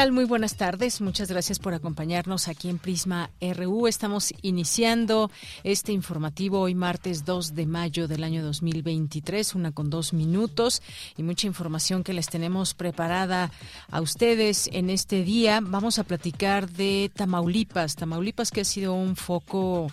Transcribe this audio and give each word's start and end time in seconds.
Tal? 0.00 0.12
Muy 0.12 0.24
buenas 0.24 0.56
tardes. 0.56 1.02
Muchas 1.02 1.28
gracias 1.28 1.58
por 1.58 1.74
acompañarnos 1.74 2.48
aquí 2.48 2.70
en 2.70 2.78
Prisma 2.78 3.28
RU. 3.38 3.86
Estamos 3.86 4.32
iniciando 4.40 5.30
este 5.62 5.92
informativo 5.92 6.60
hoy 6.60 6.74
martes 6.74 7.26
2 7.26 7.54
de 7.54 7.66
mayo 7.66 8.08
del 8.08 8.24
año 8.24 8.42
2023, 8.42 9.54
una 9.54 9.72
con 9.72 9.90
dos 9.90 10.14
minutos 10.14 10.80
y 11.18 11.22
mucha 11.22 11.46
información 11.46 12.02
que 12.02 12.14
les 12.14 12.28
tenemos 12.28 12.72
preparada 12.72 13.50
a 13.90 14.00
ustedes 14.00 14.70
en 14.72 14.88
este 14.88 15.22
día. 15.22 15.60
Vamos 15.62 15.98
a 15.98 16.04
platicar 16.04 16.70
de 16.70 17.10
Tamaulipas. 17.14 17.94
Tamaulipas 17.94 18.50
que 18.50 18.62
ha 18.62 18.64
sido 18.64 18.94
un 18.94 19.16
foco 19.16 19.88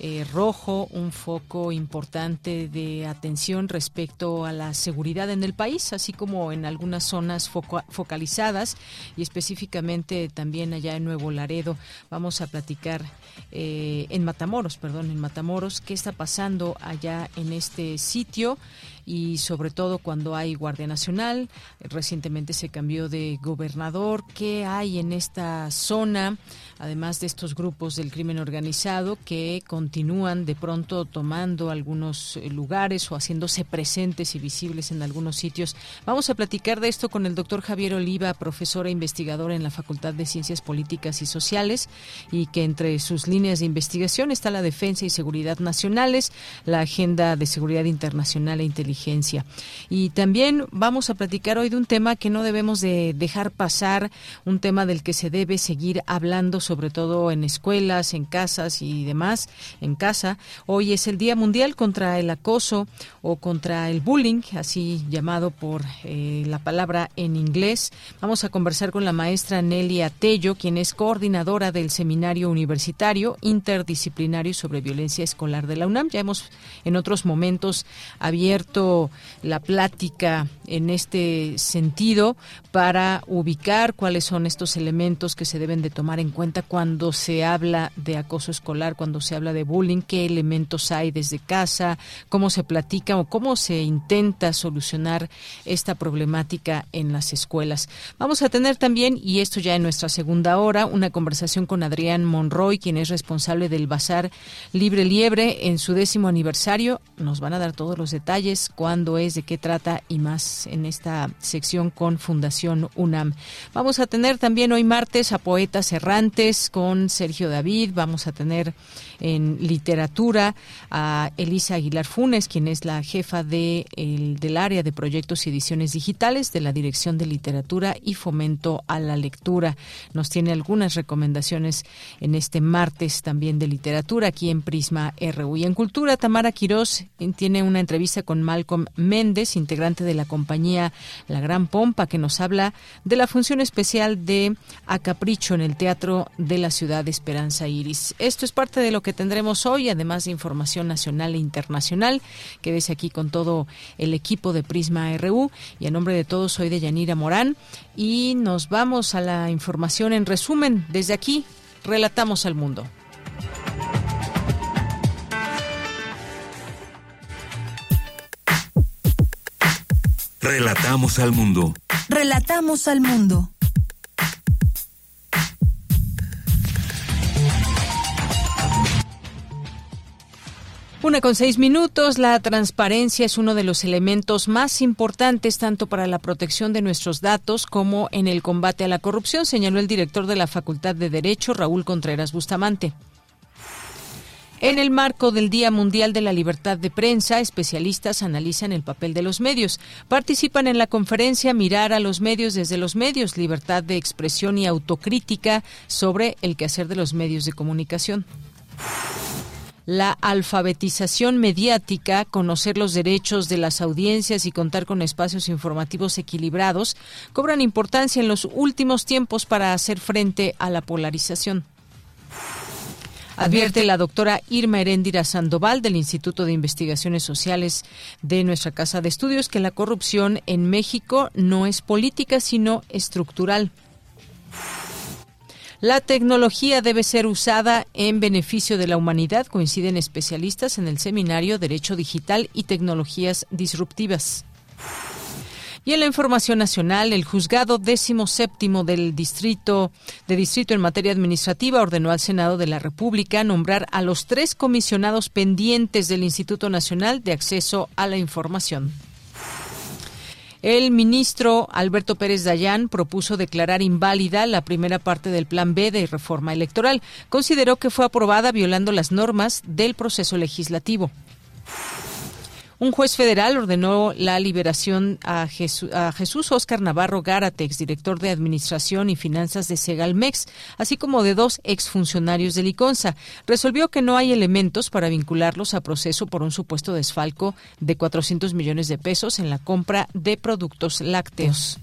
eh, 0.00 0.26
rojo, 0.32 0.88
un 0.90 1.12
foco 1.12 1.70
importante 1.70 2.68
de 2.68 3.06
atención 3.06 3.68
respecto 3.68 4.44
a 4.44 4.52
la 4.52 4.74
seguridad 4.74 5.30
en 5.30 5.44
el 5.44 5.54
país, 5.54 5.92
así 5.92 6.12
como 6.12 6.50
en 6.50 6.64
algunas 6.64 7.04
zonas 7.04 7.48
focalizadas 7.48 8.76
y 9.16 9.22
específicamente 9.22 10.28
también 10.28 10.72
allá 10.72 10.96
en 10.96 11.04
Nuevo 11.04 11.30
Laredo. 11.30 11.76
Vamos 12.10 12.40
a 12.40 12.48
platicar 12.48 13.04
eh, 13.52 14.06
en 14.10 14.24
Matamoros, 14.24 14.78
perdón, 14.78 15.10
en 15.10 15.20
Matamoros, 15.20 15.80
qué 15.80 15.94
está 15.94 16.12
pasando 16.12 16.76
allá 16.80 17.30
en 17.36 17.52
este 17.52 17.98
sitio 17.98 18.58
y 19.06 19.38
sobre 19.38 19.70
todo 19.70 19.98
cuando 19.98 20.34
hay 20.34 20.54
Guardia 20.54 20.86
Nacional. 20.86 21.48
Recientemente 21.80 22.52
se 22.52 22.68
cambió 22.68 23.08
de 23.08 23.38
gobernador. 23.42 24.24
¿Qué 24.34 24.64
hay 24.64 24.98
en 24.98 25.12
esta 25.12 25.70
zona? 25.70 26.36
Además 26.78 27.20
de 27.20 27.26
estos 27.26 27.54
grupos 27.54 27.96
del 27.96 28.10
crimen 28.10 28.38
organizado 28.38 29.18
que 29.24 29.62
continúan 29.66 30.44
de 30.44 30.54
pronto 30.54 31.04
tomando 31.04 31.70
algunos 31.70 32.36
eh, 32.36 32.48
lugares 32.50 33.10
o 33.10 33.16
haciéndose 33.16 33.64
presentes 33.64 34.34
y 34.34 34.38
visibles 34.38 34.90
en 34.90 35.02
algunos 35.02 35.36
sitios. 35.36 35.76
Vamos 36.06 36.30
a 36.30 36.34
platicar 36.34 36.80
de 36.80 36.88
esto 36.88 37.08
con 37.08 37.26
el 37.26 37.34
doctor 37.34 37.60
Javier 37.60 37.94
Oliva, 37.94 38.34
profesor 38.34 38.86
e 38.86 38.90
investigador 38.90 39.52
en 39.52 39.62
la 39.62 39.70
Facultad 39.70 40.14
de 40.14 40.26
Ciencias 40.26 40.60
Políticas 40.60 41.22
y 41.22 41.26
Sociales, 41.26 41.88
y 42.30 42.46
que 42.46 42.64
entre 42.64 42.98
sus 42.98 43.28
líneas 43.28 43.58
de 43.60 43.66
investigación 43.66 44.30
está 44.30 44.50
la 44.50 44.62
defensa 44.62 45.04
y 45.04 45.10
seguridad 45.10 45.58
nacionales, 45.58 46.32
la 46.64 46.80
agenda 46.80 47.36
de 47.36 47.46
seguridad 47.46 47.84
internacional 47.84 48.60
e 48.60 48.64
inteligencia 48.64 49.44
y 49.88 50.10
también 50.10 50.66
vamos 50.70 51.10
a 51.10 51.14
platicar 51.14 51.58
hoy 51.58 51.68
de 51.68 51.76
un 51.76 51.86
tema 51.86 52.16
que 52.16 52.30
no 52.30 52.42
debemos 52.42 52.80
de 52.80 53.14
dejar 53.14 53.50
pasar, 53.50 54.10
un 54.44 54.58
tema 54.58 54.86
del 54.86 55.02
que 55.02 55.12
se 55.12 55.30
debe 55.30 55.58
seguir 55.58 56.02
hablando, 56.06 56.60
sobre 56.64 56.90
todo 56.90 57.30
en 57.30 57.44
escuelas, 57.44 58.14
en 58.14 58.24
casas 58.24 58.82
y 58.82 59.04
demás, 59.04 59.48
en 59.80 59.94
casa. 59.94 60.38
Hoy 60.66 60.92
es 60.92 61.06
el 61.06 61.18
Día 61.18 61.36
Mundial 61.36 61.76
contra 61.76 62.18
el 62.18 62.30
Acoso 62.30 62.88
o 63.22 63.36
contra 63.36 63.90
el 63.90 64.00
Bullying, 64.00 64.42
así 64.56 65.04
llamado 65.08 65.50
por 65.50 65.82
eh, 66.04 66.44
la 66.46 66.58
palabra 66.58 67.10
en 67.16 67.36
inglés. 67.36 67.92
Vamos 68.20 68.44
a 68.44 68.48
conversar 68.48 68.90
con 68.90 69.04
la 69.04 69.12
maestra 69.12 69.62
Nelia 69.62 70.10
Tello, 70.10 70.54
quien 70.54 70.78
es 70.78 70.94
coordinadora 70.94 71.72
del 71.72 71.90
Seminario 71.90 72.50
Universitario 72.50 73.36
Interdisciplinario 73.40 74.54
sobre 74.54 74.80
Violencia 74.80 75.24
Escolar 75.24 75.66
de 75.66 75.76
la 75.76 75.86
UNAM. 75.86 76.08
Ya 76.10 76.20
hemos 76.20 76.50
en 76.84 76.96
otros 76.96 77.24
momentos 77.24 77.86
abierto 78.18 79.10
la 79.42 79.60
plática 79.60 80.48
en 80.66 80.90
este 80.90 81.58
sentido 81.58 82.36
para 82.72 83.22
ubicar 83.26 83.94
cuáles 83.94 84.24
son 84.24 84.46
estos 84.46 84.76
elementos 84.76 85.36
que 85.36 85.44
se 85.44 85.58
deben 85.58 85.82
de 85.82 85.90
tomar 85.90 86.20
en 86.20 86.30
cuenta 86.30 86.53
cuando 86.62 87.12
se 87.12 87.44
habla 87.44 87.92
de 87.96 88.16
acoso 88.16 88.50
escolar, 88.50 88.96
cuando 88.96 89.20
se 89.20 89.34
habla 89.34 89.52
de 89.52 89.64
bullying, 89.64 90.02
qué 90.02 90.26
elementos 90.26 90.92
hay 90.92 91.10
desde 91.10 91.38
casa, 91.38 91.98
cómo 92.28 92.50
se 92.50 92.64
platica 92.64 93.16
o 93.16 93.24
cómo 93.24 93.56
se 93.56 93.82
intenta 93.82 94.52
solucionar 94.52 95.28
esta 95.64 95.94
problemática 95.94 96.86
en 96.92 97.12
las 97.12 97.32
escuelas. 97.32 97.88
Vamos 98.18 98.42
a 98.42 98.48
tener 98.48 98.76
también, 98.76 99.18
y 99.22 99.40
esto 99.40 99.60
ya 99.60 99.74
en 99.74 99.82
nuestra 99.82 100.08
segunda 100.08 100.58
hora, 100.58 100.86
una 100.86 101.10
conversación 101.10 101.66
con 101.66 101.82
Adrián 101.82 102.24
Monroy, 102.24 102.78
quien 102.78 102.96
es 102.96 103.08
responsable 103.08 103.68
del 103.68 103.86
Bazar 103.86 104.30
Libre 104.72 105.04
Liebre 105.04 105.68
en 105.68 105.78
su 105.78 105.94
décimo 105.94 106.28
aniversario. 106.28 107.00
Nos 107.16 107.40
van 107.40 107.54
a 107.54 107.58
dar 107.58 107.72
todos 107.72 107.98
los 107.98 108.10
detalles 108.10 108.70
cuándo 108.74 109.18
es, 109.18 109.34
de 109.34 109.42
qué 109.42 109.58
trata 109.58 110.02
y 110.08 110.18
más 110.18 110.66
en 110.66 110.86
esta 110.86 111.30
sección 111.38 111.90
con 111.90 112.18
Fundación 112.18 112.88
UNAM. 112.94 113.34
Vamos 113.72 113.98
a 113.98 114.06
tener 114.06 114.38
también 114.38 114.72
hoy 114.72 114.84
martes 114.84 115.32
a 115.32 115.38
Poetas 115.38 115.92
Errantes 115.92 116.43
con 116.70 117.08
Sergio 117.08 117.48
David. 117.48 117.92
Vamos 117.94 118.26
a 118.26 118.32
tener 118.32 118.74
en 119.24 119.56
literatura 119.58 120.54
a 120.90 121.32
Elisa 121.38 121.76
Aguilar 121.76 122.04
Funes, 122.04 122.46
quien 122.46 122.68
es 122.68 122.84
la 122.84 123.02
jefa 123.02 123.42
de, 123.42 123.86
el, 123.96 124.36
del 124.36 124.58
área 124.58 124.82
de 124.82 124.92
proyectos 124.92 125.46
y 125.46 125.50
ediciones 125.50 125.92
digitales 125.92 126.52
de 126.52 126.60
la 126.60 126.74
Dirección 126.74 127.16
de 127.16 127.24
Literatura 127.24 127.96
y 128.02 128.14
Fomento 128.14 128.84
a 128.86 129.00
la 129.00 129.16
Lectura. 129.16 129.78
Nos 130.12 130.28
tiene 130.28 130.52
algunas 130.52 130.94
recomendaciones 130.94 131.86
en 132.20 132.34
este 132.34 132.60
martes 132.60 133.22
también 133.22 133.58
de 133.58 133.66
literatura 133.66 134.28
aquí 134.28 134.50
en 134.50 134.60
Prisma 134.60 135.14
RU. 135.18 135.56
Y 135.56 135.64
en 135.64 135.72
Cultura, 135.72 136.18
Tamara 136.18 136.52
Quirós 136.52 137.06
tiene 137.34 137.62
una 137.62 137.80
entrevista 137.80 138.22
con 138.22 138.42
Malcolm 138.42 138.84
Méndez, 138.94 139.56
integrante 139.56 140.04
de 140.04 140.12
la 140.12 140.26
compañía 140.26 140.92
La 141.28 141.40
Gran 141.40 141.66
Pompa, 141.66 142.06
que 142.06 142.18
nos 142.18 142.42
habla 142.42 142.74
de 143.04 143.16
la 143.16 143.26
función 143.26 143.62
especial 143.62 144.26
de 144.26 144.54
A 144.84 144.98
Capricho 144.98 145.54
en 145.54 145.62
el 145.62 145.76
Teatro 145.76 146.30
de 146.36 146.58
la 146.58 146.70
Ciudad 146.70 147.06
de 147.06 147.10
Esperanza 147.10 147.68
Iris. 147.68 148.14
Esto 148.18 148.44
es 148.44 148.52
parte 148.52 148.80
de 148.80 148.90
lo 148.90 149.00
que 149.00 149.13
tendremos 149.14 149.66
hoy, 149.66 149.88
además 149.88 150.24
de 150.24 150.30
información 150.30 150.88
nacional 150.88 151.34
e 151.34 151.38
internacional. 151.38 152.20
Quédese 152.60 152.92
aquí 152.92 153.10
con 153.10 153.30
todo 153.30 153.66
el 153.98 154.14
equipo 154.14 154.52
de 154.52 154.62
Prisma 154.62 155.16
RU 155.16 155.50
y 155.78 155.86
en 155.86 155.92
nombre 155.92 156.14
de 156.14 156.24
todos 156.24 156.52
soy 156.52 156.68
de 156.68 156.80
Yanira 156.80 157.14
Morán 157.14 157.56
y 157.96 158.34
nos 158.34 158.68
vamos 158.68 159.14
a 159.14 159.20
la 159.20 159.50
información 159.50 160.12
en 160.12 160.26
resumen. 160.26 160.84
Desde 160.88 161.14
aquí, 161.14 161.44
relatamos 161.84 162.46
al 162.46 162.54
mundo. 162.54 162.86
Relatamos 170.40 171.18
al 171.18 171.32
mundo. 171.32 171.74
Relatamos 172.10 172.86
al 172.86 173.00
mundo. 173.00 173.48
Una 181.04 181.20
con 181.20 181.34
seis 181.34 181.58
minutos. 181.58 182.16
La 182.16 182.40
transparencia 182.40 183.26
es 183.26 183.36
uno 183.36 183.54
de 183.54 183.62
los 183.62 183.84
elementos 183.84 184.48
más 184.48 184.80
importantes 184.80 185.58
tanto 185.58 185.86
para 185.86 186.06
la 186.06 186.18
protección 186.18 186.72
de 186.72 186.80
nuestros 186.80 187.20
datos 187.20 187.66
como 187.66 188.08
en 188.10 188.26
el 188.26 188.40
combate 188.40 188.84
a 188.84 188.88
la 188.88 188.98
corrupción, 188.98 189.44
señaló 189.44 189.80
el 189.80 189.86
director 189.86 190.24
de 190.24 190.34
la 190.34 190.46
Facultad 190.46 190.94
de 190.94 191.10
Derecho, 191.10 191.52
Raúl 191.52 191.84
Contreras 191.84 192.32
Bustamante. 192.32 192.94
En 194.62 194.78
el 194.78 194.90
marco 194.90 195.30
del 195.30 195.50
Día 195.50 195.70
Mundial 195.70 196.14
de 196.14 196.22
la 196.22 196.32
Libertad 196.32 196.78
de 196.78 196.88
Prensa, 196.88 197.38
especialistas 197.38 198.22
analizan 198.22 198.72
el 198.72 198.82
papel 198.82 199.12
de 199.12 199.20
los 199.20 199.42
medios. 199.42 199.80
Participan 200.08 200.68
en 200.68 200.78
la 200.78 200.86
conferencia 200.86 201.52
Mirar 201.52 201.92
a 201.92 202.00
los 202.00 202.22
medios 202.22 202.54
desde 202.54 202.78
los 202.78 202.96
medios, 202.96 203.36
libertad 203.36 203.84
de 203.84 203.96
expresión 203.96 204.56
y 204.56 204.66
autocrítica 204.66 205.64
sobre 205.86 206.38
el 206.40 206.56
quehacer 206.56 206.88
de 206.88 206.96
los 206.96 207.12
medios 207.12 207.44
de 207.44 207.52
comunicación 207.52 208.24
la 209.86 210.12
alfabetización 210.20 211.38
mediática, 211.38 212.24
conocer 212.24 212.78
los 212.78 212.94
derechos 212.94 213.48
de 213.48 213.58
las 213.58 213.80
audiencias 213.80 214.46
y 214.46 214.52
contar 214.52 214.86
con 214.86 215.02
espacios 215.02 215.48
informativos 215.48 216.18
equilibrados 216.18 216.96
cobran 217.32 217.60
importancia 217.60 218.20
en 218.20 218.28
los 218.28 218.48
últimos 218.52 219.04
tiempos 219.04 219.46
para 219.46 219.72
hacer 219.72 220.00
frente 220.00 220.54
a 220.58 220.70
la 220.70 220.80
polarización. 220.80 221.64
Advierte 223.36 223.84
la 223.84 223.96
doctora 223.96 224.40
Irma 224.48 224.80
Heréndira 224.80 225.24
Sandoval 225.24 225.82
del 225.82 225.96
Instituto 225.96 226.44
de 226.44 226.52
Investigaciones 226.52 227.24
Sociales 227.24 227.84
de 228.22 228.44
nuestra 228.44 228.70
Casa 228.70 229.00
de 229.00 229.08
Estudios 229.08 229.48
que 229.48 229.58
la 229.58 229.72
corrupción 229.72 230.40
en 230.46 230.70
México 230.70 231.30
no 231.34 231.66
es 231.66 231.82
política, 231.82 232.38
sino 232.38 232.82
estructural. 232.90 233.72
La 235.84 236.00
tecnología 236.00 236.80
debe 236.80 237.02
ser 237.02 237.26
usada 237.26 237.86
en 237.92 238.18
beneficio 238.18 238.78
de 238.78 238.86
la 238.86 238.96
humanidad, 238.96 239.46
coinciden 239.46 239.98
especialistas 239.98 240.78
en 240.78 240.88
el 240.88 240.96
seminario 240.96 241.58
Derecho 241.58 241.94
Digital 241.94 242.48
y 242.54 242.62
Tecnologías 242.62 243.46
Disruptivas. 243.50 244.46
Y 245.84 245.92
en 245.92 246.00
la 246.00 246.06
información 246.06 246.58
nacional, 246.58 247.12
el 247.12 247.24
juzgado 247.24 247.76
décimo 247.76 248.26
séptimo 248.26 248.82
del 248.84 249.14
distrito 249.14 249.92
de 250.26 250.36
distrito 250.36 250.72
en 250.72 250.80
materia 250.80 251.12
administrativa 251.12 251.82
ordenó 251.82 252.10
al 252.10 252.18
Senado 252.18 252.56
de 252.56 252.66
la 252.66 252.78
República 252.78 253.44
nombrar 253.44 253.86
a 253.92 254.00
los 254.00 254.24
tres 254.24 254.54
comisionados 254.54 255.28
pendientes 255.28 256.08
del 256.08 256.22
Instituto 256.22 256.70
Nacional 256.70 257.22
de 257.22 257.32
Acceso 257.32 257.90
a 257.94 258.06
la 258.06 258.16
Información. 258.16 258.90
El 260.64 260.90
ministro 260.92 261.68
Alberto 261.72 262.14
Pérez 262.14 262.42
Dayán 262.42 262.88
propuso 262.88 263.36
declarar 263.36 263.82
inválida 263.82 264.46
la 264.46 264.62
primera 264.62 264.98
parte 264.98 265.28
del 265.28 265.44
Plan 265.44 265.74
B 265.74 265.90
de 265.90 266.06
reforma 266.06 266.54
electoral. 266.54 267.02
Consideró 267.28 267.76
que 267.76 267.90
fue 267.90 268.06
aprobada 268.06 268.50
violando 268.50 268.90
las 268.90 269.12
normas 269.12 269.60
del 269.66 269.92
proceso 269.92 270.38
legislativo. 270.38 271.10
Un 272.84 272.92
juez 272.92 273.16
federal 273.16 273.56
ordenó 273.56 274.12
la 274.14 274.38
liberación 274.38 275.18
a 275.24 275.48
Jesús, 275.48 276.52
Oscar 276.52 276.82
Navarro 276.82 277.22
Gáratex, 277.22 277.78
director 277.78 278.18
de 278.18 278.28
Administración 278.28 279.08
y 279.08 279.16
Finanzas 279.16 279.68
de 279.68 279.78
Segalmex, 279.78 280.44
así 280.76 280.98
como 280.98 281.22
de 281.22 281.34
dos 281.34 281.62
exfuncionarios 281.64 282.54
de 282.54 282.62
Liconza. 282.62 283.16
Resolvió 283.46 283.88
que 283.88 284.02
no 284.02 284.18
hay 284.18 284.34
elementos 284.34 284.90
para 284.90 285.08
vincularlos 285.08 285.72
a 285.72 285.80
proceso 285.80 286.26
por 286.26 286.42
un 286.42 286.50
supuesto 286.50 286.92
desfalco 286.92 287.54
de 287.80 287.96
400 287.96 288.52
millones 288.52 288.88
de 288.88 288.98
pesos 288.98 289.38
en 289.38 289.48
la 289.48 289.58
compra 289.58 290.06
de 290.12 290.36
productos 290.36 291.00
lácteos. 291.00 291.78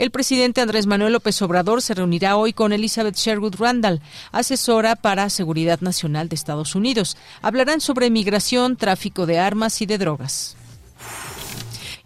El 0.00 0.10
presidente 0.10 0.62
Andrés 0.62 0.86
Manuel 0.86 1.12
López 1.12 1.42
Obrador 1.42 1.82
se 1.82 1.92
reunirá 1.92 2.38
hoy 2.38 2.54
con 2.54 2.72
Elizabeth 2.72 3.16
Sherwood 3.16 3.56
Randall, 3.58 4.00
asesora 4.32 4.96
para 4.96 5.28
Seguridad 5.28 5.82
Nacional 5.82 6.30
de 6.30 6.36
Estados 6.36 6.74
Unidos. 6.74 7.18
Hablarán 7.42 7.82
sobre 7.82 8.08
migración, 8.08 8.76
tráfico 8.76 9.26
de 9.26 9.38
armas 9.38 9.82
y 9.82 9.84
de 9.84 9.98
drogas. 9.98 10.56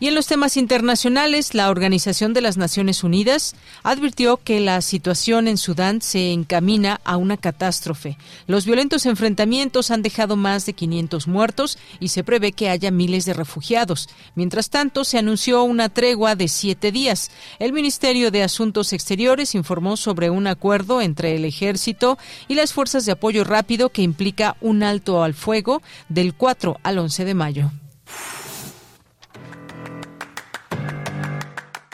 Y 0.00 0.08
en 0.08 0.14
los 0.14 0.26
temas 0.26 0.56
internacionales, 0.56 1.54
la 1.54 1.70
Organización 1.70 2.34
de 2.34 2.40
las 2.40 2.56
Naciones 2.56 3.04
Unidas 3.04 3.54
advirtió 3.82 4.38
que 4.38 4.60
la 4.60 4.80
situación 4.82 5.46
en 5.46 5.56
Sudán 5.56 6.02
se 6.02 6.32
encamina 6.32 7.00
a 7.04 7.16
una 7.16 7.36
catástrofe. 7.36 8.18
Los 8.46 8.66
violentos 8.66 9.06
enfrentamientos 9.06 9.90
han 9.90 10.02
dejado 10.02 10.36
más 10.36 10.66
de 10.66 10.72
500 10.72 11.28
muertos 11.28 11.78
y 12.00 12.08
se 12.08 12.24
prevé 12.24 12.52
que 12.52 12.68
haya 12.68 12.90
miles 12.90 13.24
de 13.24 13.34
refugiados. 13.34 14.08
Mientras 14.34 14.70
tanto, 14.70 15.04
se 15.04 15.18
anunció 15.18 15.62
una 15.62 15.88
tregua 15.88 16.34
de 16.34 16.48
siete 16.48 16.90
días. 16.90 17.30
El 17.58 17.72
Ministerio 17.72 18.30
de 18.30 18.42
Asuntos 18.42 18.92
Exteriores 18.92 19.54
informó 19.54 19.96
sobre 19.96 20.30
un 20.30 20.46
acuerdo 20.46 21.00
entre 21.00 21.36
el 21.36 21.44
ejército 21.44 22.18
y 22.48 22.54
las 22.54 22.72
fuerzas 22.72 23.06
de 23.06 23.12
apoyo 23.12 23.44
rápido 23.44 23.90
que 23.90 24.02
implica 24.02 24.56
un 24.60 24.82
alto 24.82 25.22
al 25.22 25.34
fuego 25.34 25.82
del 26.08 26.34
4 26.34 26.78
al 26.82 26.98
11 26.98 27.24
de 27.24 27.34
mayo. 27.34 27.83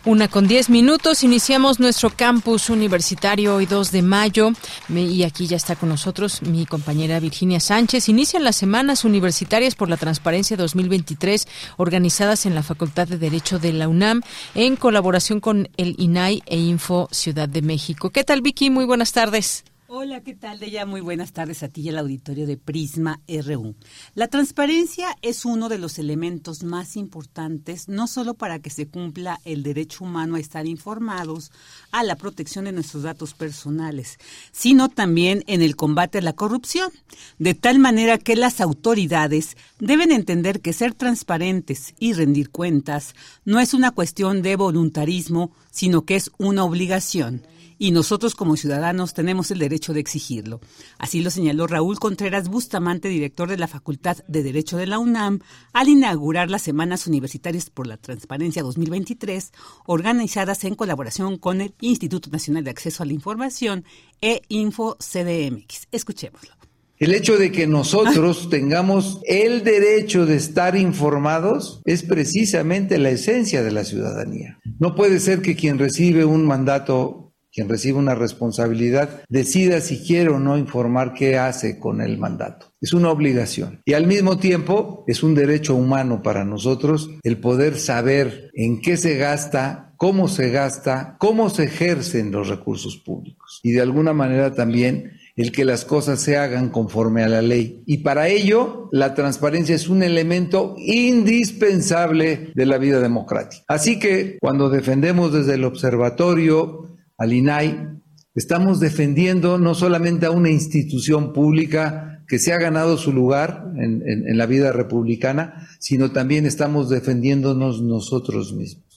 Una 0.04 0.26
con 0.26 0.48
diez 0.48 0.68
minutos, 0.68 1.22
iniciamos 1.22 1.78
nuestro 1.78 2.10
campus 2.10 2.70
universitario 2.70 3.54
hoy 3.54 3.66
2 3.66 3.92
de 3.92 4.02
mayo 4.02 4.50
y 4.88 5.22
aquí 5.22 5.46
ya 5.46 5.56
está 5.56 5.76
con 5.76 5.90
nosotros 5.90 6.42
mi 6.42 6.66
compañera 6.66 7.20
Virginia 7.20 7.60
Sánchez. 7.60 8.08
Inician 8.08 8.42
las 8.42 8.56
semanas 8.56 9.04
universitarias 9.04 9.76
por 9.76 9.88
la 9.88 9.96
transparencia 9.96 10.56
2023 10.56 11.46
organizadas 11.76 12.46
en 12.46 12.56
la 12.56 12.64
Facultad 12.64 13.06
de 13.06 13.16
Derecho 13.16 13.60
de 13.60 13.72
la 13.72 13.86
UNAM 13.86 14.22
en 14.56 14.74
colaboración 14.74 15.38
con 15.38 15.68
el 15.76 15.94
INAI 15.96 16.42
e 16.46 16.58
Info 16.58 17.08
Ciudad 17.12 17.48
de 17.48 17.62
México. 17.62 18.10
¿Qué 18.10 18.24
tal 18.24 18.42
Vicky? 18.42 18.70
Muy 18.70 18.86
buenas 18.86 19.12
tardes. 19.12 19.62
Hola, 19.94 20.22
¿qué 20.22 20.34
tal? 20.34 20.58
De 20.58 20.70
ya 20.70 20.86
muy 20.86 21.02
buenas 21.02 21.34
tardes 21.34 21.62
a 21.62 21.68
ti 21.68 21.82
y 21.82 21.90
al 21.90 21.98
auditorio 21.98 22.46
de 22.46 22.56
Prisma 22.56 23.20
RU. 23.28 23.74
La 24.14 24.26
transparencia 24.26 25.18
es 25.20 25.44
uno 25.44 25.68
de 25.68 25.76
los 25.76 25.98
elementos 25.98 26.62
más 26.62 26.96
importantes, 26.96 27.90
no 27.90 28.06
solo 28.06 28.32
para 28.32 28.58
que 28.58 28.70
se 28.70 28.88
cumpla 28.88 29.38
el 29.44 29.62
derecho 29.62 30.04
humano 30.04 30.36
a 30.36 30.40
estar 30.40 30.66
informados, 30.66 31.52
a 31.90 32.04
la 32.04 32.16
protección 32.16 32.64
de 32.64 32.72
nuestros 32.72 33.02
datos 33.02 33.34
personales, 33.34 34.16
sino 34.50 34.88
también 34.88 35.44
en 35.46 35.60
el 35.60 35.76
combate 35.76 36.16
a 36.16 36.22
la 36.22 36.32
corrupción, 36.32 36.90
de 37.38 37.52
tal 37.52 37.78
manera 37.78 38.16
que 38.16 38.34
las 38.34 38.62
autoridades 38.62 39.58
deben 39.78 40.10
entender 40.10 40.62
que 40.62 40.72
ser 40.72 40.94
transparentes 40.94 41.92
y 41.98 42.14
rendir 42.14 42.48
cuentas 42.48 43.14
no 43.44 43.60
es 43.60 43.74
una 43.74 43.90
cuestión 43.90 44.40
de 44.40 44.56
voluntarismo, 44.56 45.52
sino 45.70 46.06
que 46.06 46.16
es 46.16 46.30
una 46.38 46.64
obligación 46.64 47.42
y 47.82 47.90
nosotros 47.90 48.36
como 48.36 48.56
ciudadanos 48.56 49.12
tenemos 49.12 49.50
el 49.50 49.58
derecho 49.58 49.92
de 49.92 49.98
exigirlo. 49.98 50.60
Así 50.98 51.20
lo 51.20 51.32
señaló 51.32 51.66
Raúl 51.66 51.98
Contreras 51.98 52.48
Bustamante, 52.48 53.08
director 53.08 53.48
de 53.48 53.56
la 53.56 53.66
Facultad 53.66 54.18
de 54.28 54.44
Derecho 54.44 54.76
de 54.76 54.86
la 54.86 55.00
UNAM, 55.00 55.40
al 55.72 55.88
inaugurar 55.88 56.48
las 56.48 56.62
Semanas 56.62 57.08
Universitarias 57.08 57.70
por 57.70 57.88
la 57.88 57.96
Transparencia 57.96 58.62
2023, 58.62 59.50
organizadas 59.84 60.62
en 60.62 60.76
colaboración 60.76 61.38
con 61.38 61.60
el 61.60 61.74
Instituto 61.80 62.30
Nacional 62.30 62.62
de 62.62 62.70
Acceso 62.70 63.02
a 63.02 63.06
la 63.06 63.14
Información 63.14 63.84
e 64.20 64.42
Info 64.46 64.96
CDMX. 65.00 65.88
Escuchémoslo. 65.90 66.54
El 67.02 67.14
hecho 67.14 67.36
de 67.36 67.50
que 67.50 67.66
nosotros 67.66 68.48
tengamos 68.48 69.18
el 69.26 69.64
derecho 69.64 70.24
de 70.24 70.36
estar 70.36 70.76
informados 70.76 71.82
es 71.84 72.04
precisamente 72.04 72.96
la 72.98 73.10
esencia 73.10 73.64
de 73.64 73.72
la 73.72 73.82
ciudadanía. 73.82 74.60
No 74.78 74.94
puede 74.94 75.18
ser 75.18 75.42
que 75.42 75.56
quien 75.56 75.80
recibe 75.80 76.24
un 76.24 76.46
mandato, 76.46 77.21
quien 77.52 77.68
recibe 77.68 77.98
una 77.98 78.14
responsabilidad, 78.14 79.22
decida 79.28 79.80
si 79.80 80.02
quiere 80.02 80.30
o 80.30 80.38
no 80.38 80.56
informar 80.56 81.12
qué 81.12 81.38
hace 81.38 81.78
con 81.78 82.00
el 82.00 82.18
mandato. 82.18 82.72
Es 82.80 82.92
una 82.92 83.10
obligación. 83.10 83.80
Y 83.84 83.92
al 83.92 84.06
mismo 84.06 84.38
tiempo 84.38 85.04
es 85.06 85.22
un 85.22 85.34
derecho 85.34 85.74
humano 85.74 86.22
para 86.22 86.44
nosotros 86.44 87.10
el 87.22 87.38
poder 87.38 87.78
saber 87.78 88.50
en 88.54 88.80
qué 88.80 88.96
se 88.96 89.16
gasta, 89.16 89.94
cómo 89.96 90.28
se 90.28 90.50
gasta, 90.50 91.16
cómo 91.18 91.50
se 91.50 91.64
ejercen 91.64 92.32
los 92.32 92.48
recursos 92.48 92.96
públicos. 92.96 93.60
Y 93.62 93.72
de 93.72 93.82
alguna 93.82 94.12
manera 94.12 94.54
también 94.54 95.12
el 95.36 95.52
que 95.52 95.64
las 95.64 95.84
cosas 95.84 96.20
se 96.20 96.36
hagan 96.36 96.70
conforme 96.70 97.22
a 97.22 97.28
la 97.28 97.42
ley. 97.42 97.82
Y 97.86 97.98
para 97.98 98.28
ello, 98.28 98.88
la 98.92 99.14
transparencia 99.14 99.74
es 99.74 99.88
un 99.88 100.02
elemento 100.02 100.74
indispensable 100.78 102.52
de 102.54 102.66
la 102.66 102.78
vida 102.78 103.00
democrática. 103.00 103.62
Así 103.68 103.98
que 103.98 104.38
cuando 104.40 104.68
defendemos 104.68 105.32
desde 105.32 105.54
el 105.54 105.64
observatorio 105.64 106.91
al 107.22 107.32
INAI, 107.32 107.88
estamos 108.34 108.80
defendiendo 108.80 109.56
no 109.56 109.76
solamente 109.76 110.26
a 110.26 110.32
una 110.32 110.50
institución 110.50 111.32
pública 111.32 112.24
que 112.26 112.40
se 112.40 112.52
ha 112.52 112.58
ganado 112.58 112.98
su 112.98 113.12
lugar 113.12 113.72
en, 113.76 114.02
en 114.04 114.36
la 114.36 114.46
vida 114.46 114.72
republicana, 114.72 115.68
sino 115.78 116.10
también 116.10 116.46
estamos 116.46 116.88
defendiéndonos 116.88 117.80
nosotros 117.80 118.52
mismos. 118.54 118.91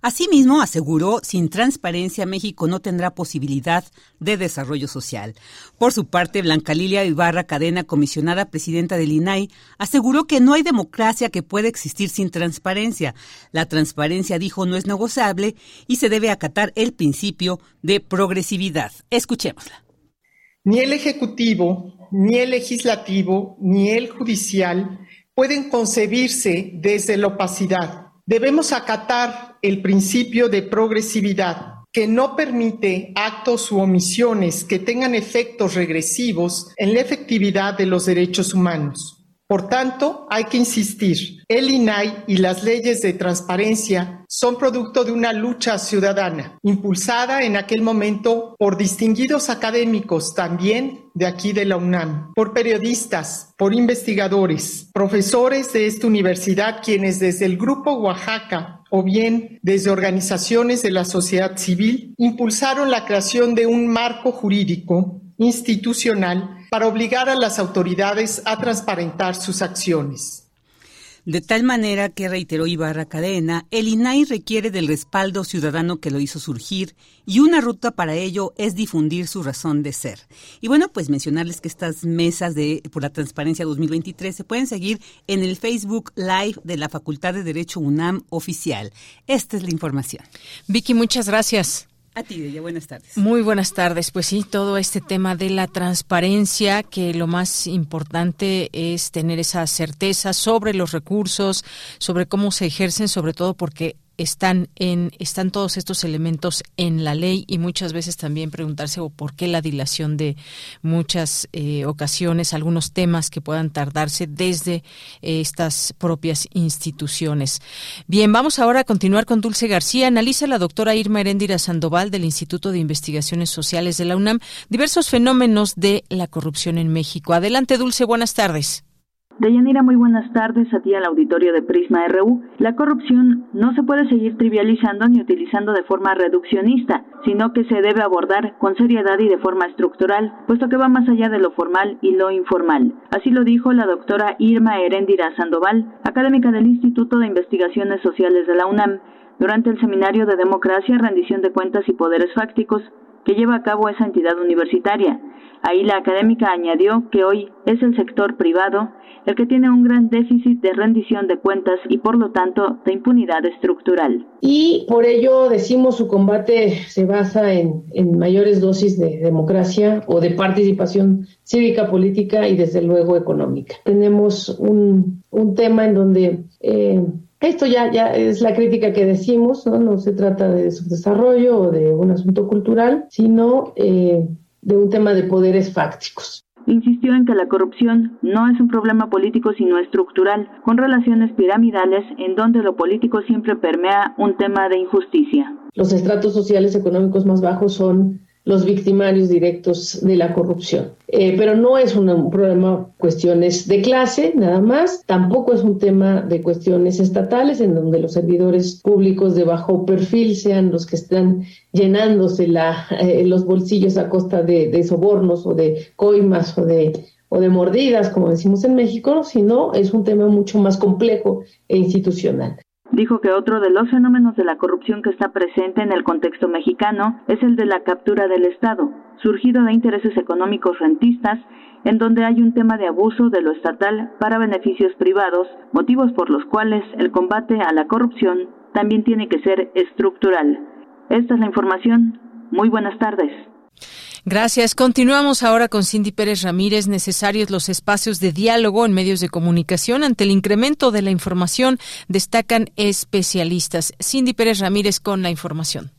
Asimismo, 0.00 0.60
aseguró, 0.60 1.20
sin 1.22 1.48
transparencia 1.48 2.26
México 2.26 2.68
no 2.68 2.80
tendrá 2.80 3.14
posibilidad 3.14 3.84
de 4.20 4.36
desarrollo 4.36 4.86
social. 4.86 5.34
Por 5.78 5.92
su 5.92 6.06
parte, 6.06 6.42
Blanca 6.42 6.74
Lilia 6.74 7.04
Ibarra 7.04 7.44
Cadena, 7.44 7.84
comisionada 7.84 8.50
presidenta 8.50 8.96
del 8.96 9.12
INAI, 9.12 9.50
aseguró 9.78 10.24
que 10.24 10.40
no 10.40 10.54
hay 10.54 10.62
democracia 10.62 11.30
que 11.30 11.42
pueda 11.42 11.68
existir 11.68 12.10
sin 12.10 12.30
transparencia. 12.30 13.14
La 13.50 13.66
transparencia, 13.66 14.38
dijo, 14.38 14.66
no 14.66 14.76
es 14.76 14.86
negociable 14.86 15.56
y 15.86 15.96
se 15.96 16.08
debe 16.08 16.30
acatar 16.30 16.72
el 16.76 16.92
principio 16.92 17.60
de 17.82 18.00
progresividad. 18.00 18.92
Escuchémosla. 19.10 19.84
Ni 20.64 20.80
el 20.80 20.92
Ejecutivo, 20.92 22.08
ni 22.12 22.36
el 22.36 22.50
Legislativo, 22.50 23.56
ni 23.60 23.90
el 23.90 24.10
Judicial 24.10 25.00
pueden 25.34 25.70
concebirse 25.70 26.72
desde 26.74 27.16
la 27.16 27.28
opacidad 27.28 28.07
Debemos 28.28 28.72
acatar 28.72 29.56
el 29.62 29.80
principio 29.80 30.50
de 30.50 30.60
progresividad 30.60 31.76
que 31.90 32.06
no 32.06 32.36
permite 32.36 33.10
actos 33.14 33.72
u 33.72 33.78
omisiones 33.78 34.64
que 34.64 34.78
tengan 34.78 35.14
efectos 35.14 35.74
regresivos 35.74 36.70
en 36.76 36.92
la 36.92 37.00
efectividad 37.00 37.78
de 37.78 37.86
los 37.86 38.04
derechos 38.04 38.52
humanos. 38.52 39.17
Por 39.48 39.66
tanto, 39.66 40.26
hay 40.28 40.44
que 40.44 40.58
insistir, 40.58 41.42
el 41.48 41.70
INAI 41.70 42.24
y 42.26 42.36
las 42.36 42.64
leyes 42.64 43.00
de 43.00 43.14
transparencia 43.14 44.26
son 44.28 44.58
producto 44.58 45.04
de 45.04 45.12
una 45.12 45.32
lucha 45.32 45.78
ciudadana, 45.78 46.58
impulsada 46.62 47.42
en 47.42 47.56
aquel 47.56 47.80
momento 47.80 48.54
por 48.58 48.76
distinguidos 48.76 49.48
académicos 49.48 50.34
también 50.34 51.06
de 51.14 51.24
aquí 51.24 51.54
de 51.54 51.64
la 51.64 51.78
UNAM, 51.78 52.34
por 52.34 52.52
periodistas, 52.52 53.54
por 53.56 53.72
investigadores, 53.72 54.90
profesores 54.92 55.72
de 55.72 55.86
esta 55.86 56.06
universidad, 56.06 56.82
quienes 56.84 57.18
desde 57.18 57.46
el 57.46 57.56
Grupo 57.56 57.94
Oaxaca 57.94 58.82
o 58.90 59.02
bien 59.02 59.60
desde 59.62 59.88
organizaciones 59.88 60.82
de 60.82 60.90
la 60.90 61.06
sociedad 61.06 61.56
civil 61.56 62.12
impulsaron 62.18 62.90
la 62.90 63.06
creación 63.06 63.54
de 63.54 63.66
un 63.66 63.88
marco 63.88 64.30
jurídico 64.30 65.22
institucional 65.38 66.57
para 66.70 66.86
obligar 66.86 67.28
a 67.28 67.36
las 67.36 67.58
autoridades 67.58 68.42
a 68.44 68.58
transparentar 68.58 69.34
sus 69.34 69.62
acciones. 69.62 70.48
De 71.28 71.42
tal 71.42 71.62
manera 71.62 72.08
que, 72.08 72.26
reiteró 72.26 72.66
Ibarra 72.66 73.04
Cadena, 73.04 73.66
el 73.70 73.86
INAI 73.86 74.24
requiere 74.24 74.70
del 74.70 74.88
respaldo 74.88 75.44
ciudadano 75.44 75.98
que 75.98 76.10
lo 76.10 76.20
hizo 76.20 76.38
surgir 76.38 76.96
y 77.26 77.40
una 77.40 77.60
ruta 77.60 77.90
para 77.90 78.14
ello 78.14 78.54
es 78.56 78.74
difundir 78.74 79.26
su 79.26 79.42
razón 79.42 79.82
de 79.82 79.92
ser. 79.92 80.20
Y 80.62 80.68
bueno, 80.68 80.88
pues 80.88 81.10
mencionarles 81.10 81.60
que 81.60 81.68
estas 81.68 82.04
mesas 82.04 82.54
de 82.54 82.82
por 82.90 83.02
la 83.02 83.10
transparencia 83.10 83.66
2023 83.66 84.34
se 84.34 84.44
pueden 84.44 84.66
seguir 84.66 85.02
en 85.26 85.42
el 85.42 85.58
Facebook 85.58 86.12
Live 86.16 86.60
de 86.64 86.78
la 86.78 86.88
Facultad 86.88 87.34
de 87.34 87.42
Derecho 87.42 87.80
UNAM 87.80 88.22
oficial. 88.30 88.90
Esta 89.26 89.58
es 89.58 89.64
la 89.64 89.70
información. 89.70 90.24
Vicky, 90.66 90.94
muchas 90.94 91.28
gracias. 91.28 91.87
A 92.18 92.24
ti, 92.24 92.58
buenas 92.58 92.88
tardes. 92.88 93.16
Muy 93.16 93.42
buenas 93.42 93.74
tardes. 93.74 94.10
Pues 94.10 94.26
sí, 94.26 94.42
todo 94.42 94.76
este 94.76 95.00
tema 95.00 95.36
de 95.36 95.50
la 95.50 95.68
transparencia, 95.68 96.82
que 96.82 97.14
lo 97.14 97.28
más 97.28 97.68
importante 97.68 98.70
es 98.72 99.12
tener 99.12 99.38
esa 99.38 99.64
certeza 99.68 100.32
sobre 100.32 100.74
los 100.74 100.90
recursos, 100.90 101.64
sobre 101.98 102.26
cómo 102.26 102.50
se 102.50 102.66
ejercen, 102.66 103.06
sobre 103.06 103.34
todo 103.34 103.54
porque 103.54 103.94
están 104.18 104.68
en 104.76 105.12
están 105.18 105.50
todos 105.50 105.76
estos 105.76 106.04
elementos 106.04 106.62
en 106.76 107.04
la 107.04 107.14
ley 107.14 107.44
y 107.46 107.58
muchas 107.58 107.92
veces 107.92 108.16
también 108.16 108.50
preguntarse 108.50 109.00
o 109.00 109.08
por 109.08 109.34
qué 109.34 109.46
la 109.48 109.62
dilación 109.62 110.16
de 110.16 110.36
muchas 110.82 111.48
eh, 111.52 111.86
ocasiones 111.86 112.52
algunos 112.52 112.92
temas 112.92 113.30
que 113.30 113.40
puedan 113.40 113.70
tardarse 113.70 114.26
desde 114.26 114.82
eh, 115.22 115.40
estas 115.40 115.94
propias 115.96 116.48
instituciones. 116.52 117.62
Bien, 118.06 118.32
vamos 118.32 118.58
ahora 118.58 118.80
a 118.80 118.84
continuar 118.84 119.24
con 119.24 119.40
Dulce 119.40 119.68
García. 119.68 120.08
Analiza 120.08 120.46
la 120.46 120.58
doctora 120.58 120.94
Irma 120.94 121.20
Heréndira 121.20 121.58
Sandoval 121.58 122.10
del 122.10 122.24
Instituto 122.24 122.72
de 122.72 122.78
Investigaciones 122.78 123.50
Sociales 123.50 123.96
de 123.96 124.04
la 124.04 124.16
UNAM 124.16 124.40
diversos 124.68 125.08
fenómenos 125.08 125.74
de 125.76 126.04
la 126.08 126.26
corrupción 126.26 126.76
en 126.78 126.88
México. 126.88 127.32
Adelante, 127.32 127.78
Dulce, 127.78 128.04
buenas 128.04 128.34
tardes. 128.34 128.84
Deyanira, 129.38 129.84
muy 129.84 129.94
buenas 129.94 130.32
tardes 130.32 130.66
a 130.74 130.80
ti 130.80 130.94
al 130.94 131.04
auditorio 131.04 131.52
de 131.52 131.62
Prisma 131.62 132.08
RU. 132.08 132.42
La 132.58 132.74
corrupción 132.74 133.46
no 133.52 133.72
se 133.74 133.84
puede 133.84 134.08
seguir 134.08 134.36
trivializando 134.36 135.06
ni 135.06 135.20
utilizando 135.20 135.72
de 135.72 135.84
forma 135.84 136.12
reduccionista, 136.14 137.04
sino 137.24 137.52
que 137.52 137.62
se 137.66 137.80
debe 137.80 138.02
abordar 138.02 138.58
con 138.58 138.74
seriedad 138.74 139.16
y 139.20 139.28
de 139.28 139.38
forma 139.38 139.66
estructural, 139.66 140.34
puesto 140.48 140.68
que 140.68 140.76
va 140.76 140.88
más 140.88 141.08
allá 141.08 141.28
de 141.28 141.38
lo 141.38 141.52
formal 141.52 141.98
y 142.02 142.16
lo 142.16 142.32
informal. 142.32 142.94
Así 143.16 143.30
lo 143.30 143.44
dijo 143.44 143.72
la 143.72 143.86
doctora 143.86 144.34
Irma 144.40 144.80
Heréndira 144.80 145.32
Sandoval, 145.36 145.86
académica 146.02 146.50
del 146.50 146.66
Instituto 146.66 147.20
de 147.20 147.28
Investigaciones 147.28 148.02
Sociales 148.02 148.44
de 148.48 148.56
la 148.56 148.66
UNAM, 148.66 148.98
durante 149.38 149.70
el 149.70 149.78
seminario 149.78 150.26
de 150.26 150.34
Democracia, 150.34 150.98
Rendición 150.98 151.42
de 151.42 151.52
Cuentas 151.52 151.88
y 151.88 151.92
Poderes 151.92 152.34
Fácticos 152.34 152.82
que 153.28 153.34
lleva 153.34 153.56
a 153.56 153.62
cabo 153.62 153.90
esa 153.90 154.06
entidad 154.06 154.40
universitaria. 154.40 155.20
Ahí 155.60 155.84
la 155.84 155.98
académica 155.98 156.50
añadió 156.50 157.10
que 157.12 157.24
hoy 157.24 157.50
es 157.66 157.82
el 157.82 157.94
sector 157.94 158.38
privado 158.38 158.88
el 159.26 159.34
que 159.34 159.44
tiene 159.44 159.68
un 159.68 159.82
gran 159.82 160.08
déficit 160.08 160.62
de 160.62 160.72
rendición 160.72 161.26
de 161.26 161.36
cuentas 161.36 161.78
y 161.90 161.98
por 161.98 162.16
lo 162.16 162.30
tanto 162.30 162.78
de 162.86 162.94
impunidad 162.94 163.44
estructural. 163.44 164.26
Y 164.40 164.86
por 164.88 165.04
ello 165.04 165.50
decimos 165.50 165.98
su 165.98 166.08
combate 166.08 166.70
se 166.88 167.04
basa 167.04 167.52
en, 167.52 167.84
mayores 168.16 168.62
dosis 168.62 168.98
de 168.98 169.18
democracia 169.18 170.02
o 170.06 170.20
de 170.20 170.30
participación 170.30 171.26
cívica, 171.42 171.90
política 171.90 172.48
y 172.48 172.56
desde 172.56 172.80
luego 172.80 173.18
económica. 173.18 173.74
Tenemos 173.84 174.48
un, 174.58 175.22
tema 175.54 175.84
en 175.84 175.94
donde... 175.94 176.44
Eh, 176.60 177.04
esto 177.40 177.66
ya, 177.66 177.90
ya 177.92 178.14
es 178.14 178.40
la 178.40 178.54
crítica 178.54 178.92
que 178.92 179.06
decimos, 179.06 179.66
¿no? 179.66 179.78
no 179.78 179.98
se 179.98 180.12
trata 180.12 180.48
de 180.48 180.70
subdesarrollo 180.70 181.60
o 181.60 181.70
de 181.70 181.92
un 181.92 182.10
asunto 182.10 182.48
cultural, 182.48 183.06
sino 183.10 183.72
eh, 183.76 184.26
de 184.62 184.76
un 184.76 184.90
tema 184.90 185.12
de 185.12 185.24
poderes 185.24 185.72
fácticos 185.72 186.44
insistió 186.68 187.14
en 187.14 187.24
que 187.24 187.34
la 187.34 187.48
corrupción 187.48 188.18
no 188.22 188.48
es 188.50 188.60
un 188.60 188.68
problema 188.68 189.08
político 189.08 189.52
sino 189.56 189.78
estructural, 189.78 190.48
con 190.64 190.76
relaciones 190.76 191.32
piramidales 191.32 192.04
en 192.18 192.34
donde 192.34 192.62
lo 192.62 192.76
político 192.76 193.22
siempre 193.22 193.56
permea 193.56 194.14
un 194.18 194.36
tema 194.36 194.68
de 194.68 194.78
injusticia. 194.78 195.56
Los 195.74 195.92
estratos 195.92 196.34
sociales 196.34 196.74
económicos 196.74 197.24
más 197.24 197.40
bajos 197.40 197.74
son 197.74 198.20
los 198.48 198.64
victimarios 198.64 199.28
directos 199.28 200.00
de 200.02 200.16
la 200.16 200.32
corrupción. 200.32 200.92
Eh, 201.08 201.34
pero 201.36 201.54
no 201.54 201.76
es 201.76 201.94
un 201.94 202.30
problema 202.30 202.88
cuestiones 202.96 203.68
de 203.68 203.82
clase, 203.82 204.32
nada 204.34 204.58
más, 204.58 205.04
tampoco 205.04 205.52
es 205.52 205.62
un 205.62 205.78
tema 205.78 206.22
de 206.22 206.40
cuestiones 206.40 206.98
estatales, 206.98 207.60
en 207.60 207.74
donde 207.74 207.98
los 207.98 208.14
servidores 208.14 208.80
públicos 208.82 209.34
de 209.34 209.44
bajo 209.44 209.84
perfil 209.84 210.34
sean 210.34 210.70
los 210.70 210.86
que 210.86 210.96
están 210.96 211.44
llenándose 211.72 212.48
la, 212.48 212.86
eh, 212.98 213.26
los 213.26 213.44
bolsillos 213.44 213.98
a 213.98 214.08
costa 214.08 214.42
de, 214.42 214.68
de 214.68 214.82
sobornos 214.82 215.44
o 215.44 215.52
de 215.52 215.88
coimas 215.96 216.56
o 216.56 216.64
de 216.64 217.04
o 217.30 217.40
de 217.40 217.50
mordidas, 217.50 218.08
como 218.08 218.30
decimos 218.30 218.64
en 218.64 218.74
México, 218.74 219.22
sino 219.22 219.74
es 219.74 219.92
un 219.92 220.04
tema 220.04 220.28
mucho 220.28 220.58
más 220.58 220.78
complejo 220.78 221.42
e 221.68 221.76
institucional. 221.76 222.56
Dijo 222.92 223.20
que 223.20 223.30
otro 223.30 223.60
de 223.60 223.70
los 223.70 223.90
fenómenos 223.90 224.36
de 224.36 224.44
la 224.44 224.56
corrupción 224.56 225.02
que 225.02 225.10
está 225.10 225.30
presente 225.30 225.82
en 225.82 225.92
el 225.92 226.04
contexto 226.04 226.48
mexicano 226.48 227.20
es 227.28 227.42
el 227.42 227.56
de 227.56 227.66
la 227.66 227.80
captura 227.82 228.28
del 228.28 228.44
Estado, 228.44 228.90
surgido 229.22 229.62
de 229.64 229.72
intereses 229.72 230.16
económicos 230.16 230.78
rentistas, 230.78 231.38
en 231.84 231.98
donde 231.98 232.24
hay 232.24 232.42
un 232.42 232.54
tema 232.54 232.76
de 232.76 232.88
abuso 232.88 233.30
de 233.30 233.40
lo 233.40 233.52
estatal 233.52 234.12
para 234.18 234.38
beneficios 234.38 234.92
privados, 234.94 235.48
motivos 235.72 236.12
por 236.12 236.30
los 236.30 236.44
cuales 236.46 236.84
el 236.98 237.10
combate 237.10 237.60
a 237.60 237.72
la 237.72 237.86
corrupción 237.86 238.48
también 238.72 239.04
tiene 239.04 239.28
que 239.28 239.40
ser 239.40 239.70
estructural. 239.74 240.60
Esta 241.08 241.34
es 241.34 241.40
la 241.40 241.46
información. 241.46 242.18
Muy 242.50 242.68
buenas 242.68 242.98
tardes. 242.98 243.32
Gracias. 244.28 244.74
Continuamos 244.74 245.42
ahora 245.42 245.68
con 245.68 245.84
Cindy 245.84 246.12
Pérez 246.12 246.42
Ramírez. 246.42 246.86
Necesarios 246.86 247.48
los 247.48 247.70
espacios 247.70 248.20
de 248.20 248.30
diálogo 248.30 248.84
en 248.84 248.92
medios 248.92 249.20
de 249.20 249.30
comunicación 249.30 250.04
ante 250.04 250.24
el 250.24 250.30
incremento 250.30 250.90
de 250.90 251.00
la 251.00 251.10
información, 251.10 251.78
destacan 252.08 252.70
especialistas. 252.76 253.94
Cindy 253.98 254.34
Pérez 254.34 254.58
Ramírez 254.58 255.00
con 255.00 255.22
la 255.22 255.30
información. 255.30 255.97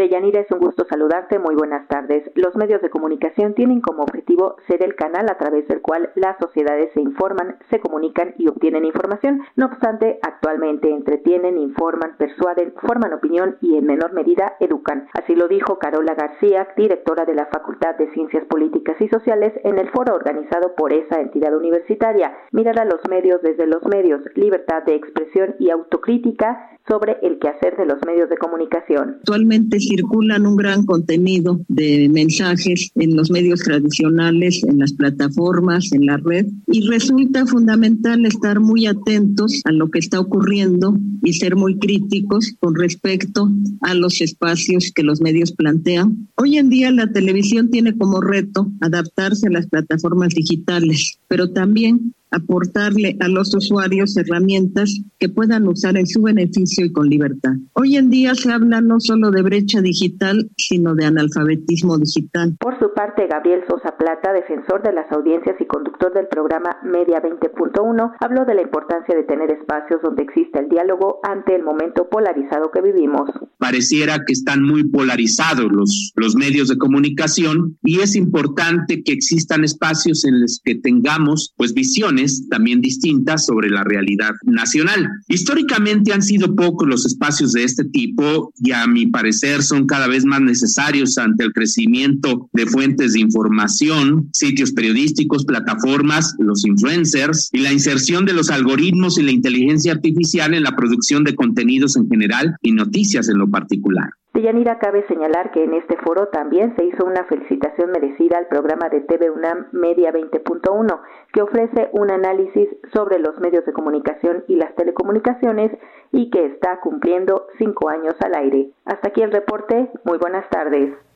Deyanira, 0.00 0.40
es 0.40 0.50
un 0.50 0.60
gusto 0.60 0.86
saludarte. 0.88 1.38
Muy 1.38 1.54
buenas 1.54 1.86
tardes. 1.86 2.22
Los 2.34 2.56
medios 2.56 2.80
de 2.80 2.88
comunicación 2.88 3.52
tienen 3.52 3.82
como 3.82 4.02
objetivo 4.02 4.56
ser 4.66 4.82
el 4.82 4.94
canal 4.94 5.28
a 5.28 5.36
través 5.36 5.68
del 5.68 5.82
cual 5.82 6.10
las 6.14 6.38
sociedades 6.38 6.90
se 6.94 7.02
informan, 7.02 7.58
se 7.68 7.80
comunican 7.80 8.32
y 8.38 8.48
obtienen 8.48 8.86
información. 8.86 9.42
No 9.56 9.66
obstante, 9.66 10.18
actualmente 10.22 10.88
entretienen, 10.88 11.58
informan, 11.58 12.16
persuaden, 12.16 12.72
forman 12.80 13.12
opinión 13.12 13.58
y 13.60 13.76
en 13.76 13.84
menor 13.84 14.14
medida 14.14 14.56
educan. 14.58 15.06
Así 15.12 15.34
lo 15.34 15.48
dijo 15.48 15.78
Carola 15.78 16.14
García, 16.14 16.66
directora 16.78 17.26
de 17.26 17.34
la 17.34 17.44
Facultad 17.52 17.96
de 17.96 18.10
Ciencias 18.14 18.46
Políticas 18.46 18.98
y 19.02 19.08
Sociales, 19.08 19.52
en 19.64 19.78
el 19.78 19.90
foro 19.90 20.14
organizado 20.14 20.74
por 20.76 20.94
esa 20.94 21.20
entidad 21.20 21.54
universitaria. 21.54 22.34
Mirar 22.52 22.80
a 22.80 22.86
los 22.86 23.06
medios 23.10 23.42
desde 23.42 23.66
los 23.66 23.84
medios, 23.84 24.22
libertad 24.34 24.82
de 24.84 24.94
expresión 24.94 25.56
y 25.58 25.68
autocrítica 25.68 26.70
sobre 26.90 27.16
el 27.22 27.38
quehacer 27.38 27.76
de 27.76 27.86
los 27.86 27.98
medios 28.04 28.28
de 28.28 28.36
comunicación. 28.36 29.18
Actualmente 29.20 29.78
circulan 29.78 30.44
un 30.44 30.56
gran 30.56 30.84
contenido 30.84 31.60
de 31.68 32.08
mensajes 32.08 32.90
en 32.96 33.16
los 33.16 33.30
medios 33.30 33.60
tradicionales, 33.60 34.64
en 34.64 34.78
las 34.78 34.92
plataformas, 34.92 35.92
en 35.92 36.06
la 36.06 36.16
red, 36.16 36.46
y 36.66 36.88
resulta 36.88 37.46
fundamental 37.46 38.26
estar 38.26 38.58
muy 38.58 38.86
atentos 38.86 39.62
a 39.66 39.72
lo 39.72 39.88
que 39.88 40.00
está 40.00 40.18
ocurriendo 40.18 40.94
y 41.22 41.34
ser 41.34 41.54
muy 41.54 41.78
críticos 41.78 42.54
con 42.58 42.74
respecto 42.74 43.48
a 43.82 43.94
los 43.94 44.20
espacios 44.20 44.90
que 44.92 45.04
los 45.04 45.20
medios 45.20 45.52
plantean. 45.52 46.28
Hoy 46.34 46.58
en 46.58 46.70
día 46.70 46.90
la 46.90 47.12
televisión 47.12 47.70
tiene 47.70 47.96
como 47.96 48.20
reto 48.20 48.66
adaptarse 48.80 49.46
a 49.46 49.50
las 49.50 49.68
plataformas 49.68 50.30
digitales, 50.34 51.20
pero 51.28 51.52
también 51.52 52.14
aportarle 52.30 53.16
a 53.20 53.28
los 53.28 53.54
usuarios 53.54 54.16
herramientas 54.16 55.00
que 55.18 55.28
puedan 55.28 55.66
usar 55.66 55.96
en 55.96 56.06
su 56.06 56.22
beneficio 56.22 56.84
y 56.84 56.92
con 56.92 57.08
libertad. 57.08 57.52
Hoy 57.72 57.96
en 57.96 58.10
día 58.10 58.34
se 58.34 58.52
habla 58.52 58.80
no 58.80 59.00
solo 59.00 59.30
de 59.30 59.42
brecha 59.42 59.80
digital, 59.80 60.50
sino 60.56 60.94
de 60.94 61.06
analfabetismo 61.06 61.98
digital. 61.98 62.56
Por 62.60 62.78
su 62.78 62.92
parte, 62.94 63.26
Gabriel 63.26 63.62
Sosa 63.68 63.96
Plata, 63.96 64.32
defensor 64.32 64.82
de 64.82 64.92
las 64.92 65.10
audiencias 65.12 65.56
y 65.60 65.66
conductor 65.66 66.12
del 66.14 66.28
programa 66.28 66.76
Media 66.84 67.20
20.1, 67.22 68.12
habló 68.20 68.44
de 68.44 68.54
la 68.54 68.62
importancia 68.62 69.16
de 69.16 69.24
tener 69.24 69.50
espacios 69.50 70.00
donde 70.02 70.22
exista 70.22 70.60
el 70.60 70.68
diálogo 70.68 71.20
ante 71.22 71.54
el 71.54 71.62
momento 71.62 72.08
polarizado 72.08 72.70
que 72.70 72.80
vivimos. 72.80 73.28
Pareciera 73.58 74.18
que 74.26 74.32
están 74.32 74.62
muy 74.62 74.88
polarizados 74.88 75.70
los, 75.70 76.12
los 76.16 76.36
medios 76.36 76.68
de 76.68 76.78
comunicación 76.78 77.78
y 77.82 78.00
es 78.00 78.16
importante 78.16 79.02
que 79.02 79.12
existan 79.12 79.64
espacios 79.64 80.24
en 80.24 80.40
los 80.40 80.60
que 80.64 80.76
tengamos 80.76 81.52
pues 81.56 81.74
visiones 81.74 82.19
también 82.48 82.80
distintas 82.80 83.46
sobre 83.46 83.70
la 83.70 83.84
realidad 83.84 84.32
nacional. 84.44 85.08
Históricamente 85.28 86.12
han 86.12 86.22
sido 86.22 86.54
pocos 86.54 86.88
los 86.88 87.06
espacios 87.06 87.52
de 87.52 87.64
este 87.64 87.84
tipo 87.84 88.52
y 88.58 88.72
a 88.72 88.86
mi 88.86 89.06
parecer 89.06 89.62
son 89.62 89.86
cada 89.86 90.06
vez 90.06 90.24
más 90.24 90.40
necesarios 90.40 91.18
ante 91.18 91.44
el 91.44 91.52
crecimiento 91.52 92.48
de 92.52 92.66
fuentes 92.66 93.12
de 93.12 93.20
información, 93.20 94.28
sitios 94.32 94.72
periodísticos, 94.72 95.44
plataformas, 95.44 96.34
los 96.38 96.64
influencers 96.64 97.48
y 97.52 97.58
la 97.58 97.72
inserción 97.72 98.24
de 98.24 98.32
los 98.32 98.50
algoritmos 98.50 99.18
y 99.18 99.22
la 99.22 99.32
inteligencia 99.32 99.92
artificial 99.92 100.54
en 100.54 100.62
la 100.62 100.76
producción 100.76 101.24
de 101.24 101.34
contenidos 101.34 101.96
en 101.96 102.08
general 102.08 102.56
y 102.62 102.72
noticias 102.72 103.28
en 103.28 103.38
lo 103.38 103.50
particular. 103.50 104.10
De 104.32 104.42
Yanira 104.42 104.78
cabe 104.78 105.04
señalar 105.08 105.50
que 105.50 105.64
en 105.64 105.74
este 105.74 105.96
foro 105.96 106.28
también 106.28 106.76
se 106.76 106.84
hizo 106.84 107.04
una 107.04 107.24
felicitación 107.24 107.90
merecida 107.90 108.38
al 108.38 108.46
programa 108.46 108.88
de 108.88 109.00
TV 109.00 109.28
UNAM 109.28 109.66
Media 109.72 110.12
20.1, 110.12 111.00
que 111.32 111.42
ofrece 111.42 111.88
un 111.92 112.12
análisis 112.12 112.68
sobre 112.92 113.18
los 113.18 113.38
medios 113.40 113.66
de 113.66 113.72
comunicación 113.72 114.44
y 114.46 114.54
las 114.54 114.72
telecomunicaciones 114.76 115.72
y 116.12 116.30
que 116.30 116.46
está 116.46 116.78
cumpliendo 116.78 117.48
cinco 117.58 117.88
años 117.88 118.14
al 118.24 118.36
aire. 118.36 118.70
Hasta 118.84 119.08
aquí 119.08 119.20
el 119.20 119.32
reporte. 119.32 119.90
Muy 120.04 120.18
buenas 120.18 120.48
tardes. 120.48 121.09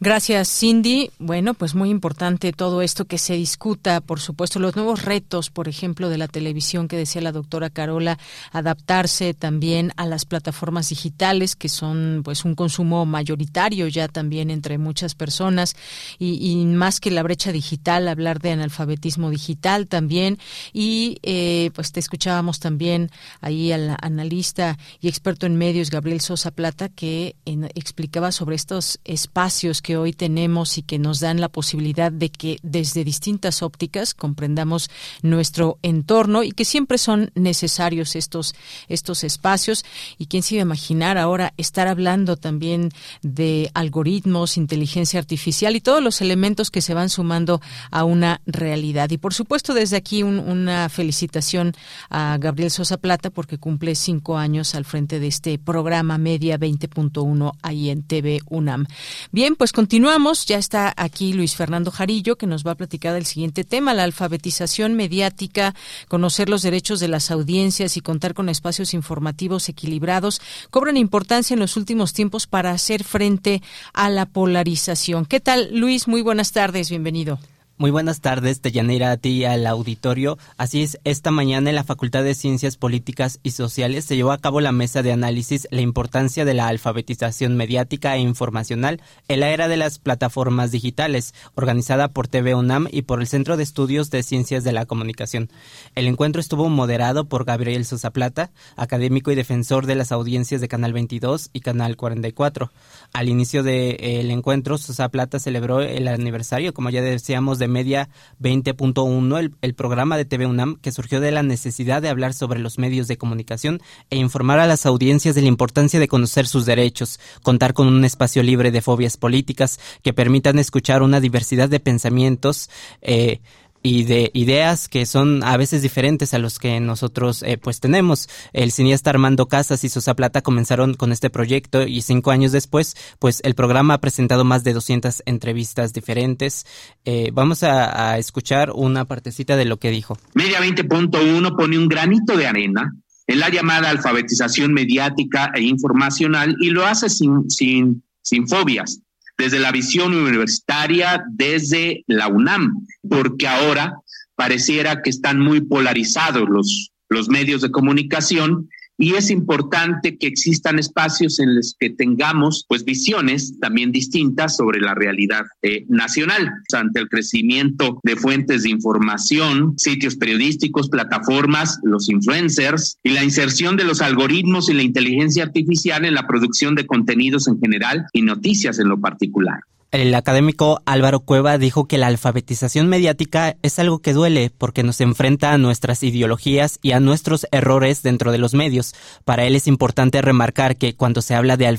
Gracias, 0.00 0.48
Cindy. 0.48 1.10
Bueno, 1.18 1.54
pues 1.54 1.74
muy 1.74 1.88
importante 1.88 2.52
todo 2.52 2.82
esto 2.82 3.04
que 3.04 3.16
se 3.16 3.34
discuta, 3.34 4.00
por 4.00 4.18
supuesto, 4.18 4.58
los 4.58 4.74
nuevos 4.74 5.04
retos, 5.04 5.50
por 5.50 5.68
ejemplo, 5.68 6.08
de 6.08 6.18
la 6.18 6.26
televisión 6.26 6.88
que 6.88 6.96
decía 6.96 7.22
la 7.22 7.30
doctora 7.30 7.70
Carola, 7.70 8.18
adaptarse 8.50 9.34
también 9.34 9.92
a 9.96 10.06
las 10.06 10.24
plataformas 10.24 10.88
digitales, 10.88 11.54
que 11.54 11.68
son 11.68 12.22
pues 12.24 12.44
un 12.44 12.56
consumo 12.56 13.06
mayoritario 13.06 13.86
ya 13.86 14.08
también 14.08 14.50
entre 14.50 14.78
muchas 14.78 15.14
personas, 15.14 15.76
y, 16.18 16.64
más 16.64 16.98
que 16.98 17.10
la 17.10 17.22
brecha 17.22 17.52
digital, 17.52 18.08
hablar 18.08 18.40
de 18.40 18.50
analfabetismo 18.50 19.30
digital 19.30 19.86
también. 19.86 20.38
Y 20.72 21.18
eh, 21.22 21.70
pues 21.74 21.92
te 21.92 22.00
escuchábamos 22.00 22.58
también 22.58 23.10
ahí 23.40 23.70
al 23.70 23.96
analista 24.00 24.76
y 25.00 25.08
experto 25.08 25.46
en 25.46 25.56
medios, 25.56 25.90
Gabriel 25.90 26.20
Sosa 26.20 26.50
Plata, 26.50 26.88
que 26.88 27.36
explicaba 27.74 28.32
sobre 28.32 28.56
estos 28.56 28.98
espacios 29.04 29.82
que 29.84 29.98
hoy 29.98 30.14
tenemos 30.14 30.78
y 30.78 30.82
que 30.82 30.98
nos 30.98 31.20
dan 31.20 31.40
la 31.42 31.50
posibilidad 31.50 32.10
de 32.10 32.30
que 32.30 32.58
desde 32.62 33.04
distintas 33.04 33.62
ópticas 33.62 34.14
comprendamos 34.14 34.88
nuestro 35.22 35.78
entorno 35.82 36.42
y 36.42 36.52
que 36.52 36.64
siempre 36.64 36.96
son 36.96 37.30
necesarios 37.34 38.16
estos, 38.16 38.54
estos 38.88 39.24
espacios. 39.24 39.84
Y 40.16 40.26
quién 40.26 40.42
se 40.42 40.54
iba 40.54 40.62
a 40.62 40.66
imaginar 40.66 41.18
ahora 41.18 41.52
estar 41.58 41.86
hablando 41.86 42.36
también 42.36 42.90
de 43.22 43.70
algoritmos, 43.74 44.56
inteligencia 44.56 45.20
artificial 45.20 45.76
y 45.76 45.82
todos 45.82 46.02
los 46.02 46.22
elementos 46.22 46.70
que 46.70 46.80
se 46.80 46.94
van 46.94 47.10
sumando 47.10 47.60
a 47.90 48.04
una 48.04 48.40
realidad. 48.46 49.10
Y 49.10 49.18
por 49.18 49.34
supuesto, 49.34 49.74
desde 49.74 49.98
aquí 49.98 50.22
una 50.22 50.88
felicitación 50.88 51.74
a 52.08 52.38
Gabriel 52.40 52.70
Sosa 52.70 52.96
Plata 52.96 53.28
porque 53.28 53.58
cumple 53.58 53.94
cinco 53.94 54.38
años 54.38 54.74
al 54.74 54.86
frente 54.86 55.20
de 55.20 55.26
este 55.26 55.58
programa 55.58 56.16
Media 56.16 56.58
20.1 56.58 57.52
ahí 57.60 57.90
en 57.90 58.02
TV 58.02 58.40
UNAM. 58.48 58.86
Bien, 59.30 59.56
pues 59.56 59.73
continuamos. 59.74 60.46
Ya 60.46 60.56
está 60.56 60.94
aquí 60.96 61.34
Luis 61.34 61.56
Fernando 61.56 61.90
Jarillo, 61.90 62.36
que 62.36 62.46
nos 62.46 62.64
va 62.64 62.70
a 62.70 62.76
platicar 62.76 63.12
del 63.12 63.26
siguiente 63.26 63.64
tema, 63.64 63.92
la 63.92 64.04
alfabetización 64.04 64.94
mediática, 64.94 65.74
conocer 66.08 66.48
los 66.48 66.62
derechos 66.62 67.00
de 67.00 67.08
las 67.08 67.30
audiencias 67.30 67.98
y 67.98 68.00
contar 68.00 68.32
con 68.32 68.48
espacios 68.48 68.94
informativos 68.94 69.68
equilibrados, 69.68 70.40
cobran 70.70 70.96
importancia 70.96 71.54
en 71.54 71.60
los 71.60 71.76
últimos 71.76 72.14
tiempos 72.14 72.46
para 72.46 72.70
hacer 72.70 73.04
frente 73.04 73.62
a 73.92 74.08
la 74.08 74.26
polarización. 74.26 75.26
¿Qué 75.26 75.40
tal, 75.40 75.68
Luis? 75.72 76.08
Muy 76.08 76.22
buenas 76.22 76.52
tardes, 76.52 76.88
bienvenido. 76.88 77.38
Muy 77.76 77.90
buenas 77.90 78.20
tardes, 78.20 78.62
Deyanira, 78.62 79.10
a 79.10 79.16
ti 79.16 79.30
y 79.30 79.44
al 79.44 79.66
auditorio. 79.66 80.38
Así 80.56 80.84
es, 80.84 81.00
esta 81.02 81.32
mañana 81.32 81.70
en 81.70 81.74
la 81.74 81.82
Facultad 81.82 82.22
de 82.22 82.36
Ciencias 82.36 82.76
Políticas 82.76 83.40
y 83.42 83.50
Sociales 83.50 84.04
se 84.04 84.14
llevó 84.14 84.30
a 84.30 84.38
cabo 84.38 84.60
la 84.60 84.70
mesa 84.70 85.02
de 85.02 85.10
análisis 85.10 85.66
La 85.72 85.80
importancia 85.80 86.44
de 86.44 86.54
la 86.54 86.68
alfabetización 86.68 87.56
mediática 87.56 88.14
e 88.14 88.20
informacional 88.20 89.02
en 89.26 89.40
la 89.40 89.50
era 89.50 89.66
de 89.66 89.76
las 89.76 89.98
plataformas 89.98 90.70
digitales, 90.70 91.34
organizada 91.56 92.06
por 92.06 92.28
TV 92.28 92.54
UNAM 92.54 92.86
y 92.92 93.02
por 93.02 93.20
el 93.20 93.26
Centro 93.26 93.56
de 93.56 93.64
Estudios 93.64 94.08
de 94.08 94.22
Ciencias 94.22 94.62
de 94.62 94.70
la 94.70 94.86
Comunicación. 94.86 95.50
El 95.96 96.06
encuentro 96.06 96.40
estuvo 96.40 96.68
moderado 96.68 97.24
por 97.24 97.44
Gabriel 97.44 97.84
Sosa 97.86 98.12
Plata, 98.12 98.52
académico 98.76 99.32
y 99.32 99.34
defensor 99.34 99.86
de 99.86 99.96
las 99.96 100.12
audiencias 100.12 100.60
de 100.60 100.68
Canal 100.68 100.92
22 100.92 101.50
y 101.52 101.58
Canal 101.58 101.96
44. 101.96 102.70
Al 103.12 103.28
inicio 103.28 103.64
del 103.64 103.96
de, 103.96 104.30
encuentro, 104.30 104.78
Sosa 104.78 105.08
Plata 105.08 105.40
celebró 105.40 105.80
el 105.80 106.06
aniversario, 106.06 106.72
como 106.72 106.90
ya 106.90 107.02
decíamos, 107.02 107.58
de 107.58 107.63
Media 107.68 108.08
20.1, 108.40 109.38
el, 109.38 109.54
el 109.60 109.74
programa 109.74 110.16
de 110.16 110.24
TV 110.24 110.46
UNAM 110.46 110.76
que 110.76 110.92
surgió 110.92 111.20
de 111.20 111.30
la 111.30 111.42
necesidad 111.42 112.02
de 112.02 112.08
hablar 112.08 112.34
sobre 112.34 112.60
los 112.60 112.78
medios 112.78 113.08
de 113.08 113.16
comunicación 113.16 113.80
e 114.10 114.16
informar 114.16 114.58
a 114.58 114.66
las 114.66 114.86
audiencias 114.86 115.34
de 115.34 115.42
la 115.42 115.48
importancia 115.48 116.00
de 116.00 116.08
conocer 116.08 116.46
sus 116.46 116.66
derechos, 116.66 117.20
contar 117.42 117.74
con 117.74 117.88
un 117.88 118.04
espacio 118.04 118.42
libre 118.42 118.70
de 118.70 118.82
fobias 118.82 119.16
políticas 119.16 119.80
que 120.02 120.12
permitan 120.12 120.58
escuchar 120.58 121.02
una 121.02 121.20
diversidad 121.20 121.68
de 121.68 121.80
pensamientos, 121.80 122.70
eh, 123.02 123.40
y 123.86 124.04
de 124.04 124.30
ideas 124.32 124.88
que 124.88 125.04
son 125.04 125.44
a 125.44 125.58
veces 125.58 125.82
diferentes 125.82 126.32
a 126.32 126.38
los 126.38 126.58
que 126.58 126.80
nosotros 126.80 127.42
eh, 127.42 127.58
pues 127.58 127.80
tenemos. 127.80 128.30
El 128.54 128.72
cineasta 128.72 129.10
Armando 129.10 129.46
Casas 129.46 129.84
y 129.84 129.90
Sosa 129.90 130.14
Plata 130.14 130.40
comenzaron 130.40 130.94
con 130.94 131.12
este 131.12 131.28
proyecto 131.28 131.86
y 131.86 132.00
cinco 132.00 132.30
años 132.30 132.50
después 132.50 132.96
pues 133.18 133.42
el 133.44 133.54
programa 133.54 133.94
ha 133.94 134.00
presentado 134.00 134.42
más 134.42 134.64
de 134.64 134.72
200 134.72 135.22
entrevistas 135.26 135.92
diferentes. 135.92 136.64
Eh, 137.04 137.30
vamos 137.34 137.62
a, 137.62 138.16
escuchar 138.18 138.70
una 138.74 139.04
partecita 139.04 139.54
de 139.56 139.66
lo 139.66 139.76
que 139.78 139.90
dijo. 139.90 140.16
Media 140.32 140.60
20.1 140.60 141.54
pone 141.54 141.76
un 141.76 141.86
granito 141.86 142.38
de 142.38 142.46
arena 142.46 142.90
en 143.26 143.38
la 143.38 143.50
llamada 143.50 143.90
alfabetización 143.90 144.72
mediática 144.72 145.50
e 145.54 145.62
informacional 145.62 146.56
y 146.58 146.70
lo 146.70 146.86
hace 146.86 147.10
sin, 147.10 147.50
sin, 147.50 148.02
sin 148.22 148.48
fobias, 148.48 149.00
desde 149.36 149.58
la 149.58 149.72
visión 149.72 150.14
universitaria, 150.14 151.24
desde 151.30 152.04
la 152.06 152.28
UNAM, 152.28 152.86
porque 153.08 153.48
ahora 153.48 153.94
pareciera 154.36 155.02
que 155.02 155.10
están 155.10 155.40
muy 155.40 155.60
polarizados 155.60 156.48
los, 156.48 156.90
los 157.08 157.28
medios 157.28 157.62
de 157.62 157.70
comunicación 157.70 158.68
y 158.96 159.14
es 159.14 159.30
importante 159.30 160.16
que 160.18 160.26
existan 160.26 160.78
espacios 160.78 161.40
en 161.40 161.56
los 161.56 161.74
que 161.78 161.90
tengamos 161.90 162.64
pues 162.68 162.84
visiones 162.84 163.58
también 163.60 163.92
distintas 163.92 164.56
sobre 164.56 164.80
la 164.80 164.94
realidad 164.94 165.44
eh, 165.62 165.84
nacional 165.88 166.50
ante 166.72 167.00
el 167.00 167.08
crecimiento 167.08 168.00
de 168.02 168.16
fuentes 168.16 168.62
de 168.62 168.70
información, 168.70 169.74
sitios 169.76 170.16
periodísticos, 170.16 170.88
plataformas, 170.88 171.78
los 171.82 172.08
influencers 172.08 172.98
y 173.02 173.10
la 173.10 173.24
inserción 173.24 173.76
de 173.76 173.84
los 173.84 174.00
algoritmos 174.00 174.68
y 174.68 174.74
la 174.74 174.82
inteligencia 174.82 175.44
artificial 175.44 176.04
en 176.04 176.14
la 176.14 176.26
producción 176.26 176.74
de 176.74 176.86
contenidos 176.86 177.48
en 177.48 177.58
general 177.58 178.06
y 178.12 178.22
noticias 178.22 178.78
en 178.78 178.88
lo 178.88 179.00
particular. 179.00 179.60
El 179.94 180.12
académico 180.16 180.82
Álvaro 180.86 181.20
Cueva 181.20 181.56
dijo 181.56 181.86
que 181.86 181.98
la 181.98 182.08
alfabetización 182.08 182.88
mediática 182.88 183.56
es 183.62 183.78
algo 183.78 184.00
que 184.00 184.12
duele 184.12 184.50
porque 184.50 184.82
nos 184.82 185.00
enfrenta 185.00 185.52
a 185.52 185.58
nuestras 185.58 186.02
ideologías 186.02 186.80
y 186.82 186.90
a 186.90 186.98
nuestros 186.98 187.46
errores 187.52 188.02
dentro 188.02 188.32
de 188.32 188.38
los 188.38 188.54
medios. 188.54 188.96
Para 189.24 189.44
él 189.44 189.54
es 189.54 189.68
importante 189.68 190.20
remarcar 190.20 190.78
que 190.78 190.96
cuando 190.96 191.22
se 191.22 191.36
habla 191.36 191.56
de, 191.56 191.72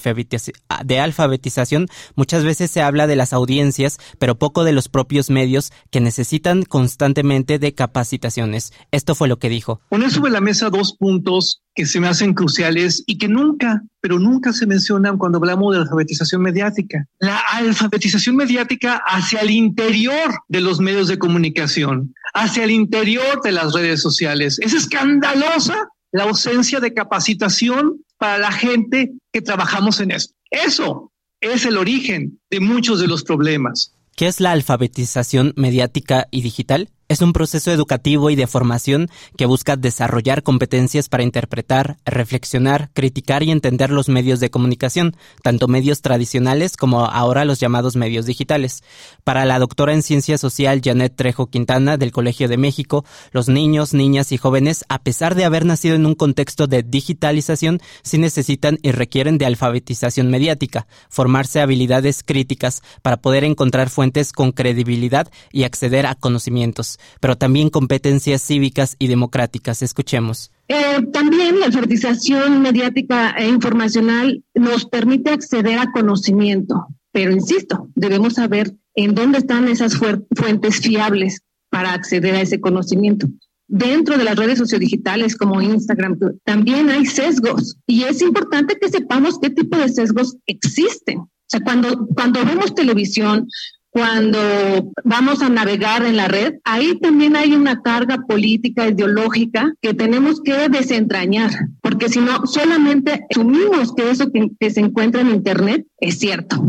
de 0.85 0.99
alfabetización 1.01 1.87
muchas 2.15 2.45
veces 2.45 2.71
se 2.71 2.81
habla 2.81 3.05
de 3.05 3.17
las 3.17 3.33
audiencias, 3.33 3.97
pero 4.17 4.39
poco 4.39 4.63
de 4.63 4.71
los 4.71 4.87
propios 4.87 5.29
medios 5.29 5.73
que 5.91 5.99
necesitan 5.99 6.63
constantemente 6.63 7.59
de 7.59 7.73
capacitaciones. 7.73 8.71
Esto 8.91 9.13
fue 9.15 9.27
lo 9.27 9.39
que 9.39 9.49
dijo. 9.49 9.81
Poner 9.89 10.09
sobre 10.09 10.31
la 10.31 10.39
mesa 10.39 10.69
dos 10.69 10.95
puntos 10.97 11.64
que 11.75 11.85
se 11.85 11.99
me 11.99 12.07
hacen 12.07 12.33
cruciales 12.33 13.03
y 13.05 13.17
que 13.17 13.27
nunca, 13.27 13.83
pero 13.99 14.17
nunca 14.17 14.53
se 14.53 14.65
mencionan 14.65 15.17
cuando 15.17 15.37
hablamos 15.37 15.73
de 15.73 15.81
alfabetización 15.81 16.41
mediática. 16.41 17.05
La 17.19 17.37
alfabetización 17.37 18.37
mediática 18.37 19.03
hacia 19.05 19.41
el 19.41 19.51
interior 19.51 20.39
de 20.47 20.61
los 20.61 20.79
medios 20.79 21.09
de 21.09 21.19
comunicación, 21.19 22.15
hacia 22.33 22.63
el 22.63 22.71
interior 22.71 23.41
de 23.43 23.51
las 23.51 23.73
redes 23.73 24.01
sociales. 24.01 24.57
Es 24.59 24.73
escandalosa 24.73 25.89
la 26.13 26.23
ausencia 26.23 26.79
de 26.79 26.93
capacitación 26.93 28.01
para 28.17 28.37
la 28.37 28.53
gente 28.53 29.11
que 29.33 29.41
trabajamos 29.41 29.99
en 29.99 30.11
esto. 30.11 30.33
Eso 30.49 31.11
es 31.41 31.65
el 31.65 31.77
origen 31.77 32.39
de 32.49 32.61
muchos 32.61 33.01
de 33.01 33.07
los 33.07 33.23
problemas. 33.23 33.93
¿Qué 34.15 34.27
es 34.27 34.39
la 34.39 34.53
alfabetización 34.53 35.53
mediática 35.57 36.27
y 36.31 36.41
digital? 36.41 36.89
Es 37.07 37.21
un 37.21 37.33
proceso 37.33 37.71
educativo 37.71 38.31
y 38.31 38.35
de 38.35 38.47
formación 38.47 39.09
que 39.37 39.45
busca 39.45 39.75
desarrollar 39.75 40.41
competencias 40.41 41.07
para 41.07 41.21
interpretar, 41.21 41.97
reflexionar, 42.03 42.89
criticar 42.93 43.43
y 43.43 43.51
entender 43.51 43.91
los 43.91 44.09
medios 44.09 44.39
de 44.39 44.49
comunicación, 44.49 45.15
tanto 45.43 45.67
medios 45.67 46.01
tradicionales 46.01 46.77
como 46.77 47.05
ahora 47.05 47.45
los 47.45 47.59
llamados 47.59 47.95
medios 47.95 48.25
digitales. 48.25 48.81
Para 49.23 49.45
la 49.45 49.59
doctora 49.59 49.93
en 49.93 50.01
ciencia 50.01 50.39
social 50.39 50.81
Janet 50.83 51.15
Trejo 51.15 51.45
Quintana 51.45 51.97
del 51.97 52.11
Colegio 52.11 52.47
de 52.47 52.57
México, 52.57 53.05
los 53.31 53.49
niños, 53.49 53.93
niñas 53.93 54.31
y 54.31 54.37
jóvenes, 54.37 54.83
a 54.89 55.03
pesar 55.03 55.35
de 55.35 55.45
haber 55.45 55.63
nacido 55.63 55.93
en 55.93 56.07
un 56.07 56.15
contexto 56.15 56.65
de 56.65 56.81
digitalización, 56.81 57.81
sí 58.01 58.17
necesitan 58.17 58.79
y 58.81 58.91
requieren 58.93 59.37
de 59.37 59.45
alfabetización 59.45 60.31
mediática, 60.31 60.87
formarse 61.09 61.61
habilidades 61.61 62.23
críticas 62.23 62.81
para 63.03 63.17
poder 63.17 63.43
encontrar 63.43 63.91
fuentes 63.91 64.31
con 64.31 64.51
credibilidad 64.53 65.31
y 65.51 65.65
acceder 65.65 66.07
a 66.07 66.15
conocimientos 66.15 66.94
pero 67.19 67.37
también 67.37 67.69
competencias 67.69 68.41
cívicas 68.41 68.95
y 68.99 69.07
democráticas. 69.07 69.81
Escuchemos. 69.81 70.51
Eh, 70.67 71.01
también 71.13 71.59
la 71.59 71.67
alfabetización 71.67 72.61
mediática 72.61 73.31
e 73.31 73.47
informacional 73.47 74.43
nos 74.53 74.85
permite 74.85 75.31
acceder 75.31 75.77
a 75.77 75.91
conocimiento, 75.91 76.87
pero 77.11 77.31
insisto, 77.31 77.89
debemos 77.95 78.33
saber 78.33 78.73
en 78.95 79.13
dónde 79.13 79.39
están 79.39 79.67
esas 79.67 79.95
fuentes 79.95 80.79
fiables 80.79 81.41
para 81.69 81.93
acceder 81.93 82.35
a 82.35 82.41
ese 82.41 82.59
conocimiento. 82.59 83.27
Dentro 83.67 84.17
de 84.17 84.23
las 84.23 84.35
redes 84.35 84.59
sociodigitales 84.59 85.35
como 85.35 85.61
Instagram 85.61 86.17
también 86.43 86.89
hay 86.89 87.05
sesgos 87.05 87.77
y 87.87 88.03
es 88.03 88.21
importante 88.21 88.77
que 88.79 88.89
sepamos 88.89 89.39
qué 89.39 89.49
tipo 89.49 89.77
de 89.77 89.89
sesgos 89.89 90.37
existen. 90.45 91.19
O 91.19 91.47
sea, 91.47 91.59
cuando, 91.61 92.07
cuando 92.07 92.45
vemos 92.45 92.73
televisión, 92.73 93.47
cuando 93.95 94.91
vamos 95.05 95.41
a 95.41 95.47
navegar 95.47 96.03
en 96.03 96.17
la 96.17 96.27
red, 96.27 96.55
ahí 96.65 96.99
también 96.99 97.37
hay 97.37 97.53
una 97.53 97.81
carga 97.81 98.25
política, 98.27 98.89
ideológica 98.89 99.73
que 99.81 99.93
tenemos 99.93 100.41
que 100.41 100.67
desentrañar, 100.67 101.51
porque 101.81 102.09
si 102.09 102.19
no, 102.19 102.45
solamente 102.45 103.25
asumimos 103.31 103.93
que 103.95 104.09
eso 104.09 104.33
que, 104.33 104.49
que 104.59 104.69
se 104.69 104.81
encuentra 104.81 105.21
en 105.21 105.29
Internet 105.29 105.87
es 106.01 106.19
cierto. 106.19 106.61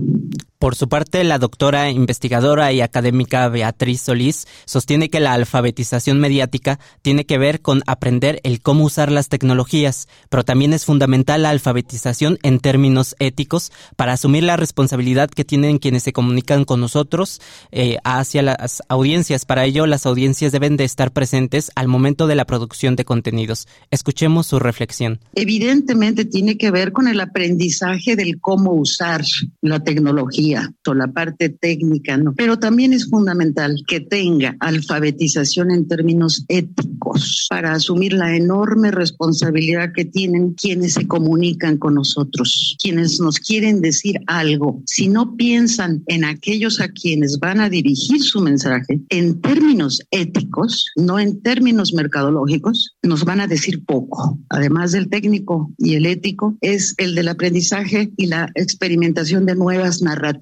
Por 0.58 0.74
su 0.74 0.88
parte, 0.88 1.22
la 1.22 1.38
doctora 1.38 1.90
investigadora 1.90 2.72
y 2.72 2.80
académica 2.80 3.46
Beatriz 3.50 4.00
Solís 4.00 4.46
sostiene 4.64 5.10
que 5.10 5.20
la 5.20 5.34
alfabetización 5.34 6.18
mediática 6.18 6.80
tiene 7.02 7.26
que 7.26 7.36
ver 7.36 7.60
con 7.60 7.82
aprender 7.86 8.40
el 8.42 8.62
cómo 8.62 8.84
usar 8.84 9.12
las 9.12 9.28
tecnologías, 9.28 10.08
pero 10.30 10.44
también 10.44 10.72
es 10.72 10.86
fundamental 10.86 11.42
la 11.42 11.50
alfabetización 11.50 12.38
en 12.42 12.60
términos 12.60 13.16
éticos 13.18 13.70
para 13.96 14.14
asumir 14.14 14.44
la 14.44 14.56
responsabilidad 14.56 15.28
que 15.28 15.44
tienen 15.44 15.76
quienes 15.78 16.04
se 16.04 16.14
comunican 16.14 16.64
con 16.64 16.80
nosotros 16.80 17.42
eh, 17.70 17.98
hacia 18.02 18.40
las 18.40 18.82
audiencias. 18.88 19.44
Para 19.44 19.66
ello, 19.66 19.86
las 19.86 20.06
audiencias 20.06 20.52
deben 20.52 20.78
de 20.78 20.84
estar 20.84 21.12
presentes 21.12 21.70
al 21.74 21.86
momento 21.86 22.26
de 22.26 22.34
la 22.34 22.46
producción 22.46 22.96
de 22.96 23.04
contenidos. 23.04 23.68
Escuchemos 23.90 24.46
su 24.46 24.58
reflexión. 24.58 25.20
Evidentemente 25.34 26.24
tiene 26.24 26.56
que 26.56 26.70
ver 26.70 26.92
con 26.92 27.08
el 27.08 27.20
aprendizaje 27.20 28.16
del 28.16 28.40
cómo 28.40 28.72
usar 28.72 29.22
la 29.60 29.80
tecnología 29.80 30.45
o 30.86 30.94
la 30.94 31.08
parte 31.08 31.48
técnica, 31.48 32.16
¿no? 32.16 32.34
Pero 32.34 32.58
también 32.58 32.92
es 32.92 33.08
fundamental 33.08 33.74
que 33.86 34.00
tenga 34.00 34.56
alfabetización 34.60 35.70
en 35.70 35.88
términos 35.88 36.44
éticos 36.48 37.46
para 37.50 37.72
asumir 37.72 38.12
la 38.12 38.36
enorme 38.36 38.90
responsabilidad 38.90 39.92
que 39.94 40.04
tienen 40.04 40.54
quienes 40.54 40.94
se 40.94 41.06
comunican 41.06 41.78
con 41.78 41.94
nosotros, 41.94 42.76
quienes 42.80 43.20
nos 43.20 43.38
quieren 43.38 43.80
decir 43.80 44.20
algo. 44.26 44.82
Si 44.86 45.08
no 45.08 45.36
piensan 45.36 46.02
en 46.06 46.24
aquellos 46.24 46.80
a 46.80 46.88
quienes 46.88 47.38
van 47.40 47.60
a 47.60 47.68
dirigir 47.68 48.22
su 48.22 48.40
mensaje 48.40 49.00
en 49.08 49.40
términos 49.40 50.00
éticos, 50.10 50.86
no 50.96 51.18
en 51.18 51.40
términos 51.42 51.92
mercadológicos, 51.92 52.96
nos 53.02 53.24
van 53.24 53.40
a 53.40 53.46
decir 53.46 53.84
poco. 53.84 54.38
Además 54.48 54.92
del 54.92 55.08
técnico 55.08 55.72
y 55.78 55.94
el 55.94 56.06
ético, 56.06 56.56
es 56.60 56.94
el 56.98 57.14
del 57.14 57.28
aprendizaje 57.28 58.12
y 58.16 58.26
la 58.26 58.50
experimentación 58.54 59.46
de 59.46 59.54
nuevas 59.54 60.02
narrativas 60.02 60.35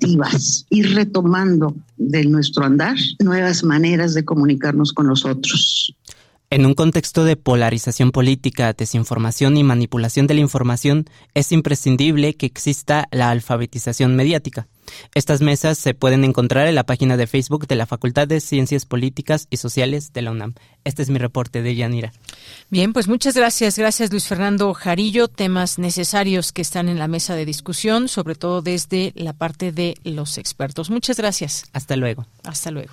ir 0.71 0.95
retomando 0.95 1.75
de 1.97 2.25
nuestro 2.25 2.65
andar 2.65 2.97
nuevas 3.21 3.65
maneras 3.65 4.15
de 4.15 4.25
comunicarnos 4.25 4.93
con 4.93 5.07
los 5.07 5.25
otros. 5.25 5.95
En 6.51 6.67
un 6.67 6.75
contexto 6.75 7.25
de 7.25 7.37
polarización 7.37 8.13
política, 8.13 8.73
desinformación 8.73 9.57
y 9.57 9.65
manipulación 9.65 10.27
de 10.27 10.35
la 10.35 10.41
información, 10.41 11.07
es 11.35 11.51
imprescindible 11.51 12.35
que 12.35 12.47
exista 12.47 13.09
la 13.11 13.31
alfabetización 13.31 14.15
mediática. 14.15 14.69
Estas 15.15 15.41
mesas 15.41 15.79
se 15.79 15.95
pueden 15.95 16.23
encontrar 16.23 16.69
en 16.69 16.75
la 16.75 16.85
página 16.85 17.17
de 17.17 17.27
Facebook 17.27 17.67
de 17.67 17.75
la 17.75 17.87
Facultad 17.87 18.29
de 18.29 18.41
Ciencias 18.41 18.87
Políticas 18.87 19.49
y 19.51 19.57
Sociales 19.57 20.13
de 20.13 20.23
la 20.23 20.31
UNAM. 20.31 20.55
Este 20.85 21.03
es 21.03 21.11
mi 21.11 21.19
reporte 21.19 21.63
de 21.63 21.75
Yanira. 21.75 22.13
Bien, 22.71 22.93
pues 22.93 23.09
muchas 23.09 23.35
gracias. 23.35 23.79
Gracias 23.79 24.11
Luis 24.11 24.27
Fernando 24.27 24.75
Jarillo. 24.75 25.29
Temas 25.29 25.79
necesarios 25.79 26.53
que 26.53 26.63
están 26.63 26.89
en 26.89 26.99
la 26.99 27.09
mesa 27.09 27.35
de 27.35 27.47
discusión, 27.47 28.09
sobre 28.09 28.35
todo 28.35 28.63
desde 28.63 29.13
la 29.17 29.33
parte 29.33 29.73
de 29.73 29.97
los 30.05 30.39
expertos. 30.39 30.91
Muchas 30.91 31.17
gracias. 31.17 31.65
Hasta 31.73 31.97
luego. 31.97 32.27
Hasta 32.45 32.71
luego. 32.71 32.93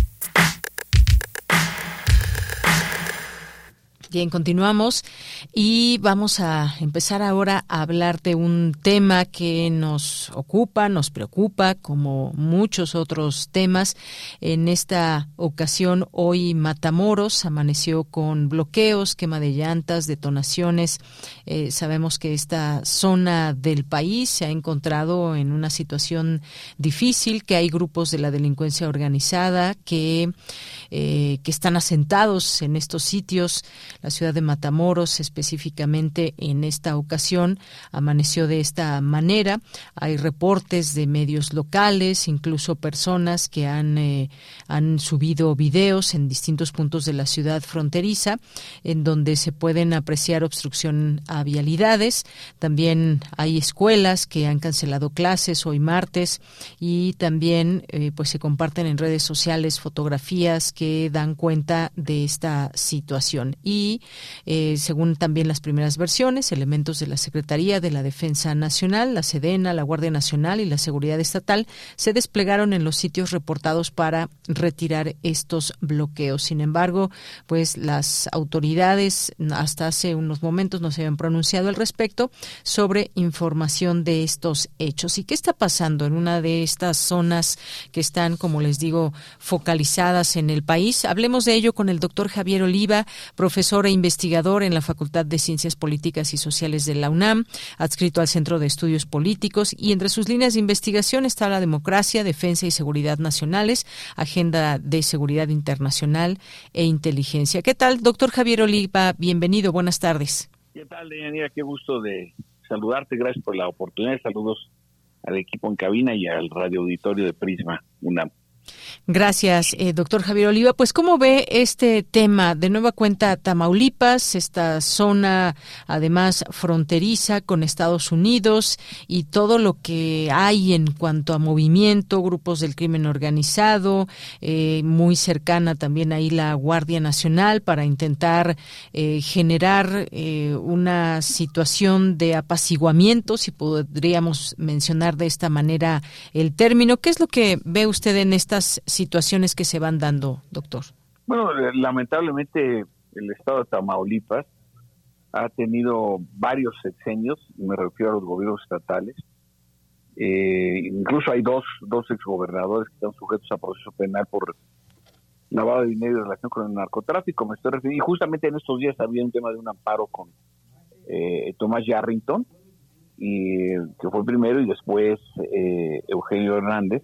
Bien, 4.11 4.29
continuamos 4.29 5.05
y 5.53 5.97
vamos 5.99 6.41
a 6.41 6.75
empezar 6.81 7.21
ahora 7.21 7.63
a 7.69 7.81
hablar 7.81 8.21
de 8.21 8.35
un 8.35 8.75
tema 8.83 9.23
que 9.23 9.69
nos 9.69 10.31
ocupa, 10.31 10.89
nos 10.89 11.11
preocupa, 11.11 11.75
como 11.75 12.33
muchos 12.33 12.93
otros 12.93 13.47
temas. 13.53 13.95
En 14.41 14.67
esta 14.67 15.29
ocasión, 15.37 16.09
hoy 16.11 16.53
Matamoros 16.55 17.45
amaneció 17.45 18.03
con 18.03 18.49
bloqueos, 18.49 19.15
quema 19.15 19.39
de 19.39 19.51
llantas, 19.51 20.07
detonaciones. 20.07 20.97
Eh, 21.45 21.71
sabemos 21.71 22.19
que 22.19 22.33
esta 22.33 22.83
zona 22.83 23.53
del 23.53 23.85
país 23.85 24.29
se 24.29 24.43
ha 24.43 24.49
encontrado 24.49 25.37
en 25.37 25.53
una 25.53 25.69
situación 25.69 26.41
difícil, 26.77 27.45
que 27.45 27.55
hay 27.55 27.69
grupos 27.69 28.11
de 28.11 28.19
la 28.19 28.29
delincuencia 28.29 28.89
organizada 28.89 29.73
que, 29.73 30.33
eh, 30.89 31.39
que 31.43 31.51
están 31.51 31.77
asentados 31.77 32.61
en 32.61 32.75
estos 32.75 33.03
sitios 33.03 33.63
La 34.01 34.09
ciudad 34.09 34.33
de 34.33 34.41
Matamoros, 34.41 35.19
específicamente 35.19 36.33
en 36.37 36.63
esta 36.63 36.97
ocasión, 36.97 37.59
amaneció 37.91 38.47
de 38.47 38.59
esta 38.59 38.99
manera. 39.01 39.59
Hay 39.95 40.17
reportes 40.17 40.93
de 40.93 41.07
medios 41.07 41.53
locales, 41.53 42.27
incluso 42.27 42.75
personas 42.75 43.49
que 43.49 43.67
han, 43.67 43.97
eh, 43.97 44.29
han 44.67 44.99
subido 44.99 45.55
videos 45.55 46.13
en 46.13 46.27
distintos 46.27 46.71
puntos 46.71 47.05
de 47.05 47.13
la 47.13 47.25
ciudad 47.25 47.61
fronteriza, 47.61 48.37
en 48.83 49.03
donde 49.03 49.35
se 49.35 49.51
pueden 49.51 49.93
apreciar 49.93 50.43
obstrucción 50.43 51.21
a 51.27 51.43
vialidades. 51.43 52.23
También 52.59 53.21
hay 53.37 53.57
escuelas 53.57 54.27
que 54.27 54.47
han 54.47 54.59
cancelado 54.59 55.09
clases 55.09 55.65
hoy 55.65 55.79
martes 55.79 56.41
y 56.79 57.13
también 57.13 57.83
eh, 57.89 58.11
pues 58.15 58.29
se 58.29 58.39
comparten 58.39 58.87
en 58.87 58.97
redes 58.97 59.23
sociales 59.23 59.79
fotografías 59.79 60.71
que 60.71 61.09
dan 61.11 61.35
cuenta 61.35 61.91
de 61.95 62.23
esta 62.23 62.71
situación. 62.73 63.55
Y 63.63 63.90
eh, 64.45 64.75
según 64.77 65.15
también 65.15 65.47
las 65.47 65.59
primeras 65.59 65.97
versiones, 65.97 66.51
elementos 66.51 66.99
de 66.99 67.07
la 67.07 67.17
Secretaría 67.17 67.81
de 67.81 67.91
la 67.91 68.03
Defensa 68.03 68.55
Nacional, 68.55 69.13
la 69.13 69.23
Sedena, 69.23 69.73
la 69.73 69.83
Guardia 69.83 70.11
Nacional 70.11 70.59
y 70.59 70.65
la 70.65 70.77
Seguridad 70.77 71.19
Estatal 71.19 71.67
se 71.95 72.13
desplegaron 72.13 72.73
en 72.73 72.83
los 72.83 72.95
sitios 72.95 73.31
reportados 73.31 73.91
para 73.91 74.29
retirar 74.47 75.15
estos 75.23 75.73
bloqueos. 75.81 76.43
Sin 76.43 76.61
embargo, 76.61 77.11
pues 77.47 77.77
las 77.77 78.29
autoridades 78.31 79.33
hasta 79.51 79.87
hace 79.87 80.15
unos 80.15 80.43
momentos 80.43 80.81
no 80.81 80.91
se 80.91 81.01
habían 81.01 81.17
pronunciado 81.17 81.69
al 81.69 81.75
respecto 81.75 82.31
sobre 82.63 83.11
información 83.15 84.03
de 84.03 84.23
estos 84.23 84.69
hechos. 84.79 85.17
¿Y 85.17 85.23
qué 85.23 85.33
está 85.33 85.53
pasando 85.53 86.05
en 86.05 86.13
una 86.13 86.41
de 86.41 86.63
estas 86.63 86.97
zonas 86.97 87.57
que 87.91 87.99
están, 87.99 88.37
como 88.37 88.61
les 88.61 88.79
digo, 88.79 89.13
focalizadas 89.39 90.35
en 90.35 90.49
el 90.49 90.63
país? 90.63 91.05
Hablemos 91.05 91.45
de 91.45 91.53
ello 91.53 91.73
con 91.73 91.89
el 91.89 91.99
doctor 91.99 92.29
Javier 92.29 92.63
Oliva, 92.63 93.05
profesor 93.35 93.80
e 93.85 93.91
investigador 93.91 94.63
en 94.63 94.73
la 94.73 94.81
Facultad 94.81 95.25
de 95.25 95.39
Ciencias 95.39 95.75
Políticas 95.75 96.33
y 96.33 96.37
Sociales 96.37 96.85
de 96.85 96.95
la 96.95 97.09
UNAM, 97.09 97.45
adscrito 97.77 98.21
al 98.21 98.27
Centro 98.27 98.59
de 98.59 98.67
Estudios 98.67 99.05
Políticos 99.05 99.75
y 99.77 99.91
entre 99.91 100.09
sus 100.09 100.29
líneas 100.29 100.53
de 100.53 100.59
investigación 100.59 101.25
está 101.25 101.49
la 101.49 101.59
democracia, 101.59 102.23
defensa 102.23 102.65
y 102.65 102.71
seguridad 102.71 103.17
nacionales, 103.19 103.85
agenda 104.15 104.79
de 104.79 105.03
seguridad 105.03 105.49
internacional 105.49 106.37
e 106.73 106.83
inteligencia. 106.83 107.61
¿Qué 107.61 107.75
tal, 107.75 108.01
doctor 108.01 108.31
Javier 108.31 108.61
Oliva? 108.61 109.13
Bienvenido, 109.17 109.71
buenas 109.71 109.99
tardes. 109.99 110.49
¿Qué 110.73 110.85
tal, 110.85 111.09
Deyanira? 111.09 111.49
Qué 111.49 111.61
gusto 111.61 112.01
de 112.01 112.33
saludarte. 112.67 113.17
Gracias 113.17 113.43
por 113.43 113.55
la 113.55 113.67
oportunidad. 113.67 114.21
Saludos 114.21 114.71
al 115.23 115.37
equipo 115.37 115.67
en 115.67 115.75
cabina 115.75 116.15
y 116.15 116.27
al 116.27 116.49
radio 116.49 116.81
auditorio 116.81 117.25
de 117.25 117.33
Prisma 117.33 117.83
UNAM. 118.01 118.31
Gracias, 119.07 119.75
eh, 119.77 119.93
doctor 119.93 120.21
Javier 120.21 120.47
Oliva. 120.47 120.73
Pues, 120.73 120.93
¿cómo 120.93 121.17
ve 121.17 121.45
este 121.49 122.03
tema? 122.03 122.55
De 122.55 122.69
nueva 122.69 122.91
cuenta, 122.91 123.35
Tamaulipas, 123.35 124.35
esta 124.35 124.79
zona 124.79 125.55
además 125.87 126.45
fronteriza 126.51 127.41
con 127.41 127.63
Estados 127.63 128.11
Unidos 128.11 128.77
y 129.07 129.23
todo 129.23 129.57
lo 129.57 129.77
que 129.81 130.29
hay 130.31 130.73
en 130.73 130.91
cuanto 130.91 131.33
a 131.33 131.39
movimiento, 131.39 132.21
grupos 132.21 132.59
del 132.59 132.75
crimen 132.75 133.05
organizado, 133.05 134.07
eh, 134.39 134.81
muy 134.83 135.15
cercana 135.15 135.75
también 135.75 136.13
ahí 136.13 136.29
la 136.29 136.53
Guardia 136.53 136.99
Nacional 136.99 137.61
para 137.61 137.85
intentar 137.85 138.55
eh, 138.93 139.21
generar 139.21 140.09
una 140.11 141.21
situación 141.21 142.17
de 142.17 142.35
apaciguamiento, 142.35 143.37
si 143.37 143.51
podríamos 143.51 144.55
mencionar 144.57 145.17
de 145.17 145.25
esta 145.25 145.49
manera 145.49 146.01
el 146.33 146.53
término. 146.53 146.97
¿Qué 146.97 147.09
es 147.09 147.19
lo 147.19 147.27
que 147.27 147.59
ve 147.63 147.87
usted 147.87 148.15
en 148.17 148.33
esta 148.51 148.81
situaciones 148.85 149.55
que 149.55 149.63
se 149.63 149.79
van 149.79 149.97
dando, 149.97 150.41
doctor? 150.51 150.83
Bueno, 151.25 151.51
eh, 151.51 151.71
lamentablemente 151.73 152.79
el 153.15 153.31
estado 153.37 153.59
de 153.59 153.65
Tamaulipas 153.65 154.45
ha 155.31 155.49
tenido 155.49 156.19
varios 156.33 156.75
sexenios, 156.83 157.39
me 157.57 157.75
refiero 157.75 158.11
a 158.11 158.15
los 158.15 158.25
gobiernos 158.25 158.61
estatales. 158.63 159.15
Eh, 160.17 160.81
incluso 160.91 161.31
hay 161.31 161.41
dos, 161.41 161.63
dos 161.81 162.05
exgobernadores 162.11 162.89
que 162.89 162.95
están 162.95 163.13
sujetos 163.13 163.47
a 163.51 163.57
proceso 163.57 163.91
penal 163.93 164.25
por 164.29 164.55
lavado 165.49 165.81
de 165.81 165.87
dinero 165.87 166.17
en 166.17 166.23
relación 166.23 166.49
con 166.49 166.67
el 166.67 166.73
narcotráfico. 166.73 167.45
Me 167.45 167.55
estoy 167.55 167.71
refiriendo, 167.71 168.03
y 168.03 168.05
justamente 168.05 168.47
en 168.47 168.55
estos 168.55 168.77
días 168.79 168.99
había 168.99 169.23
un 169.23 169.31
tema 169.31 169.51
de 169.51 169.57
un 169.57 169.69
amparo 169.69 170.07
con 170.07 170.29
eh, 171.07 171.53
Tomás 171.57 171.85
Yarrington, 171.85 172.45
y 173.23 173.75
que 173.99 174.09
fue 174.09 174.25
primero, 174.25 174.59
y 174.59 174.65
después 174.65 175.19
eh, 175.53 176.01
Eugenio 176.07 176.57
Hernández, 176.57 177.03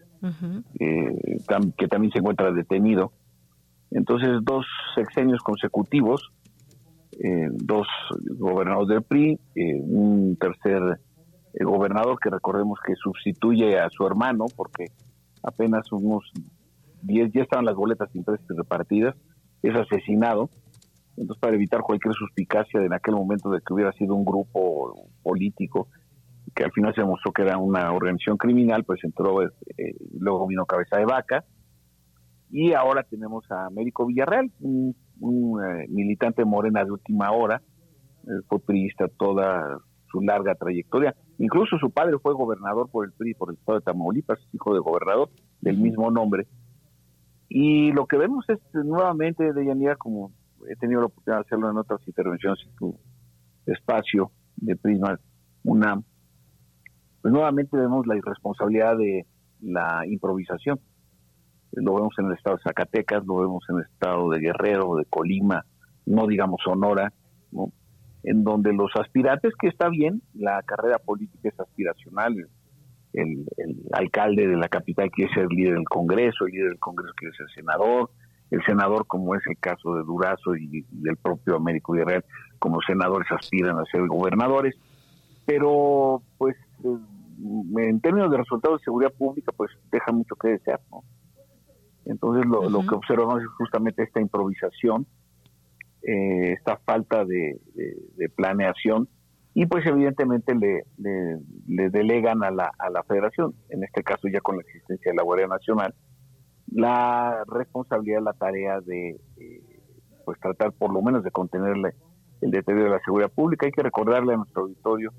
eh, 0.80 1.38
que 1.78 1.88
también 1.88 2.12
se 2.12 2.18
encuentra 2.18 2.52
detenido. 2.52 3.12
Entonces, 3.92 4.40
dos 4.42 4.66
sexenios 4.96 5.42
consecutivos, 5.44 6.32
eh, 7.24 7.50
dos 7.52 7.88
gobernadores 8.40 8.90
del 8.90 9.04
PRI, 9.04 9.40
un 9.84 10.36
tercer 10.42 11.00
gobernador 11.54 12.18
que 12.20 12.32
recordemos 12.32 12.80
que 12.84 12.96
sustituye 12.96 13.78
a 13.78 13.88
su 13.92 14.08
hermano, 14.08 14.46
porque 14.56 14.86
apenas 15.44 15.92
unos 15.92 16.32
10 17.04 17.32
ya 17.32 17.44
estaban 17.44 17.66
las 17.66 17.76
boletas 17.76 18.10
impresas 18.16 18.44
y 18.50 18.58
repartidas, 18.58 19.16
es 19.62 19.76
asesinado. 19.76 20.50
Entonces, 21.16 21.40
para 21.40 21.54
evitar 21.54 21.82
cualquier 21.82 22.16
suspicacia 22.16 22.82
en 22.82 22.94
aquel 22.94 23.14
momento 23.14 23.52
de 23.52 23.60
que 23.62 23.72
hubiera 23.72 23.92
sido 23.92 24.16
un 24.16 24.26
grupo 24.26 25.10
político 25.22 25.90
que 26.58 26.64
al 26.64 26.72
final 26.72 26.94
se 26.96 27.02
demostró 27.02 27.32
que 27.32 27.44
era 27.44 27.60
una 27.60 27.94
organización 27.94 28.36
criminal, 28.36 28.84
pues 28.84 29.04
entró, 29.04 29.44
eh, 29.44 29.52
luego 30.20 30.48
vino 30.48 30.66
Cabeza 30.66 30.98
de 30.98 31.06
Vaca, 31.06 31.46
y 32.50 32.74
ahora 32.74 33.04
tenemos 33.04 33.50
a 33.52 33.68
Américo 33.68 34.08
Villarreal, 34.08 34.52
un, 34.60 34.96
eh, 35.22 35.86
militante 35.90 36.44
morena 36.46 36.84
de 36.84 36.92
última 36.92 37.32
hora, 37.32 37.62
eh, 38.24 38.42
fue 38.48 38.60
priista 38.60 39.08
toda 39.08 39.78
su 40.12 40.20
larga 40.22 40.56
trayectoria, 40.56 41.16
incluso 41.38 41.78
su 41.78 41.92
padre 41.92 42.18
fue 42.18 42.34
gobernador 42.34 42.90
por 42.90 43.06
el 43.06 43.12
PRI, 43.12 43.36
por 43.36 43.52
el 43.52 43.58
estado 43.58 43.78
de 43.78 43.86
Tamaulipas, 43.86 44.40
hijo 44.52 44.74
de 44.74 44.80
gobernador 44.80 45.30
del 45.62 45.78
mismo 45.78 46.10
nombre, 46.10 46.48
y 47.50 47.92
lo 47.92 48.08
que 48.08 48.18
vemos 48.18 48.46
es 48.50 48.60
nuevamente, 48.74 49.54
de 49.54 49.66
Yanira, 49.66 49.96
como 49.96 50.32
he 50.68 50.76
tenido 50.76 51.02
la 51.02 51.06
oportunidad 51.06 51.42
de 51.42 51.46
hacerlo 51.46 51.70
en 51.70 51.78
otras 51.78 52.02
intervenciones 52.08 52.60
en 52.66 52.76
tu 52.76 52.98
espacio 53.68 54.32
de 54.56 54.76
Prisma 54.76 55.20
una 55.64 56.02
pues 57.22 57.34
nuevamente 57.34 57.78
vemos 57.78 58.06
la 58.08 58.16
irresponsabilidad 58.16 58.98
de 58.98 59.26
la 59.62 60.06
improvisación. 60.06 60.80
Lo 61.72 61.96
vemos 61.96 62.14
en 62.18 62.28
el 62.28 62.34
estado 62.34 62.58
de 62.58 62.64
Zacatecas, 62.64 63.26
lo 63.26 63.38
vemos 63.38 63.64
en 63.70 63.78
el 63.78 63.84
estado 63.84 64.30
de 64.30 64.40
Guerrero, 64.40 64.96
de 64.96 65.06
Colima, 65.06 65.66
no 66.06 66.28
digamos 66.28 66.62
Sonora, 66.64 67.12
¿no? 67.52 67.72
en 68.24 68.44
donde 68.44 68.74
los 68.74 68.92
aspirantes, 69.00 69.54
que 69.60 69.68
está 69.68 69.90
bien, 69.90 70.22
la 70.34 70.62
carrera 70.64 71.00
política 71.00 71.50
es 71.50 71.60
aspiracional, 71.60 72.48
el, 73.14 73.46
alcalde 73.94 74.48
de 74.48 74.58
la 74.58 74.68
capital 74.68 75.10
quiere 75.12 75.34
ser 75.34 75.48
líder 75.50 75.76
del 75.76 75.86
Congreso, 75.86 76.46
el 76.46 76.52
líder 76.52 76.70
del 76.70 76.80
Congreso 76.80 77.14
quiere 77.16 77.36
ser 77.36 77.48
senador, 77.56 78.12
el 78.52 78.64
senador, 78.66 79.08
como 79.08 79.36
es 79.36 79.46
el 79.48 79.58
caso 79.58 79.96
de 79.96 80.04
Durazo 80.04 80.56
y, 80.56 80.86
del 80.90 81.18
propio 81.18 81.56
Américo 81.56 81.94
Guerrero, 81.94 82.24
como 82.60 82.82
senadores 82.82 83.28
aspiran 83.32 83.78
a 83.78 83.86
ser 83.86 84.06
gobernadores, 84.08 84.76
pero 85.46 86.22
pues 86.38 86.56
en 86.84 88.02
términos 88.02 88.32
de 88.32 88.38
resultados 88.38 88.80
de 88.80 88.86
seguridad 88.86 89.14
pública, 89.14 89.52
pues 89.56 89.72
deja 89.92 90.12
mucho 90.12 90.36
que 90.36 90.50
desear, 90.50 90.80
¿no? 90.92 91.04
Entonces 92.06 92.46
lo, 92.46 92.62
que 92.88 92.96
observamos 92.96 93.42
es 93.42 93.48
justamente 93.58 94.04
esta 94.04 94.22
improvisación, 94.22 95.06
eh, 96.04 96.54
esta 96.54 96.78
falta 96.78 97.26
de, 97.26 97.60
planeación 98.36 99.10
y 99.54 99.66
pues 99.66 99.86
evidentemente 99.86 100.56
le, 100.56 100.84
le, 101.68 101.90
delegan 101.90 102.44
a 102.44 102.52
la, 102.52 102.72
a 102.78 102.90
la 102.90 103.04
federación, 103.04 103.56
en 103.70 103.84
este 103.84 104.04
caso 104.04 104.28
ya 104.30 104.40
con 104.40 104.56
la 104.56 104.62
existencia 104.62 105.12
de 105.12 105.18
la 105.18 105.24
Guardia 105.24 105.48
Nacional, 105.48 105.94
la 106.72 107.44
responsabilidad, 107.48 108.22
la 108.22 108.34
tarea 108.34 108.80
de 108.82 109.20
eh, 109.38 109.82
pues 110.26 110.40
tratar 110.40 110.72
por 110.74 110.94
lo 110.94 111.02
menos 111.02 111.24
de 111.24 111.32
contenerle 111.32 111.94
el 112.42 112.52
deterioro 112.52 112.92
de 112.92 112.98
la 112.98 113.04
seguridad 113.04 113.32
pública. 113.32 113.66
Hay 113.66 113.72
que 113.72 113.84
recordarle 113.84 114.34
a 114.34 114.38
nuestro 114.38 114.64
auditorio 114.64 115.12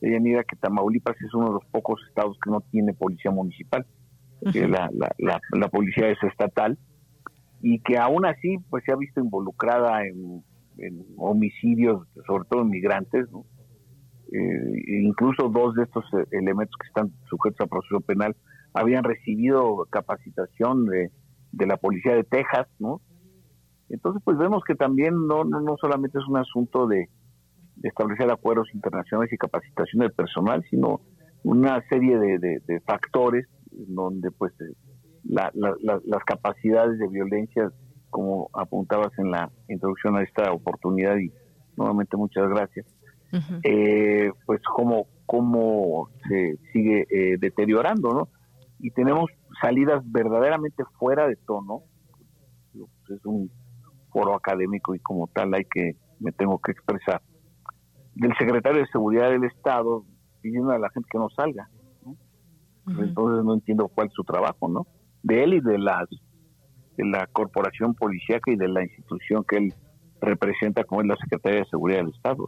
mira 0.00 0.44
que 0.44 0.56
Tamaulipas 0.56 1.16
es 1.20 1.32
uno 1.34 1.46
de 1.46 1.52
los 1.54 1.64
pocos 1.66 2.00
estados 2.08 2.38
que 2.42 2.50
no 2.50 2.60
tiene 2.60 2.92
policía 2.92 3.30
municipal, 3.30 3.86
la, 4.40 4.90
la, 4.92 5.40
la, 5.52 5.68
policía 5.68 6.08
es 6.10 6.22
estatal 6.22 6.78
y 7.62 7.80
que 7.80 7.96
aún 7.98 8.26
así 8.26 8.58
pues 8.70 8.84
se 8.84 8.92
ha 8.92 8.96
visto 8.96 9.20
involucrada 9.20 10.04
en, 10.06 10.42
homicidios, 11.16 12.06
sobre 12.26 12.44
todo 12.50 12.62
en 12.62 12.68
migrantes, 12.68 13.26
eh, 14.30 15.00
incluso 15.02 15.48
dos 15.48 15.74
de 15.74 15.84
estos 15.84 16.04
eh, 16.12 16.26
elementos 16.32 16.76
que 16.78 16.88
están 16.88 17.12
sujetos 17.30 17.62
a 17.62 17.66
proceso 17.66 18.00
penal 18.00 18.36
habían 18.74 19.02
recibido 19.02 19.86
capacitación 19.88 20.84
de, 20.84 21.10
de 21.52 21.66
la 21.66 21.78
policía 21.78 22.14
de 22.14 22.24
Texas, 22.24 22.66
¿no? 22.78 23.00
Entonces 23.88 24.20
pues 24.22 24.36
vemos 24.36 24.64
que 24.64 24.74
también 24.74 25.26
no, 25.26 25.44
no, 25.44 25.62
no 25.62 25.76
solamente 25.80 26.18
es 26.18 26.26
un 26.28 26.36
asunto 26.36 26.86
de, 26.86 27.08
de 27.76 27.88
establecer 27.88 28.30
acuerdos 28.30 28.68
internacionales 28.74 29.32
y 29.32 29.36
capacitación 29.36 30.00
del 30.00 30.12
personal, 30.12 30.64
sino 30.70 31.00
una 31.42 31.82
serie 31.88 32.18
de, 32.18 32.80
factores 32.84 33.46
donde 33.70 34.30
pues 34.30 34.52
eh, 34.60 34.74
las 35.24 36.24
capacidades 36.24 36.98
de 36.98 37.08
violencia 37.08 37.70
como 38.10 38.48
apuntabas 38.52 39.12
en 39.18 39.30
la 39.30 39.50
introducción 39.68 40.16
a 40.16 40.22
esta 40.22 40.52
oportunidad 40.52 41.16
y 41.18 41.30
nuevamente 41.76 42.16
muchas 42.16 42.48
gracias, 42.48 42.86
eh, 43.62 44.30
pues 44.46 44.60
cómo, 44.74 45.06
cómo 45.26 46.08
se 46.28 46.56
sigue 46.72 47.06
eh, 47.10 47.36
deteriorando, 47.38 48.14
¿no? 48.14 48.28
Y 48.78 48.90
tenemos 48.90 49.30
salidas 49.60 50.02
verdaderamente 50.10 50.84
fuera 50.98 51.28
de 51.28 51.36
tono, 51.36 51.82
pues, 52.72 53.18
es 53.18 53.26
un 53.26 53.50
foro 54.10 54.34
académico 54.34 54.94
y 54.94 54.98
como 55.00 55.26
tal 55.26 55.52
hay 55.54 55.64
que, 55.64 55.96
me 56.20 56.32
tengo 56.32 56.58
que 56.58 56.72
expresar, 56.72 57.20
del 58.16 58.34
secretario 58.38 58.80
de 58.80 58.86
Seguridad 58.88 59.30
del 59.30 59.44
Estado 59.44 60.04
pidiendo 60.40 60.72
a 60.72 60.78
la 60.78 60.90
gente 60.90 61.08
que 61.10 61.18
no 61.18 61.28
salga. 61.30 61.68
Entonces 62.86 63.44
no 63.44 63.54
entiendo 63.54 63.88
cuál 63.88 64.08
es 64.08 64.12
su 64.14 64.22
trabajo, 64.22 64.68
¿no? 64.68 64.86
De 65.22 65.42
él 65.42 65.54
y 65.54 65.60
de 65.60 65.78
las 65.78 66.08
de 66.96 67.04
la 67.04 67.26
corporación 67.26 67.94
policíaca 67.94 68.50
y 68.50 68.56
de 68.56 68.68
la 68.68 68.82
institución 68.82 69.44
que 69.46 69.56
él 69.58 69.74
representa 70.20 70.84
como 70.84 71.02
es 71.02 71.08
la 71.08 71.16
Secretaría 71.16 71.60
de 71.60 71.66
Seguridad 71.66 71.98
del 71.98 72.14
Estado. 72.14 72.46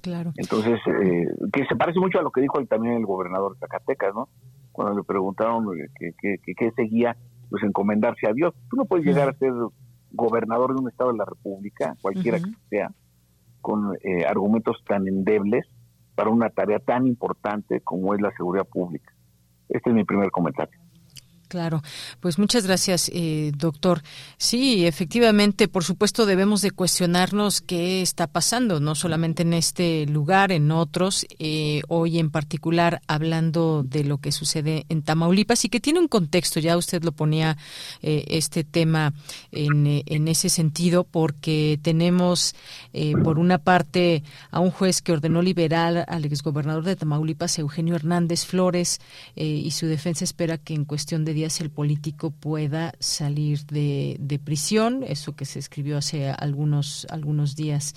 Claro. 0.00 0.32
Entonces, 0.36 0.78
eh, 0.86 1.26
que 1.52 1.66
se 1.66 1.76
parece 1.76 1.98
mucho 1.98 2.20
a 2.20 2.22
lo 2.22 2.30
que 2.30 2.40
dijo 2.40 2.64
también 2.66 2.94
el 2.94 3.06
gobernador 3.06 3.54
de 3.54 3.58
Zacatecas, 3.60 4.14
¿no? 4.14 4.28
Cuando 4.70 4.96
le 4.96 5.02
preguntaron 5.02 5.66
qué 5.98 6.72
seguía, 6.76 7.16
pues 7.48 7.64
encomendarse 7.64 8.28
a 8.28 8.32
Dios. 8.32 8.54
Tú 8.70 8.76
no 8.76 8.84
puedes 8.84 9.04
llegar 9.04 9.28
a 9.28 9.34
ser 9.34 9.52
gobernador 10.12 10.74
de 10.74 10.82
un 10.82 10.88
estado 10.88 11.10
de 11.10 11.18
la 11.18 11.24
República, 11.24 11.96
cualquiera 12.00 12.38
que 12.38 12.52
sea, 12.68 12.92
con 13.60 13.96
eh, 14.02 14.24
argumentos 14.26 14.82
tan 14.86 15.06
endebles 15.06 15.66
para 16.14 16.30
una 16.30 16.50
tarea 16.50 16.78
tan 16.78 17.06
importante 17.06 17.80
como 17.80 18.14
es 18.14 18.20
la 18.20 18.30
seguridad 18.32 18.66
pública. 18.66 19.12
Este 19.68 19.90
es 19.90 19.96
mi 19.96 20.04
primer 20.04 20.30
comentario. 20.30 20.78
Claro, 21.50 21.82
pues 22.20 22.38
muchas 22.38 22.64
gracias, 22.64 23.10
eh, 23.12 23.50
doctor. 23.56 24.04
Sí, 24.36 24.86
efectivamente, 24.86 25.66
por 25.66 25.82
supuesto, 25.82 26.24
debemos 26.24 26.62
de 26.62 26.70
cuestionarnos 26.70 27.60
qué 27.60 28.02
está 28.02 28.28
pasando, 28.28 28.78
no 28.78 28.94
solamente 28.94 29.42
en 29.42 29.54
este 29.54 30.06
lugar, 30.06 30.52
en 30.52 30.70
otros, 30.70 31.26
eh, 31.40 31.82
hoy 31.88 32.20
en 32.20 32.30
particular 32.30 33.02
hablando 33.08 33.82
de 33.82 34.04
lo 34.04 34.18
que 34.18 34.30
sucede 34.30 34.86
en 34.88 35.02
Tamaulipas 35.02 35.64
y 35.64 35.70
que 35.70 35.80
tiene 35.80 35.98
un 35.98 36.06
contexto, 36.06 36.60
ya 36.60 36.76
usted 36.76 37.02
lo 37.02 37.10
ponía 37.10 37.56
eh, 38.00 38.26
este 38.28 38.62
tema 38.62 39.12
en, 39.50 40.04
en, 40.06 40.28
ese 40.28 40.50
sentido, 40.50 41.02
porque 41.02 41.80
tenemos, 41.82 42.54
por 43.24 43.40
una 43.40 43.58
parte, 43.58 44.22
a 44.52 44.60
un 44.60 44.70
juez 44.70 45.02
que 45.02 45.10
ordenó 45.10 45.42
liberar 45.42 46.04
al 46.06 46.24
exgobernador 46.26 46.84
de 46.84 46.94
Tamaulipas, 46.94 47.58
Eugenio 47.58 47.96
Hernández 47.96 48.44
Flores, 48.44 49.00
y 49.34 49.72
su 49.72 49.86
defensa 49.86 50.22
espera 50.22 50.56
que 50.56 50.74
en 50.74 50.84
cuestión 50.84 51.24
de 51.24 51.39
el 51.60 51.70
político 51.70 52.30
pueda 52.30 52.94
salir 52.98 53.66
de, 53.66 54.16
de, 54.20 54.38
prisión, 54.38 55.02
eso 55.02 55.34
que 55.34 55.44
se 55.44 55.58
escribió 55.58 55.98
hace 55.98 56.30
algunos, 56.30 57.06
algunos 57.10 57.56
días 57.56 57.94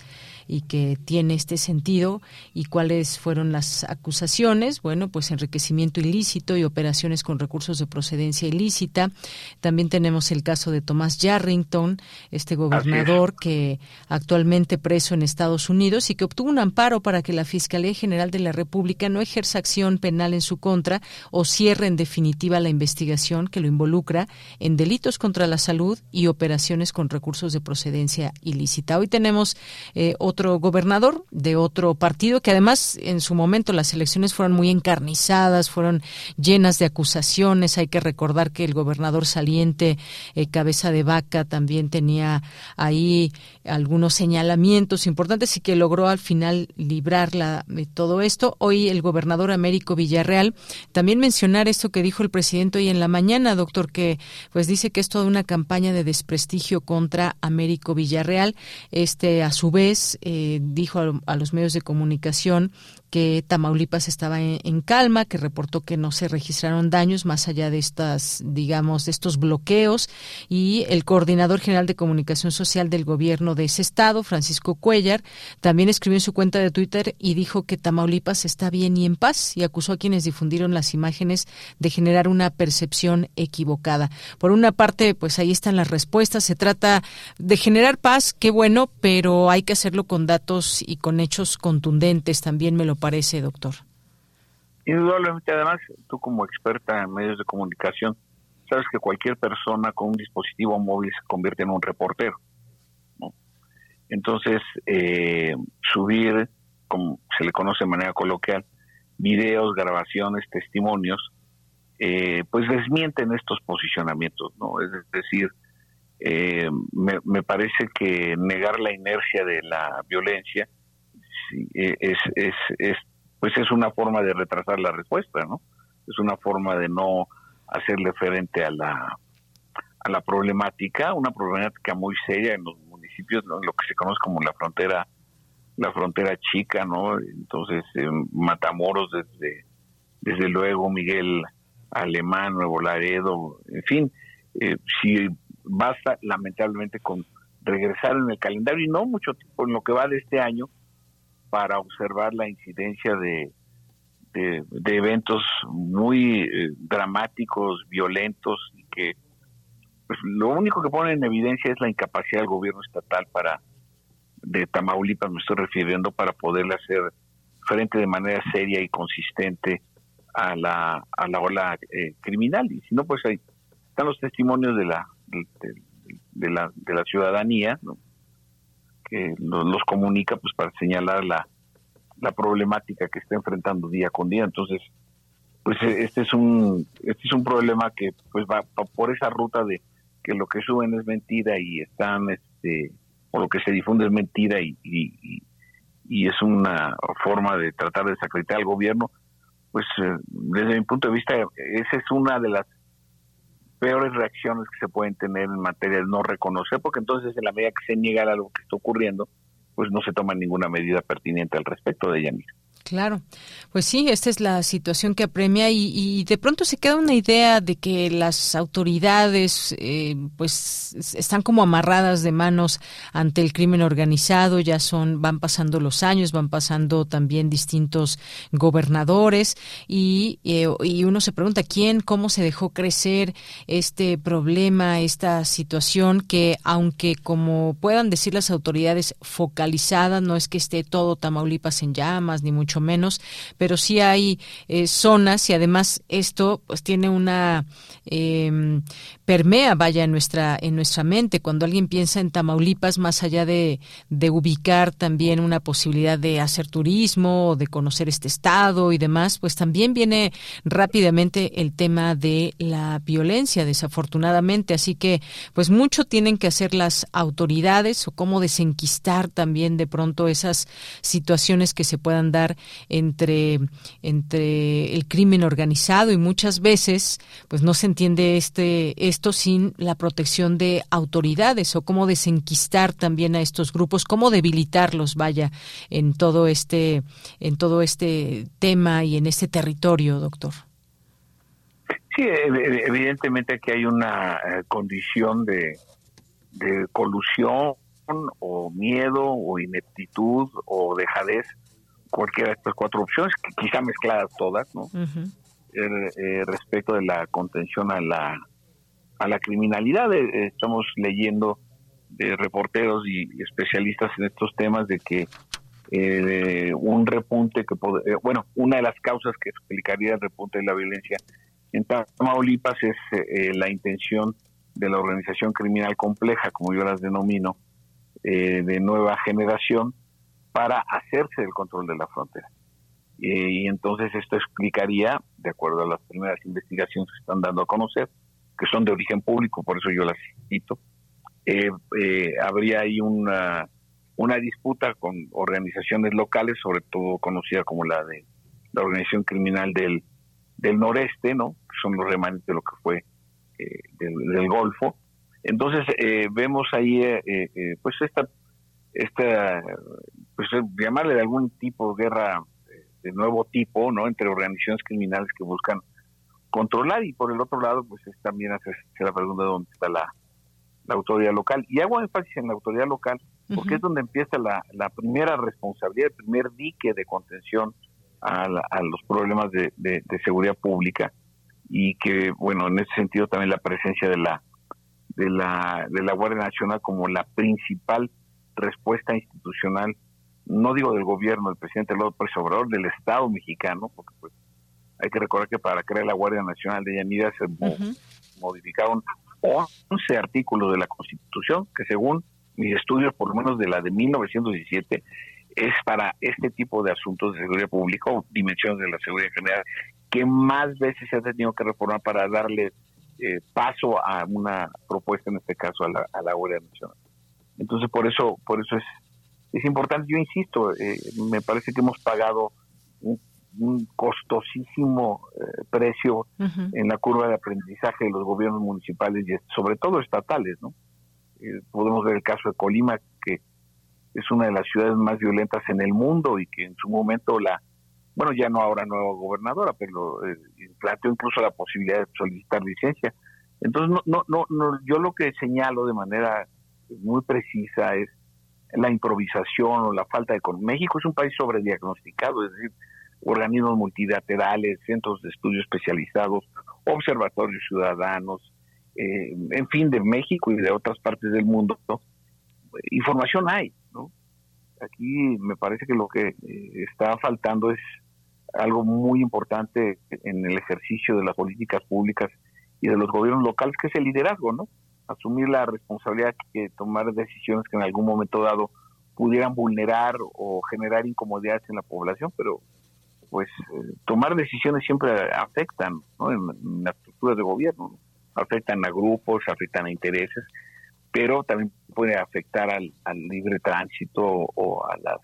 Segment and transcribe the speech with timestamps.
[0.47, 2.21] y que tiene este sentido.
[2.53, 4.81] ¿Y cuáles fueron las acusaciones?
[4.81, 9.11] Bueno, pues enriquecimiento ilícito y operaciones con recursos de procedencia ilícita.
[9.59, 12.01] También tenemos el caso de Tomás Yarrington,
[12.31, 17.33] este gobernador que actualmente preso en Estados Unidos y que obtuvo un amparo para que
[17.33, 21.01] la Fiscalía General de la República no ejerza acción penal en su contra
[21.31, 24.27] o cierre en definitiva la investigación que lo involucra
[24.59, 28.97] en delitos contra la salud y operaciones con recursos de procedencia ilícita.
[28.97, 29.57] Hoy tenemos
[29.95, 34.69] eh, otro gobernador de otro partido que además en su momento las elecciones fueron muy
[34.69, 36.01] encarnizadas, fueron
[36.37, 37.77] llenas de acusaciones.
[37.77, 39.97] Hay que recordar que el gobernador saliente,
[40.35, 42.43] eh, cabeza de vaca, también tenía
[42.75, 43.31] ahí
[43.63, 48.55] algunos señalamientos importantes y que logró al final librarla de todo esto.
[48.59, 50.53] Hoy el gobernador Américo Villarreal
[50.91, 54.19] también mencionar esto que dijo el presidente hoy en la mañana, doctor, que
[54.51, 58.55] pues dice que es toda una campaña de desprestigio contra Américo Villarreal.
[58.91, 62.71] Este a su vez eh, dijo a, los medios de comunicación
[63.13, 67.77] que Tamaulipas estaba en, calma, que reportó que no se registraron daños más allá de
[67.77, 70.09] estas, digamos, de estos bloqueos.
[70.49, 75.21] Y el coordinador general de comunicación social del gobierno de ese estado, Francisco Cuellar,
[75.59, 79.15] también escribió en su cuenta de Twitter y dijo que Tamaulipas está bien y en
[79.15, 81.47] paz y acusó a quienes difundieron las imágenes
[81.77, 84.09] de generar una percepción equivocada.
[84.39, 87.03] Por una parte, pues ahí están las respuestas, se trata
[87.37, 92.41] de generar paz, qué bueno, pero hay que hacerlo con datos y con hechos contundentes,
[92.41, 93.73] también me lo parece, doctor?
[94.85, 98.15] Indudablemente, además, tú como experta en medios de comunicación,
[98.69, 102.37] sabes que cualquier persona con un dispositivo móvil se convierte en un reportero.
[104.07, 106.47] Entonces, eh, subir,
[106.87, 108.63] como se le conoce de manera coloquial,
[109.17, 111.21] videos, grabaciones, testimonios,
[111.99, 114.79] eh, pues desmienten estos posicionamientos, ¿no?
[114.81, 115.49] Es decir,
[116.19, 120.69] eh, me, me, parece que negar la inercia de la violencia
[121.73, 122.95] es, es, es,
[123.39, 125.61] pues es una forma de retrasar la respuesta, ¿no?
[126.07, 127.27] Es una forma de no
[127.67, 129.17] hacerle frente a la,
[129.99, 134.39] a la problemática, una problemática muy seria en los municipios, lo que se conoce como
[134.41, 135.07] la frontera,
[135.77, 137.17] la frontera chica, ¿no?
[137.19, 137.83] Entonces,
[138.31, 139.65] Matamoros desde,
[140.21, 141.43] desde luego, Miguel
[141.91, 144.11] Alemán, Nuevo Laredo, en fin,
[144.59, 145.27] eh, si
[145.63, 147.25] basta lamentablemente con
[147.61, 150.65] regresar en el calendario y no mucho tiempo en lo que va de este año,
[151.53, 153.51] para observar la incidencia de,
[154.33, 159.13] de, eventos muy eh, dramáticos, violentos, y que
[160.07, 163.61] pues, lo único que pone en evidencia es la incapacidad del gobierno estatal para,
[164.41, 167.13] de Tamaulipas me estoy refiriendo, para poderle hacer
[167.67, 169.83] frente de manera seria y consistente
[170.33, 172.65] a la, a la ola eh, criminal.
[172.71, 173.39] Y si no, pues ahí
[173.89, 177.99] están los testimonios de la, de, la, de la ciudadanía, ¿no?
[179.13, 181.47] Que los, comunica pues para señalar la,
[182.19, 184.43] la problemática que está enfrentando día con día.
[184.43, 184.81] Entonces,
[185.61, 188.63] pues e, este es un este es un problema que pues va,
[188.95, 189.83] por esa ruta de
[190.23, 192.91] que lo que suben es mentira y están este
[193.29, 195.41] o lo que se difunde es mentira y, y,
[196.27, 199.09] es una forma de tratar de desacreditar al gobierno
[199.71, 202.65] pues eh, desde mi punto de vista esa es una de las
[203.83, 207.51] peores reacciones que se pueden tener en materia de no reconocer, porque entonces en la
[207.51, 209.27] medida que se niega algo que está ocurriendo,
[209.75, 212.53] pues no se toma ninguna medida pertinente al respecto de ella misma.
[212.83, 213.21] Claro,
[213.71, 217.61] pues sí, esta es la situación que apremia y, de pronto se queda una idea
[217.61, 222.81] de que las autoridades eh, pues están como amarradas de manos
[223.13, 228.19] ante el crimen organizado, ya son, van pasando los años, van pasando también distintos
[228.51, 229.55] gobernadores
[229.87, 233.33] y, eh, y uno se pregunta quién, cómo se dejó crecer
[233.67, 240.57] este problema, esta situación que aunque como puedan decir las autoridades focalizada, no es que
[240.57, 243.21] esté todo Tamaulipas en llamas, ni mucho menos,
[243.57, 247.65] pero sí hay eh, zonas y además esto pues tiene una
[248.05, 248.81] eh,
[249.25, 251.39] permea vaya en nuestra en nuestra mente.
[251.39, 256.67] Cuando alguien piensa en Tamaulipas más allá de, de ubicar también una posibilidad de hacer
[256.67, 260.33] turismo, de conocer este estado y demás, pues también viene
[260.65, 265.21] rápidamente el tema de la violencia desafortunadamente, así que
[265.53, 270.67] pues mucho tienen que hacer las autoridades o cómo desenquistar también de pronto esas
[271.01, 272.57] situaciones que se puedan dar
[272.89, 273.59] entre,
[274.01, 276.11] entre el crimen organizado.
[276.11, 281.83] Y muchas veces pues no se entiende este esto sin la protección de autoridades o
[281.83, 285.51] cómo desenquistar también a estos grupos, cómo debilitarlos, vaya,
[285.89, 287.03] en todo este
[287.39, 290.53] en todo este tema y en este territorio, doctor.
[292.15, 295.77] Sí, evidentemente que hay una eh, condición de,
[296.51, 297.75] de colusión
[298.39, 301.45] o miedo o ineptitud o dejadez
[302.09, 304.89] cualquiera de estas cuatro opciones, quizá mezcladas todas, ¿no?
[305.75, 308.37] Eh, respecto de la contención a la,
[309.19, 310.11] a la criminalidad.
[310.13, 311.59] Eh, estamos leyendo
[312.09, 315.27] de reporteros y, especialistas en estos temas de que
[315.91, 317.75] eh, un repunte que
[318.21, 321.17] bueno, una de las causas que explicaría el repunte de la violencia
[321.71, 322.95] en Tamaulipas es
[323.57, 324.35] la intención
[324.75, 327.57] de la organización criminal compleja, como yo las denomino,
[328.23, 329.95] de nueva generación,
[330.51, 332.47] para hacerse el control de la frontera.
[333.17, 338.07] y entonces esto explicaría, de acuerdo a las primeras investigaciones que están dando a conocer,
[338.57, 340.79] que son de origen público, por eso yo las cito,
[341.45, 341.69] eh,
[342.01, 343.67] eh, habría ahí una,
[344.15, 348.25] una disputa con organizaciones locales, sobre todo conocida como la de
[348.71, 350.03] la organización criminal del,
[350.57, 351.55] del noreste, ¿no?
[351.69, 353.03] Que son los remanentes de lo que fue
[353.59, 354.97] eh, del, Golfo.
[355.43, 355.85] Entonces
[356.31, 357.01] vemos ahí,
[357.81, 358.29] pues esta,
[358.93, 359.61] esta
[360.35, 364.07] pues eh, llamarle de algún tipo de guerra eh, de nuevo tipo, ¿no?
[364.07, 365.79] Entre organizaciones criminales que buscan
[366.53, 369.89] controlar y por el otro lado, pues es también hacerse la pregunta de dónde está
[369.89, 370.13] la,
[370.89, 371.65] autoridad local.
[371.67, 373.19] Y hago énfasis en la autoridad local
[373.55, 377.73] porque es donde empieza la, la primera responsabilidad, el primer dique de contención
[378.21, 381.11] a, los problemas de, de, seguridad pública
[381.69, 384.41] y que, bueno, en ese sentido también la presencia de la
[385.09, 388.09] de la de la Guardia Nacional como la principal
[388.55, 389.95] respuesta institucional
[390.45, 394.33] no digo del gobierno del presidente López Obrador, del Estado mexicano, porque pues
[395.03, 397.45] hay que recordar que para crear la Guardia Nacional de Yanira se
[398.39, 399.03] modificaron
[399.41, 402.23] 11 artículos de la Constitución, que según
[402.55, 405.03] mis estudios, por lo menos de la de 1917,
[405.55, 409.63] es para este tipo de asuntos de seguridad pública o dimensiones de la seguridad general,
[410.09, 412.71] que más veces se ha tenido que reformar para darle
[413.19, 416.97] eh, paso a una propuesta, en este caso a la, a la Guardia Nacional.
[417.57, 418.83] Entonces, por eso, por eso es
[419.53, 420.97] es importante, yo insisto, eh,
[421.29, 422.51] me parece que hemos pagado
[423.59, 429.75] un, costosísimo eh, precio en la curva de aprendizaje de los gobiernos municipales y sobre
[429.75, 430.73] todo estatales, ¿no?
[431.39, 433.39] Eh, podemos ver el caso de Colima, que
[434.13, 437.39] es una de las ciudades más violentas en el mundo y que en su momento
[437.39, 437.61] la,
[438.15, 440.19] bueno, ya no ahora nueva gobernadora, pero
[440.79, 443.13] planteó incluso la posibilidad de solicitar licencia.
[443.61, 446.47] Entonces, no, no, no, yo lo que señalo de manera
[447.01, 448.09] muy precisa es
[448.73, 450.41] la improvisación o la falta de...
[450.61, 452.71] México es un país sobrediagnosticado, es decir,
[453.25, 456.43] organismos multilaterales, centros de estudio especializados,
[456.85, 458.41] observatorios ciudadanos,
[458.95, 461.79] eh, en fin, de México y de otras partes del mundo,
[462.91, 464.11] información hay, ¿no?
[464.81, 467.79] Aquí me parece que lo que eh, está faltando es
[468.53, 472.29] algo muy importante en el ejercicio de las políticas públicas
[472.81, 474.67] y de los gobiernos locales, que es el liderazgo, ¿no?
[475.07, 478.71] asumir la responsabilidad de tomar decisiones que en algún momento dado
[479.15, 482.61] pudieran vulnerar o generar incomodidades en la población, pero
[483.33, 487.97] pues eh, tomar decisiones siempre afectan en, la estructura de gobierno,
[488.35, 490.45] afectan a grupos, afectan a intereses,
[491.11, 492.93] pero también puede afectar al,
[493.27, 495.19] libre tránsito o a las,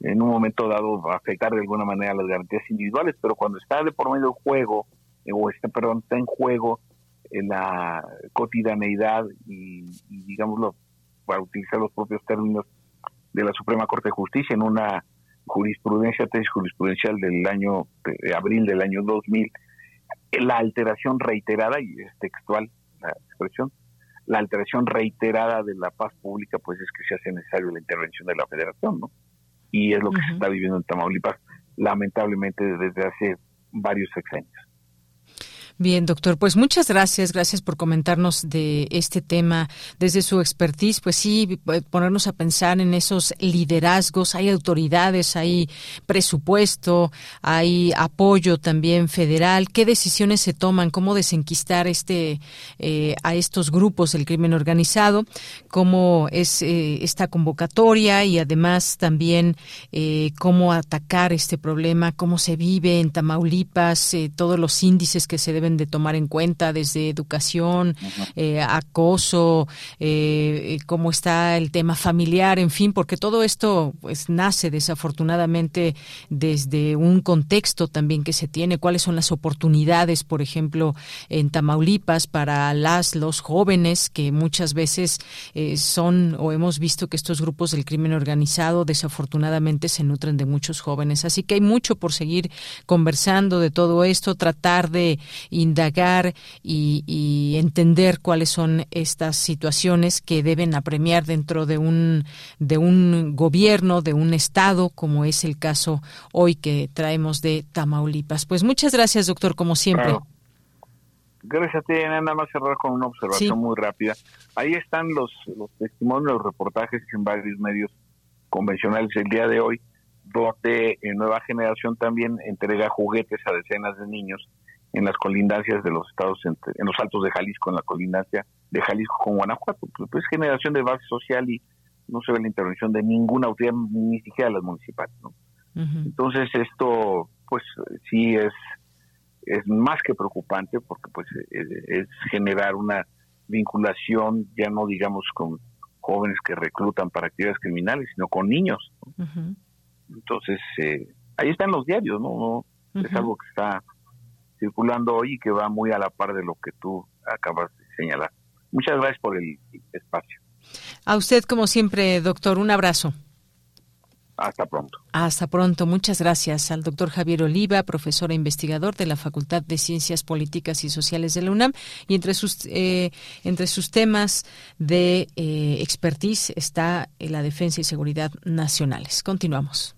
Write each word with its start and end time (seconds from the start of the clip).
en 0.00 0.20
un 0.20 0.28
momento 0.28 0.68
dado 0.68 1.10
afectar 1.10 1.50
de 1.52 1.60
alguna 1.60 1.86
manera 1.86 2.12
las 2.12 2.26
garantías 2.26 2.62
individuales, 2.68 3.16
pero 3.18 3.34
cuando 3.34 3.56
está 3.56 3.82
de 3.82 3.92
por 3.92 4.10
medio 4.10 4.26
del 4.26 4.42
juego, 4.44 4.86
o 5.32 5.48
está, 5.48 5.68
perdón, 5.68 6.00
está 6.02 6.18
en 6.18 6.26
juego 6.26 6.80
la 7.30 8.04
cotidianeidad 8.34 9.24
y, 9.46 9.86
digámoslo, 10.10 10.74
para 11.24 11.40
utilizar 11.40 11.80
los 11.80 11.92
propios 11.92 12.22
términos 12.26 12.66
de 13.32 13.42
la 13.42 13.52
Suprema 13.54 13.86
Corte 13.86 14.08
de 14.08 14.12
Justicia 14.12 14.52
en 14.52 14.62
una 14.62 15.02
jurisprudencia, 15.48 16.26
tesis 16.26 16.48
jurisprudencial 16.50 17.16
del 17.16 17.46
año, 17.46 17.88
de 18.04 18.34
abril 18.34 18.64
del 18.64 18.82
año 18.82 19.02
2000, 19.02 19.50
la 20.40 20.58
alteración 20.58 21.18
reiterada, 21.18 21.80
y 21.80 22.00
es 22.00 22.12
textual 22.20 22.70
la 23.00 23.10
expresión, 23.10 23.72
la 24.26 24.38
alteración 24.38 24.86
reiterada 24.86 25.62
de 25.62 25.74
la 25.74 25.90
paz 25.90 26.12
pública, 26.20 26.58
pues 26.58 26.78
es 26.80 26.88
que 26.92 27.04
se 27.08 27.14
hace 27.14 27.32
necesario 27.32 27.70
la 27.70 27.80
intervención 27.80 28.26
de 28.26 28.34
la 28.34 28.46
federación, 28.46 29.00
¿no? 29.00 29.10
Y 29.70 29.94
es 29.94 30.02
lo 30.02 30.10
que 30.10 30.20
se 30.26 30.34
está 30.34 30.48
viviendo 30.48 30.76
en 30.76 30.82
Tamaulipas, 30.84 31.36
lamentablemente 31.76 32.64
desde 32.64 33.06
hace 33.06 33.36
varios 33.72 34.08
sexenios. 34.14 34.67
Bien, 35.80 36.06
doctor, 36.06 36.36
pues 36.38 36.56
muchas 36.56 36.88
gracias, 36.88 37.32
gracias 37.32 37.62
por 37.62 37.76
comentarnos 37.76 38.50
de 38.50 38.88
este 38.90 39.22
tema 39.22 39.70
desde 40.00 40.22
su 40.22 40.40
expertise. 40.40 41.00
Pues 41.00 41.14
sí, 41.14 41.60
ponernos 41.88 42.26
a 42.26 42.32
pensar 42.32 42.80
en 42.80 42.94
esos 42.94 43.32
liderazgos, 43.38 44.34
hay 44.34 44.48
autoridades, 44.48 45.36
hay 45.36 45.70
presupuesto, 46.04 47.12
hay 47.42 47.92
apoyo 47.96 48.58
también 48.58 49.08
federal. 49.08 49.68
¿Qué 49.68 49.84
decisiones 49.84 50.40
se 50.40 50.52
toman? 50.52 50.90
¿Cómo 50.90 51.14
desenquistar 51.14 51.86
este 51.86 52.40
eh, 52.80 53.14
a 53.22 53.36
estos 53.36 53.70
grupos 53.70 54.10
del 54.10 54.24
crimen 54.24 54.54
organizado? 54.54 55.26
¿Cómo 55.68 56.26
es 56.32 56.60
eh, 56.60 57.04
esta 57.04 57.28
convocatoria 57.28 58.24
y 58.24 58.40
además 58.40 58.96
también 58.96 59.54
eh, 59.92 60.32
cómo 60.40 60.72
atacar 60.72 61.32
este 61.32 61.56
problema? 61.56 62.10
¿Cómo 62.10 62.36
se 62.36 62.56
vive 62.56 62.98
en 62.98 63.10
Tamaulipas? 63.10 64.16
todos 64.34 64.58
los 64.58 64.82
índices 64.82 65.26
que 65.28 65.38
se 65.38 65.52
deben 65.52 65.67
de 65.76 65.86
tomar 65.86 66.14
en 66.14 66.26
cuenta 66.26 66.72
desde 66.72 67.08
educación, 67.08 67.96
eh, 68.36 68.60
acoso, 68.60 69.68
eh, 70.00 70.76
eh, 70.76 70.78
cómo 70.86 71.10
está 71.10 71.56
el 71.56 71.70
tema 71.70 71.94
familiar, 71.94 72.58
en 72.58 72.70
fin, 72.70 72.92
porque 72.92 73.16
todo 73.16 73.42
esto 73.42 73.92
pues 74.00 74.28
nace 74.28 74.70
desafortunadamente 74.70 75.94
desde 76.30 76.96
un 76.96 77.20
contexto 77.20 77.88
también 77.88 78.24
que 78.24 78.32
se 78.32 78.48
tiene, 78.48 78.78
cuáles 78.78 79.02
son 79.02 79.16
las 79.16 79.32
oportunidades, 79.32 80.24
por 80.24 80.42
ejemplo, 80.42 80.94
en 81.28 81.50
Tamaulipas 81.50 82.26
para 82.26 82.72
las 82.74 83.14
los 83.14 83.40
jóvenes 83.40 84.10
que 84.10 84.32
muchas 84.32 84.74
veces 84.74 85.18
son 85.76 86.36
o 86.38 86.52
hemos 86.52 86.78
visto 86.78 87.08
que 87.08 87.16
estos 87.16 87.40
grupos 87.40 87.70
del 87.70 87.84
crimen 87.84 88.12
organizado 88.12 88.84
desafortunadamente 88.84 89.88
se 89.88 90.04
nutren 90.04 90.36
de 90.36 90.46
muchos 90.46 90.80
jóvenes, 90.80 91.24
así 91.24 91.42
que 91.42 91.54
hay 91.54 91.60
mucho 91.60 91.96
por 91.96 92.12
seguir 92.12 92.50
conversando 92.86 93.60
de 93.60 93.70
todo 93.70 94.04
esto, 94.04 94.34
tratar 94.34 94.90
de 94.90 95.18
indagar 95.60 96.34
y, 96.62 97.56
entender 97.58 98.20
cuáles 98.20 98.50
son 98.50 98.84
estas 98.90 99.36
situaciones 99.36 100.20
que 100.20 100.42
deben 100.42 100.74
apremiar 100.74 101.24
dentro 101.24 101.66
de 101.66 101.76
un, 101.78 102.24
de 102.58 102.78
un 102.78 103.34
gobierno, 103.34 104.00
de 104.00 104.12
un 104.12 104.32
Estado, 104.32 104.90
como 104.90 105.24
es 105.24 105.44
el 105.44 105.58
caso 105.58 106.00
hoy 106.32 106.54
que 106.54 106.88
traemos 106.92 107.42
de 107.42 107.64
Tamaulipas. 107.72 108.46
Pues 108.46 108.62
muchas 108.62 108.92
gracias, 108.92 109.26
doctor, 109.26 109.54
como 109.56 109.74
siempre. 109.74 110.16
Gracias 111.42 111.76
a 111.76 111.82
ti, 111.82 111.94
nada 111.94 112.34
más 112.34 112.48
cerrar 112.52 112.76
con 112.76 112.92
una 112.92 113.06
observación 113.06 113.58
muy 113.58 113.74
rápida. 113.76 114.14
Ahí 114.54 114.74
están 114.74 115.08
los, 115.14 115.32
los 115.56 115.70
testimonios, 115.78 116.32
los 116.32 116.42
reportajes 116.42 117.02
en 117.12 117.24
varios 117.24 117.58
medios 117.58 117.90
convencionales 118.50 119.10
el 119.16 119.24
día 119.24 119.46
de 119.46 119.60
hoy, 119.60 119.80
donde 120.24 120.98
en 121.02 121.16
Nueva 121.16 121.40
Generación 121.40 121.96
también 121.96 122.38
entrega 122.46 122.88
juguetes 122.88 123.40
a 123.46 123.52
decenas 123.52 123.96
de 123.98 124.06
niños 124.06 124.48
en 124.98 125.04
las 125.04 125.16
colindancias 125.16 125.84
de 125.84 125.90
los 125.90 126.08
estados, 126.10 126.40
en 126.44 126.56
los 126.86 126.96
altos 127.00 127.22
de 127.22 127.30
Jalisco, 127.30 127.70
en 127.70 127.76
la 127.76 127.82
colindancia 127.82 128.44
de 128.70 128.82
Jalisco 128.82 129.14
con 129.22 129.36
Guanajuato. 129.36 129.86
Pues, 129.96 130.10
pues 130.10 130.24
generación 130.28 130.74
de 130.74 130.82
base 130.82 131.04
social 131.08 131.48
y 131.48 131.62
no 132.08 132.20
se 132.20 132.32
ve 132.32 132.40
la 132.40 132.48
intervención 132.48 132.92
de 132.92 133.02
ninguna 133.02 133.46
autoridad, 133.46 133.74
ni 133.74 134.20
siquiera 134.20 134.50
las 134.50 134.62
municipales. 134.62 135.14
¿no? 135.22 135.32
Entonces 135.74 136.48
esto, 136.54 137.30
pues 137.48 137.62
sí 138.10 138.34
es 138.34 138.52
es 139.42 139.66
más 139.66 140.02
que 140.02 140.14
preocupante 140.14 140.78
porque 140.80 141.10
pues 141.12 141.26
es, 141.50 142.06
generar 142.30 142.74
una 142.74 143.06
vinculación 143.46 144.46
ya 144.58 144.68
no 144.68 144.86
digamos 144.86 145.24
con 145.32 145.58
jóvenes 146.00 146.36
que 146.44 146.54
reclutan 146.54 147.08
para 147.08 147.28
actividades 147.28 147.60
criminales, 147.60 148.08
sino 148.14 148.26
con 148.28 148.48
niños. 148.48 148.92
Entonces, 150.10 150.58
eh, 150.78 151.06
ahí 151.36 151.50
están 151.50 151.70
los 151.70 151.86
diarios, 151.86 152.20
¿no? 152.20 152.64
Es 152.94 153.14
algo 153.14 153.36
que 153.36 153.46
está 153.48 153.82
circulando 154.58 155.14
hoy 155.14 155.34
y 155.34 155.38
que 155.38 155.50
va 155.50 155.68
muy 155.68 155.92
a 155.92 155.98
la 155.98 156.10
par 156.10 156.34
de 156.34 156.44
lo 156.44 156.54
que 156.54 156.72
tú 156.80 157.06
acabas 157.26 157.70
de 157.76 157.84
señalar. 157.96 158.30
Muchas 158.70 158.96
gracias 158.96 159.18
por 159.20 159.36
el 159.36 159.58
espacio. 159.92 160.40
A 161.04 161.16
usted, 161.16 161.44
como 161.44 161.66
siempre, 161.66 162.20
doctor, 162.20 162.58
un 162.58 162.70
abrazo. 162.70 163.14
Hasta 164.38 164.66
pronto. 164.66 164.98
Hasta 165.12 165.48
pronto. 165.48 165.84
Muchas 165.84 166.20
gracias 166.20 166.70
al 166.70 166.84
doctor 166.84 167.10
Javier 167.10 167.42
Oliva, 167.42 167.82
profesor 167.82 168.30
e 168.30 168.36
investigador 168.36 168.94
de 168.94 169.06
la 169.06 169.16
Facultad 169.16 169.62
de 169.62 169.78
Ciencias 169.78 170.22
Políticas 170.22 170.84
y 170.84 170.90
Sociales 170.90 171.34
de 171.34 171.42
la 171.42 171.50
UNAM. 171.50 171.72
Y 172.06 172.14
entre 172.14 172.34
sus, 172.34 172.64
eh, 172.66 173.10
entre 173.42 173.66
sus 173.66 173.90
temas 173.90 174.46
de 174.78 175.26
eh, 175.34 175.78
expertise 175.80 176.52
está 176.54 177.08
la 177.18 177.42
defensa 177.42 177.80
y 177.80 177.84
seguridad 177.84 178.30
nacionales. 178.44 179.24
Continuamos. 179.24 179.97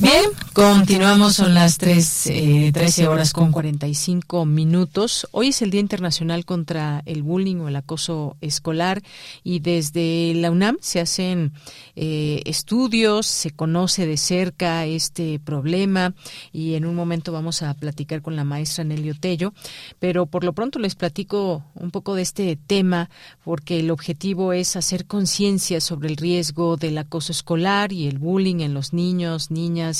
Bien, 0.00 0.24
continuamos, 0.52 1.36
son 1.36 1.54
las 1.54 1.78
3, 1.78 2.26
eh, 2.26 2.70
13 2.74 3.06
horas 3.06 3.32
con 3.32 3.52
45 3.52 4.44
minutos. 4.44 5.28
Hoy 5.30 5.48
es 5.48 5.62
el 5.62 5.70
Día 5.70 5.80
Internacional 5.80 6.44
contra 6.44 7.02
el 7.06 7.22
Bullying 7.22 7.58
o 7.58 7.68
el 7.68 7.76
Acoso 7.76 8.36
Escolar 8.40 9.02
y 9.44 9.60
desde 9.60 10.34
la 10.34 10.50
UNAM 10.50 10.78
se 10.80 10.98
hacen 10.98 11.52
eh, 11.94 12.42
estudios, 12.44 13.26
se 13.26 13.52
conoce 13.52 14.04
de 14.04 14.16
cerca 14.16 14.84
este 14.84 15.38
problema 15.38 16.12
y 16.52 16.74
en 16.74 16.86
un 16.86 16.96
momento 16.96 17.30
vamos 17.30 17.62
a 17.62 17.72
platicar 17.74 18.20
con 18.20 18.34
la 18.34 18.42
maestra 18.42 18.82
Nelly 18.82 19.10
Otello, 19.10 19.54
pero 20.00 20.26
por 20.26 20.42
lo 20.42 20.54
pronto 20.54 20.80
les 20.80 20.96
platico 20.96 21.64
un 21.76 21.92
poco 21.92 22.16
de 22.16 22.22
este 22.22 22.56
tema 22.56 23.10
porque 23.44 23.78
el 23.78 23.92
objetivo 23.92 24.52
es 24.52 24.74
hacer 24.74 25.06
conciencia 25.06 25.80
sobre 25.80 26.08
el 26.08 26.16
riesgo 26.16 26.76
del 26.76 26.98
acoso 26.98 27.30
escolar 27.30 27.92
y 27.92 28.08
el 28.08 28.18
bullying 28.18 28.58
en 28.58 28.74
los 28.74 28.92
niños, 28.92 29.52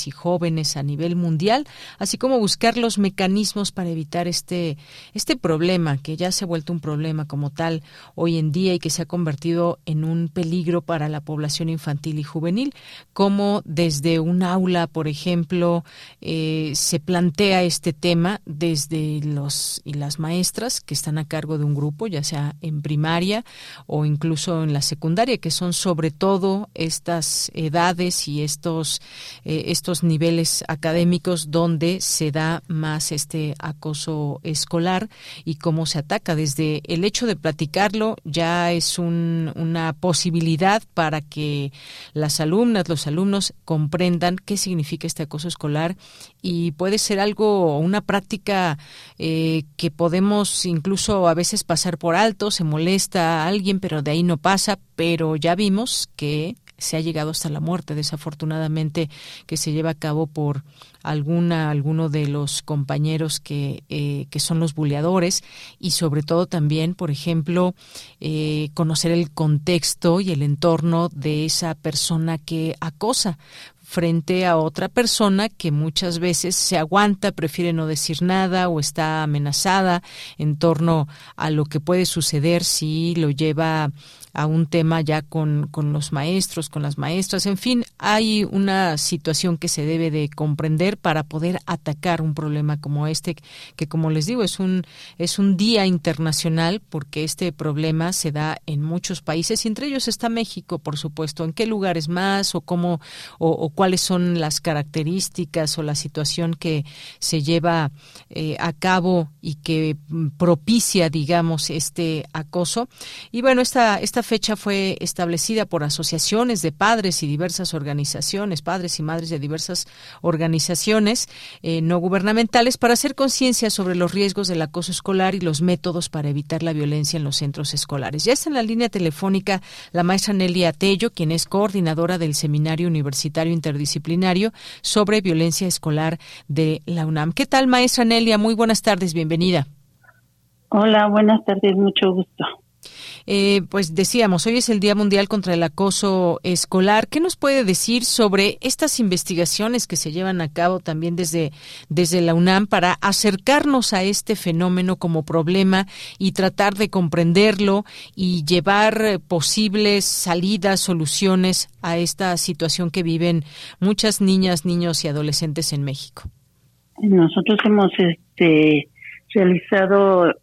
y 0.07 0.11
jóvenes 0.11 0.77
a 0.77 0.83
nivel 0.83 1.15
mundial, 1.15 1.67
así 1.99 2.17
como 2.17 2.39
buscar 2.39 2.77
los 2.77 2.97
mecanismos 2.97 3.71
para 3.71 3.89
evitar 3.89 4.27
este, 4.27 4.77
este 5.13 5.35
problema 5.35 5.97
que 5.97 6.17
ya 6.17 6.31
se 6.31 6.45
ha 6.45 6.47
vuelto 6.47 6.73
un 6.73 6.79
problema 6.79 7.25
como 7.25 7.49
tal 7.49 7.83
hoy 8.15 8.37
en 8.37 8.51
día 8.51 8.73
y 8.73 8.79
que 8.79 8.89
se 8.89 9.03
ha 9.03 9.05
convertido 9.05 9.79
en 9.85 10.03
un 10.03 10.29
peligro 10.29 10.81
para 10.81 11.09
la 11.09 11.21
población 11.21 11.69
infantil 11.69 12.19
y 12.19 12.23
juvenil, 12.23 12.73
como 13.13 13.61
desde 13.65 14.19
un 14.19 14.43
aula, 14.43 14.87
por 14.87 15.07
ejemplo, 15.07 15.83
eh, 16.21 16.71
se 16.75 16.99
plantea 16.99 17.63
este 17.63 17.93
tema 17.93 18.41
desde 18.45 19.21
los 19.23 19.81
y 19.83 19.93
las 19.93 20.19
maestras 20.19 20.81
que 20.81 20.93
están 20.93 21.17
a 21.17 21.27
cargo 21.27 21.57
de 21.57 21.63
un 21.63 21.75
grupo, 21.75 22.07
ya 22.07 22.23
sea 22.23 22.55
en 22.61 22.81
primaria 22.81 23.45
o 23.87 24.05
incluso 24.05 24.63
en 24.63 24.73
la 24.73 24.81
secundaria, 24.81 25.37
que 25.37 25.51
son 25.51 25.73
sobre 25.73 26.11
todo 26.11 26.69
estas 26.73 27.51
edades 27.53 28.27
y 28.27 28.41
estos, 28.41 29.01
eh, 29.43 29.65
estos 29.75 30.03
niveles 30.03 30.63
académicos 30.69 31.51
donde 31.51 31.99
se 31.99 32.31
da 32.31 32.63
más 32.67 33.11
este 33.11 33.55
acoso 33.59 34.39
escolar 34.43 35.09
y 35.43 35.55
cómo 35.55 35.85
se 35.85 35.99
ataca. 35.99 36.33
Desde 36.33 36.81
el 36.85 37.03
hecho 37.03 37.27
de 37.27 37.35
platicarlo 37.35 38.15
ya 38.23 38.71
es 38.71 38.97
una 38.97 39.93
posibilidad 39.99 40.81
para 40.93 41.19
que 41.19 41.73
las 42.13 42.39
alumnas, 42.39 42.87
los 42.87 43.05
alumnos 43.05 43.53
comprendan 43.65 44.37
qué 44.37 44.55
significa 44.55 45.07
este 45.07 45.23
acoso 45.23 45.49
escolar 45.49 45.97
y 46.41 46.71
puede 46.71 46.97
ser 46.97 47.19
algo, 47.19 47.77
una 47.77 47.99
práctica 47.99 48.77
eh, 49.17 49.63
que 49.75 49.91
podemos 49.91 50.65
incluso 50.65 51.27
a 51.27 51.33
veces 51.33 51.65
pasar 51.65 51.97
por 51.97 52.15
alto, 52.15 52.49
se 52.49 52.63
molesta 52.63 53.43
a 53.43 53.47
alguien, 53.47 53.81
pero 53.81 54.01
de 54.01 54.11
ahí 54.11 54.23
no 54.23 54.37
pasa, 54.37 54.79
pero 54.95 55.35
ya 55.35 55.53
vimos 55.55 56.09
que 56.15 56.55
se 56.77 56.97
ha 56.97 56.99
llegado 56.99 57.31
hasta 57.31 57.49
la 57.49 57.59
muerte, 57.59 57.95
desafortunadamente, 57.95 59.09
que 59.45 59.57
se 59.57 59.71
lleva 59.71 59.91
a 59.91 59.95
cabo 59.95 60.27
por 60.27 60.63
alguna 61.03 61.69
alguno 61.69 62.09
de 62.09 62.27
los 62.27 62.61
compañeros 62.63 63.39
que, 63.39 63.83
eh, 63.89 64.25
que 64.29 64.39
son 64.39 64.59
los 64.59 64.73
buleadores 64.73 65.43
y 65.79 65.91
sobre 65.91 66.23
todo 66.23 66.47
también, 66.47 66.95
por 66.95 67.11
ejemplo, 67.11 67.75
eh, 68.19 68.69
conocer 68.73 69.11
el 69.11 69.31
contexto 69.31 70.19
y 70.19 70.31
el 70.31 70.41
entorno 70.41 71.09
de 71.09 71.45
esa 71.45 71.75
persona 71.75 72.37
que 72.37 72.75
acosa 72.79 73.37
frente 73.85 74.47
a 74.47 74.57
otra 74.57 74.89
persona 74.89 75.47
que 75.47 75.71
muchas 75.71 76.17
veces 76.17 76.55
se 76.55 76.77
aguanta, 76.77 77.31
prefiere 77.31 77.71
no 77.71 77.85
decir 77.85 78.23
nada 78.23 78.67
o 78.67 78.79
está 78.79 79.21
amenazada 79.21 80.01
en 80.39 80.57
torno 80.57 81.07
a 81.35 81.51
lo 81.51 81.65
que 81.65 81.79
puede 81.79 82.07
suceder 82.07 82.63
si 82.63 83.13
lo 83.15 83.29
lleva 83.29 83.91
a 84.35 84.45
un 84.45 84.67
tema 84.67 85.01
ya 85.01 85.21
con, 85.21 85.67
con 85.71 85.93
los 85.93 86.11
maestros, 86.11 86.69
con 86.69 86.83
las 86.83 86.97
maestras, 86.97 87.45
en 87.45 87.57
fin, 87.57 87.85
hay 87.97 88.43
una 88.43 88.97
situación 88.97 89.57
que 89.57 89.67
se 89.67 89.85
debe 89.85 90.11
de 90.11 90.29
comprender 90.29 90.97
para 90.97 91.23
poder 91.23 91.59
atacar 91.65 92.21
un 92.21 92.33
problema 92.33 92.79
como 92.79 93.07
este, 93.07 93.35
que 93.75 93.87
como 93.87 94.09
les 94.09 94.25
digo, 94.25 94.43
es 94.43 94.59
un, 94.59 94.83
es 95.17 95.39
un 95.39 95.57
día 95.57 95.85
internacional 95.85 96.81
porque 96.89 97.23
este 97.23 97.51
problema 97.51 98.13
se 98.13 98.31
da 98.31 98.57
en 98.65 98.81
muchos 98.81 99.21
países 99.21 99.65
y 99.65 99.67
entre 99.67 99.87
ellos 99.87 100.07
está 100.07 100.29
México, 100.29 100.79
por 100.79 100.97
supuesto. 100.97 101.43
¿En 101.43 101.53
qué 101.53 101.65
lugares 101.65 102.09
más 102.09 102.55
o 102.55 102.61
cómo 102.61 102.99
o, 103.39 103.69
cuáles 103.69 104.01
son 104.01 104.39
las 104.39 104.61
características 104.61 105.77
o 105.77 105.83
la 105.83 105.95
situación 105.95 106.53
que 106.53 106.85
se 107.19 107.41
lleva 107.41 107.91
eh, 108.29 108.57
a 108.59 108.73
cabo 108.73 109.29
y 109.41 109.55
que 109.55 109.97
propicia, 110.37 111.09
digamos, 111.09 111.69
este 111.69 112.25
acoso? 112.33 112.89
Y 113.31 113.41
bueno, 113.41 113.61
esta, 113.61 113.99
esta 113.99 114.23
fecha 114.25 114.57
fue 114.57 114.97
establecida 114.99 115.65
por 115.65 115.83
asociaciones 115.85 116.61
de 116.61 116.73
padres 116.73 117.23
y 117.23 117.27
diversas 117.27 117.73
organizaciones, 117.73 118.61
padres 118.61 118.99
y 118.99 119.03
madres 119.03 119.29
de 119.29 119.39
diversas 119.39 119.87
organizaciones 120.21 121.29
eh, 121.61 121.81
no 121.81 121.99
gubernamentales, 121.99 122.77
para 122.77 122.93
hacer 122.93 123.15
conciencia 123.15 123.69
sobre 123.69 123.95
los 123.95 124.13
riesgos 124.13 124.49
del 124.49 124.61
acoso 124.61 124.91
escolar 124.91 125.35
y 125.35 125.39
los 125.39 125.61
métodos 125.61 126.09
para 126.09 126.29
evitar 126.29 126.63
la 126.63 126.73
violencia 126.73 127.17
en 127.17 127.23
los 127.23 127.37
centros 127.37 127.73
escolares. 127.73 128.25
Ya 128.25 128.33
está 128.33 128.49
en 128.49 128.55
la 128.55 128.63
línea 128.63 128.89
telefónica 128.89 129.61
la 129.93 130.03
maestra 130.03 130.33
Nelia 130.33 130.73
Tello, 130.73 131.11
quien 131.11 131.31
es 131.31 131.45
coordinadora 131.45 132.17
del 132.17 132.33
Seminario 132.33 132.87
Universitario 132.87 133.53
Interdisciplinario 133.53 134.51
sobre 134.81 135.21
Violencia 135.21 135.67
Escolar 135.67 136.17
de 136.47 136.81
la 136.85 137.05
UNAM. 137.05 137.31
¿Qué 137.31 137.45
tal, 137.45 137.67
maestra 137.67 138.03
Nelia? 138.03 138.37
Muy 138.37 138.55
buenas 138.55 138.81
tardes, 138.81 139.13
bienvenida. 139.13 139.67
Hola, 140.69 141.07
buenas 141.07 141.45
tardes, 141.45 141.75
mucho 141.77 142.11
gusto. 142.11 142.64
Eh, 143.27 143.63
pues 143.69 143.95
decíamos, 143.95 144.45
hoy 144.45 144.57
es 144.57 144.69
el 144.69 144.79
Día 144.79 144.93
Mundial 144.93 145.27
contra 145.27 145.53
el 145.53 145.63
Acoso 145.63 146.39
Escolar. 146.43 147.07
¿Qué 147.07 147.19
nos 147.19 147.35
puede 147.35 147.63
decir 147.63 148.03
sobre 148.05 148.57
estas 148.61 148.99
investigaciones 148.99 149.87
que 149.87 149.95
se 149.95 150.11
llevan 150.11 150.41
a 150.41 150.51
cabo 150.51 150.79
también 150.79 151.15
desde, 151.15 151.51
desde 151.89 152.21
la 152.21 152.35
UNAM 152.35 152.67
para 152.67 152.93
acercarnos 153.01 153.93
a 153.93 154.03
este 154.03 154.35
fenómeno 154.35 154.97
como 154.97 155.25
problema 155.25 155.87
y 156.19 156.33
tratar 156.33 156.75
de 156.75 156.89
comprenderlo 156.89 157.83
y 158.15 158.45
llevar 158.45 159.19
posibles 159.27 160.05
salidas, 160.05 160.79
soluciones 160.79 161.69
a 161.81 161.97
esta 161.97 162.37
situación 162.37 162.91
que 162.91 163.01
viven 163.01 163.43
muchas 163.79 164.21
niñas, 164.21 164.65
niños 164.65 165.03
y 165.03 165.07
adolescentes 165.07 165.73
en 165.73 165.83
México? 165.83 166.23
Nosotros 167.01 167.57
hemos 167.65 167.91
este, 167.97 168.89
realizado 169.33 170.33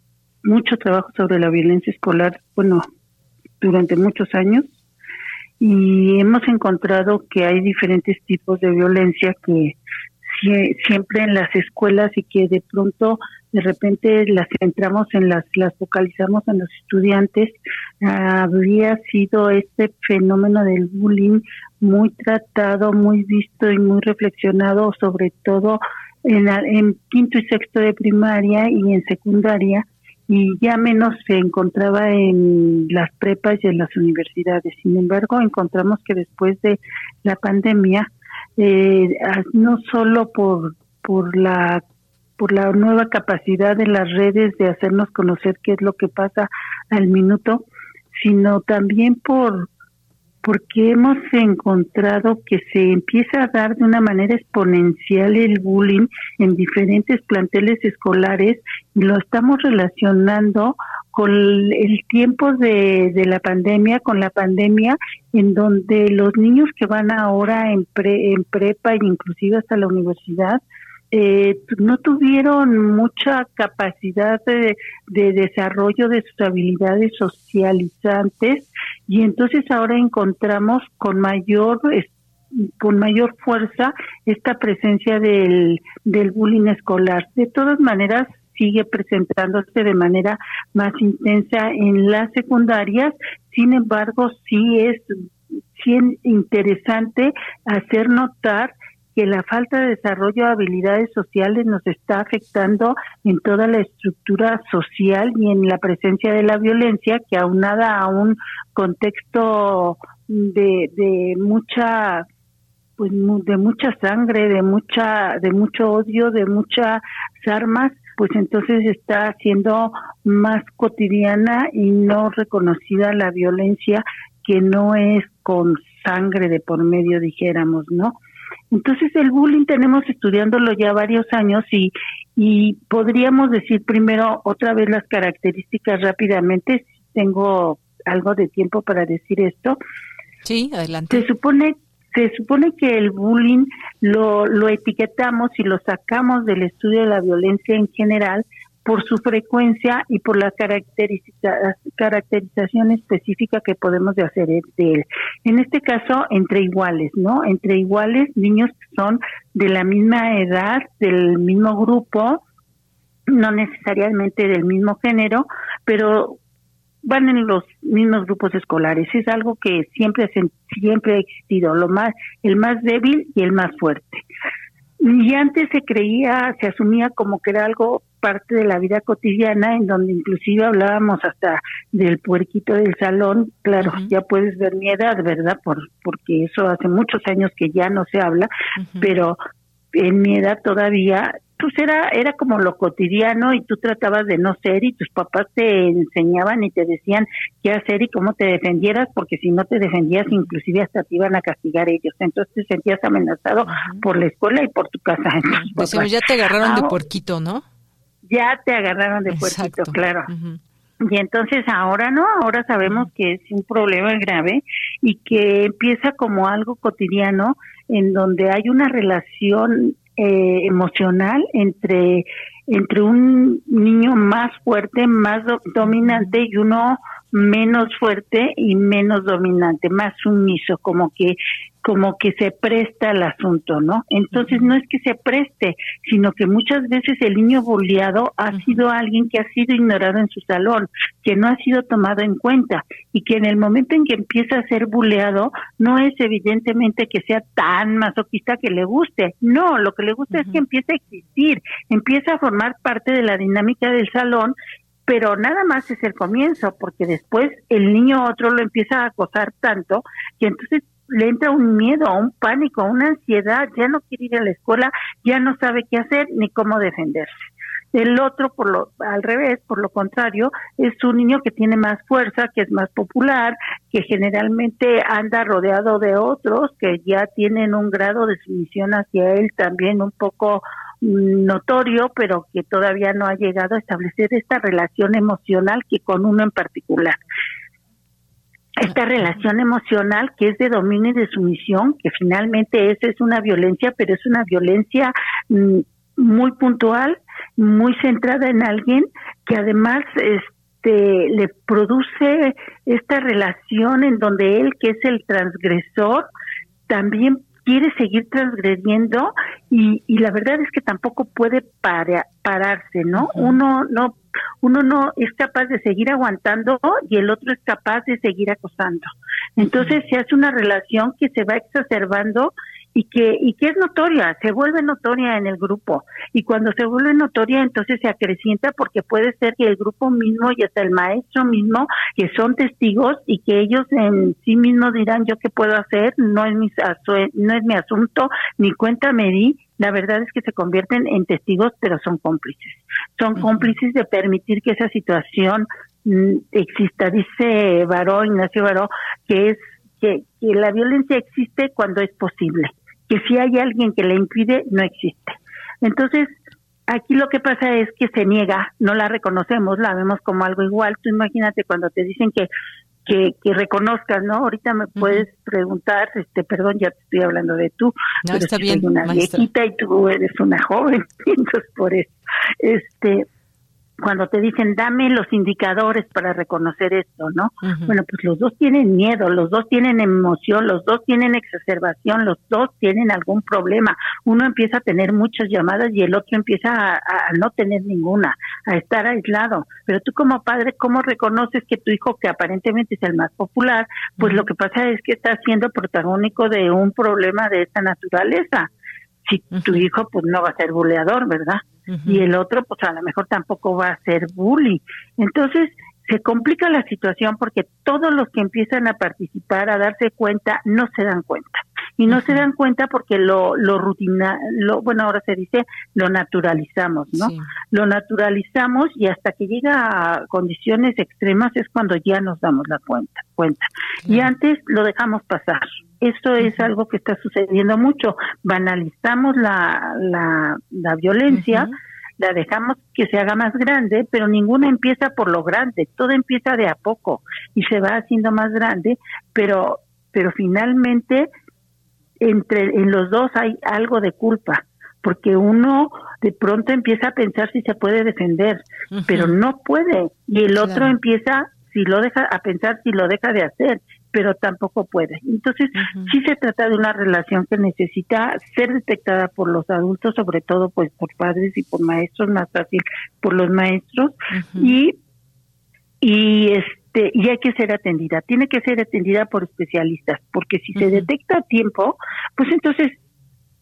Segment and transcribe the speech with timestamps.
[0.44, 2.82] mucho trabajo sobre la violencia escolar, bueno,
[3.60, 4.64] durante muchos años,
[5.58, 9.76] y hemos encontrado que hay diferentes tipos de violencia que
[10.88, 13.18] siempre en las escuelas y que de pronto
[13.52, 17.50] de repente las centramos en las las focalizamos en los estudiantes.
[18.00, 21.40] Habría sido este fenómeno del bullying
[21.80, 25.78] muy tratado muy visto y muy reflexionado sobre todo
[26.24, 29.86] en, en quinto y sexto de primaria y en secundaria
[30.34, 34.72] y ya menos se encontraba en las prepas y en las universidades.
[34.82, 36.80] Sin embargo, encontramos que después de
[37.22, 38.10] la pandemia,
[38.56, 39.10] eh,
[39.52, 41.84] no solo por, por la
[42.38, 46.48] por la nueva capacidad de las redes de hacernos conocer qué es lo que pasa
[46.90, 47.66] al minuto,
[48.22, 49.68] sino también por
[50.42, 56.56] porque hemos encontrado que se empieza a dar de una manera exponencial el bullying en
[56.56, 58.58] diferentes planteles escolares
[58.94, 60.76] y lo estamos relacionando
[61.12, 64.96] con el tiempo de, la pandemia, con la pandemia,
[65.32, 70.60] en donde los niños que van ahora en, en prepa e inclusive hasta la universidad,
[71.14, 74.74] eh, no tuvieron mucha capacidad de,
[75.08, 78.66] desarrollo de sus habilidades socializantes
[79.08, 81.80] y entonces ahora encontramos con mayor
[82.78, 83.94] con mayor fuerza
[84.26, 87.26] esta presencia del, del bullying escolar.
[87.34, 90.38] De todas maneras, sigue presentándose de manera
[90.74, 93.14] más intensa en las secundarias,
[93.54, 95.02] sin embargo, sí es,
[95.82, 97.32] sí es interesante
[97.64, 98.74] hacer notar
[99.14, 102.94] que la falta de desarrollo de habilidades sociales nos está afectando
[103.24, 108.08] en toda la estructura social y en la presencia de la violencia que aunada a
[108.08, 108.36] un
[108.72, 109.98] contexto
[110.28, 112.26] de, de mucha
[112.96, 117.00] pues de mucha sangre, de mucha de mucho odio, de muchas
[117.46, 119.92] armas, pues entonces está siendo
[120.24, 124.04] más cotidiana y no reconocida la violencia
[124.44, 128.12] que no es con sangre de por medio dijéramos, ¿no?
[128.72, 131.92] Entonces el bullying tenemos estudiándolo ya varios años y,
[132.34, 136.86] y podríamos decir primero otra vez las características rápidamente.
[137.12, 139.76] Tengo algo de tiempo para decir esto.
[140.42, 141.20] Sí, adelante.
[141.20, 141.76] Se supone
[142.14, 143.64] se supone que el bullying
[144.00, 148.44] lo, lo etiquetamos y lo sacamos del estudio de la violencia en general
[148.84, 150.52] por su frecuencia y por la
[151.96, 155.04] caracterización específica que podemos de hacer de él.
[155.44, 157.44] En este caso, entre iguales, ¿no?
[157.44, 159.20] Entre iguales, niños que son
[159.54, 162.42] de la misma edad, del mismo grupo,
[163.26, 165.46] no necesariamente del mismo género,
[165.84, 166.38] pero
[167.04, 169.08] van en los mismos grupos escolares.
[169.12, 170.30] Es algo que siempre,
[170.72, 172.12] siempre ha existido, lo más,
[172.42, 174.18] el más débil y el más fuerte.
[174.98, 179.74] Y antes se creía, se asumía como que era algo parte de la vida cotidiana
[179.74, 181.60] en donde inclusive hablábamos hasta
[181.90, 185.58] del puerquito del salón, claro, ya puedes ver mi edad, ¿verdad?
[185.64, 188.48] Por, porque eso hace muchos años que ya no se habla,
[189.00, 189.36] pero
[189.92, 194.56] en mi edad todavía pues era, era como lo cotidiano y tú tratabas de no
[194.62, 197.26] ser y tus papás te enseñaban y te decían
[197.62, 201.36] qué hacer y cómo te defendieras, porque si no te defendías inclusive hasta te iban
[201.36, 202.14] a castigar ellos.
[202.18, 203.64] Entonces te sentías amenazado
[204.00, 205.30] por la escuela y por tu casa.
[205.76, 207.62] Pues ya te agarraron de puerquito, ¿no?
[208.30, 210.24] Ya te agarraron de puerquito, claro.
[211.10, 214.62] Y entonces ahora no, ahora sabemos que es un problema grave
[215.00, 217.56] y que empieza como algo cotidiano
[217.88, 222.24] en donde hay una relación eh, emocional entre
[222.66, 225.42] entre un niño más fuerte, más
[225.74, 226.96] dominante y uno
[227.32, 231.34] menos fuerte y menos dominante, más sumiso, como que
[231.82, 234.04] como que se presta el asunto, ¿no?
[234.08, 235.76] Entonces no es que se preste,
[236.08, 240.28] sino que muchas veces el niño boleado ha sido alguien que ha sido ignorado en
[240.28, 240.88] su salón,
[241.22, 244.58] que no ha sido tomado en cuenta y que en el momento en que empieza
[244.58, 249.92] a ser buleado no es evidentemente que sea tan masoquista que le guste, no, lo
[249.92, 253.90] que le gusta es que empiece a existir, empieza a formar parte de la dinámica
[253.90, 254.54] del salón
[255.04, 259.52] pero nada más es el comienzo, porque después el niño otro lo empieza a acosar
[259.60, 260.04] tanto
[260.38, 264.44] que entonces le entra un miedo, un pánico, una ansiedad, ya no quiere ir a
[264.44, 264.90] la escuela,
[265.24, 267.32] ya no sabe qué hacer ni cómo defenderse.
[267.92, 271.98] El otro, por lo, al revés, por lo contrario, es un niño que tiene más
[272.08, 273.54] fuerza, que es más popular,
[273.90, 279.50] que generalmente anda rodeado de otros que ya tienen un grado de sumisión hacia él
[279.54, 280.62] también un poco
[281.02, 286.24] mm, notorio, pero que todavía no ha llegado a establecer esta relación emocional que con
[286.24, 287.16] uno en particular
[288.82, 293.40] esta relación emocional que es de dominio y de sumisión, que finalmente esa es una
[293.40, 295.12] violencia, pero es una violencia
[295.48, 295.80] mm,
[296.16, 297.18] muy puntual,
[297.56, 299.04] muy centrada en alguien
[299.46, 302.54] que además este le produce
[302.86, 306.26] esta relación en donde él que es el transgresor
[306.88, 309.34] también quiere seguir transgrediendo
[309.70, 313.28] y, y la verdad es que tampoco puede pararse, ¿no?
[313.34, 314.16] Uno no
[314.60, 319.06] uno no es capaz de seguir aguantando y el otro es capaz de seguir acosando.
[319.56, 322.54] Entonces se hace una relación que se va exacerbando
[322.94, 326.04] y que y que es notoria, se vuelve notoria en el grupo.
[326.32, 330.50] Y cuando se vuelve notoria entonces se acrecienta porque puede ser que el grupo mismo
[330.56, 331.86] y hasta el maestro mismo
[332.16, 336.44] que son testigos y que ellos en sí mismos dirán yo qué puedo hacer, no
[336.44, 336.70] es mi
[337.34, 338.28] no es mi asunto,
[338.58, 342.72] ni cuenta me di, la verdad es que se convierten en testigos pero son cómplices.
[343.18, 345.66] Son cómplices de permitir que esa situación
[346.04, 347.10] mm, exista.
[347.10, 348.88] Dice Baró, Ignacio Baró,
[349.26, 349.58] que es
[350.00, 352.68] que, que la violencia existe cuando es posible
[353.08, 355.32] que si hay alguien que la impide, no existe.
[355.80, 356.28] Entonces,
[356.86, 360.62] aquí lo que pasa es que se niega, no la reconocemos, la vemos como algo
[360.62, 360.94] igual.
[361.02, 362.48] Tú imagínate cuando te dicen que
[363.04, 364.34] que, que reconozcas, ¿no?
[364.34, 367.92] Ahorita me puedes preguntar, este, perdón, ya te estoy hablando de tú,
[368.28, 372.10] no, está bien, soy una viejita y tú eres una joven, entonces por eso,
[372.58, 373.26] este,
[374.02, 377.52] cuando te dicen dame los indicadores para reconocer esto, ¿no?
[377.86, 382.38] Bueno, pues los dos tienen miedo, los dos tienen emoción, los dos tienen exacerbación, los
[382.48, 383.96] dos tienen algún problema.
[384.24, 388.36] Uno empieza a tener muchas llamadas y el otro empieza a, no tener ninguna,
[388.66, 389.66] a estar aislado.
[389.86, 393.86] Pero tú como padre, ¿cómo reconoces que tu hijo, que aparentemente es el más popular,
[394.18, 398.70] pues lo que pasa es que está siendo protagónico de un problema de esta naturaleza?
[399.28, 401.60] Si tu hijo, pues no va a ser buleador, ¿verdad?
[402.06, 404.80] y el otro pues a lo mejor tampoco va a ser bully.
[405.16, 405.70] Entonces
[406.08, 410.86] se complica la situación porque todos los que empiezan a participar, a darse cuenta, no
[410.94, 411.58] se dan cuenta.
[411.96, 416.08] Y no se dan cuenta porque lo, lo rutina, lo, bueno, ahora se dice, lo
[416.08, 417.28] naturalizamos, ¿no?
[417.70, 422.78] Lo naturalizamos y hasta que llega a condiciones extremas es cuando ya nos damos la
[422.78, 423.20] cuenta.
[423.34, 423.66] cuenta.
[424.06, 425.60] Y antes lo dejamos pasar.
[426.00, 428.16] Esto es algo que está sucediendo mucho.
[428.42, 431.68] Banalizamos la, la, la violencia,
[432.18, 436.56] la dejamos que se haga más grande, pero ninguna empieza por lo grande, todo empieza
[436.56, 437.22] de a poco
[437.54, 438.98] y se va haciendo más grande,
[439.32, 439.78] pero,
[440.10, 441.30] pero finalmente
[442.30, 444.66] entre en los dos hay algo de culpa
[445.02, 448.62] porque uno de pronto empieza a pensar si se puede defender,
[449.06, 453.32] pero no puede y el otro empieza si lo deja a pensar si lo deja
[453.32, 453.80] de hacer
[454.12, 455.18] pero tampoco puede.
[455.26, 455.70] Entonces,
[456.12, 460.68] sí se trata de una relación que necesita ser detectada por los adultos, sobre todo
[460.68, 462.80] pues por padres y por maestros, más fácil
[463.20, 464.12] por los maestros
[464.54, 464.98] y
[465.98, 470.72] y este y hay que ser atendida, tiene que ser atendida por especialistas, porque si
[470.74, 471.96] se detecta a tiempo,
[472.36, 472.92] pues entonces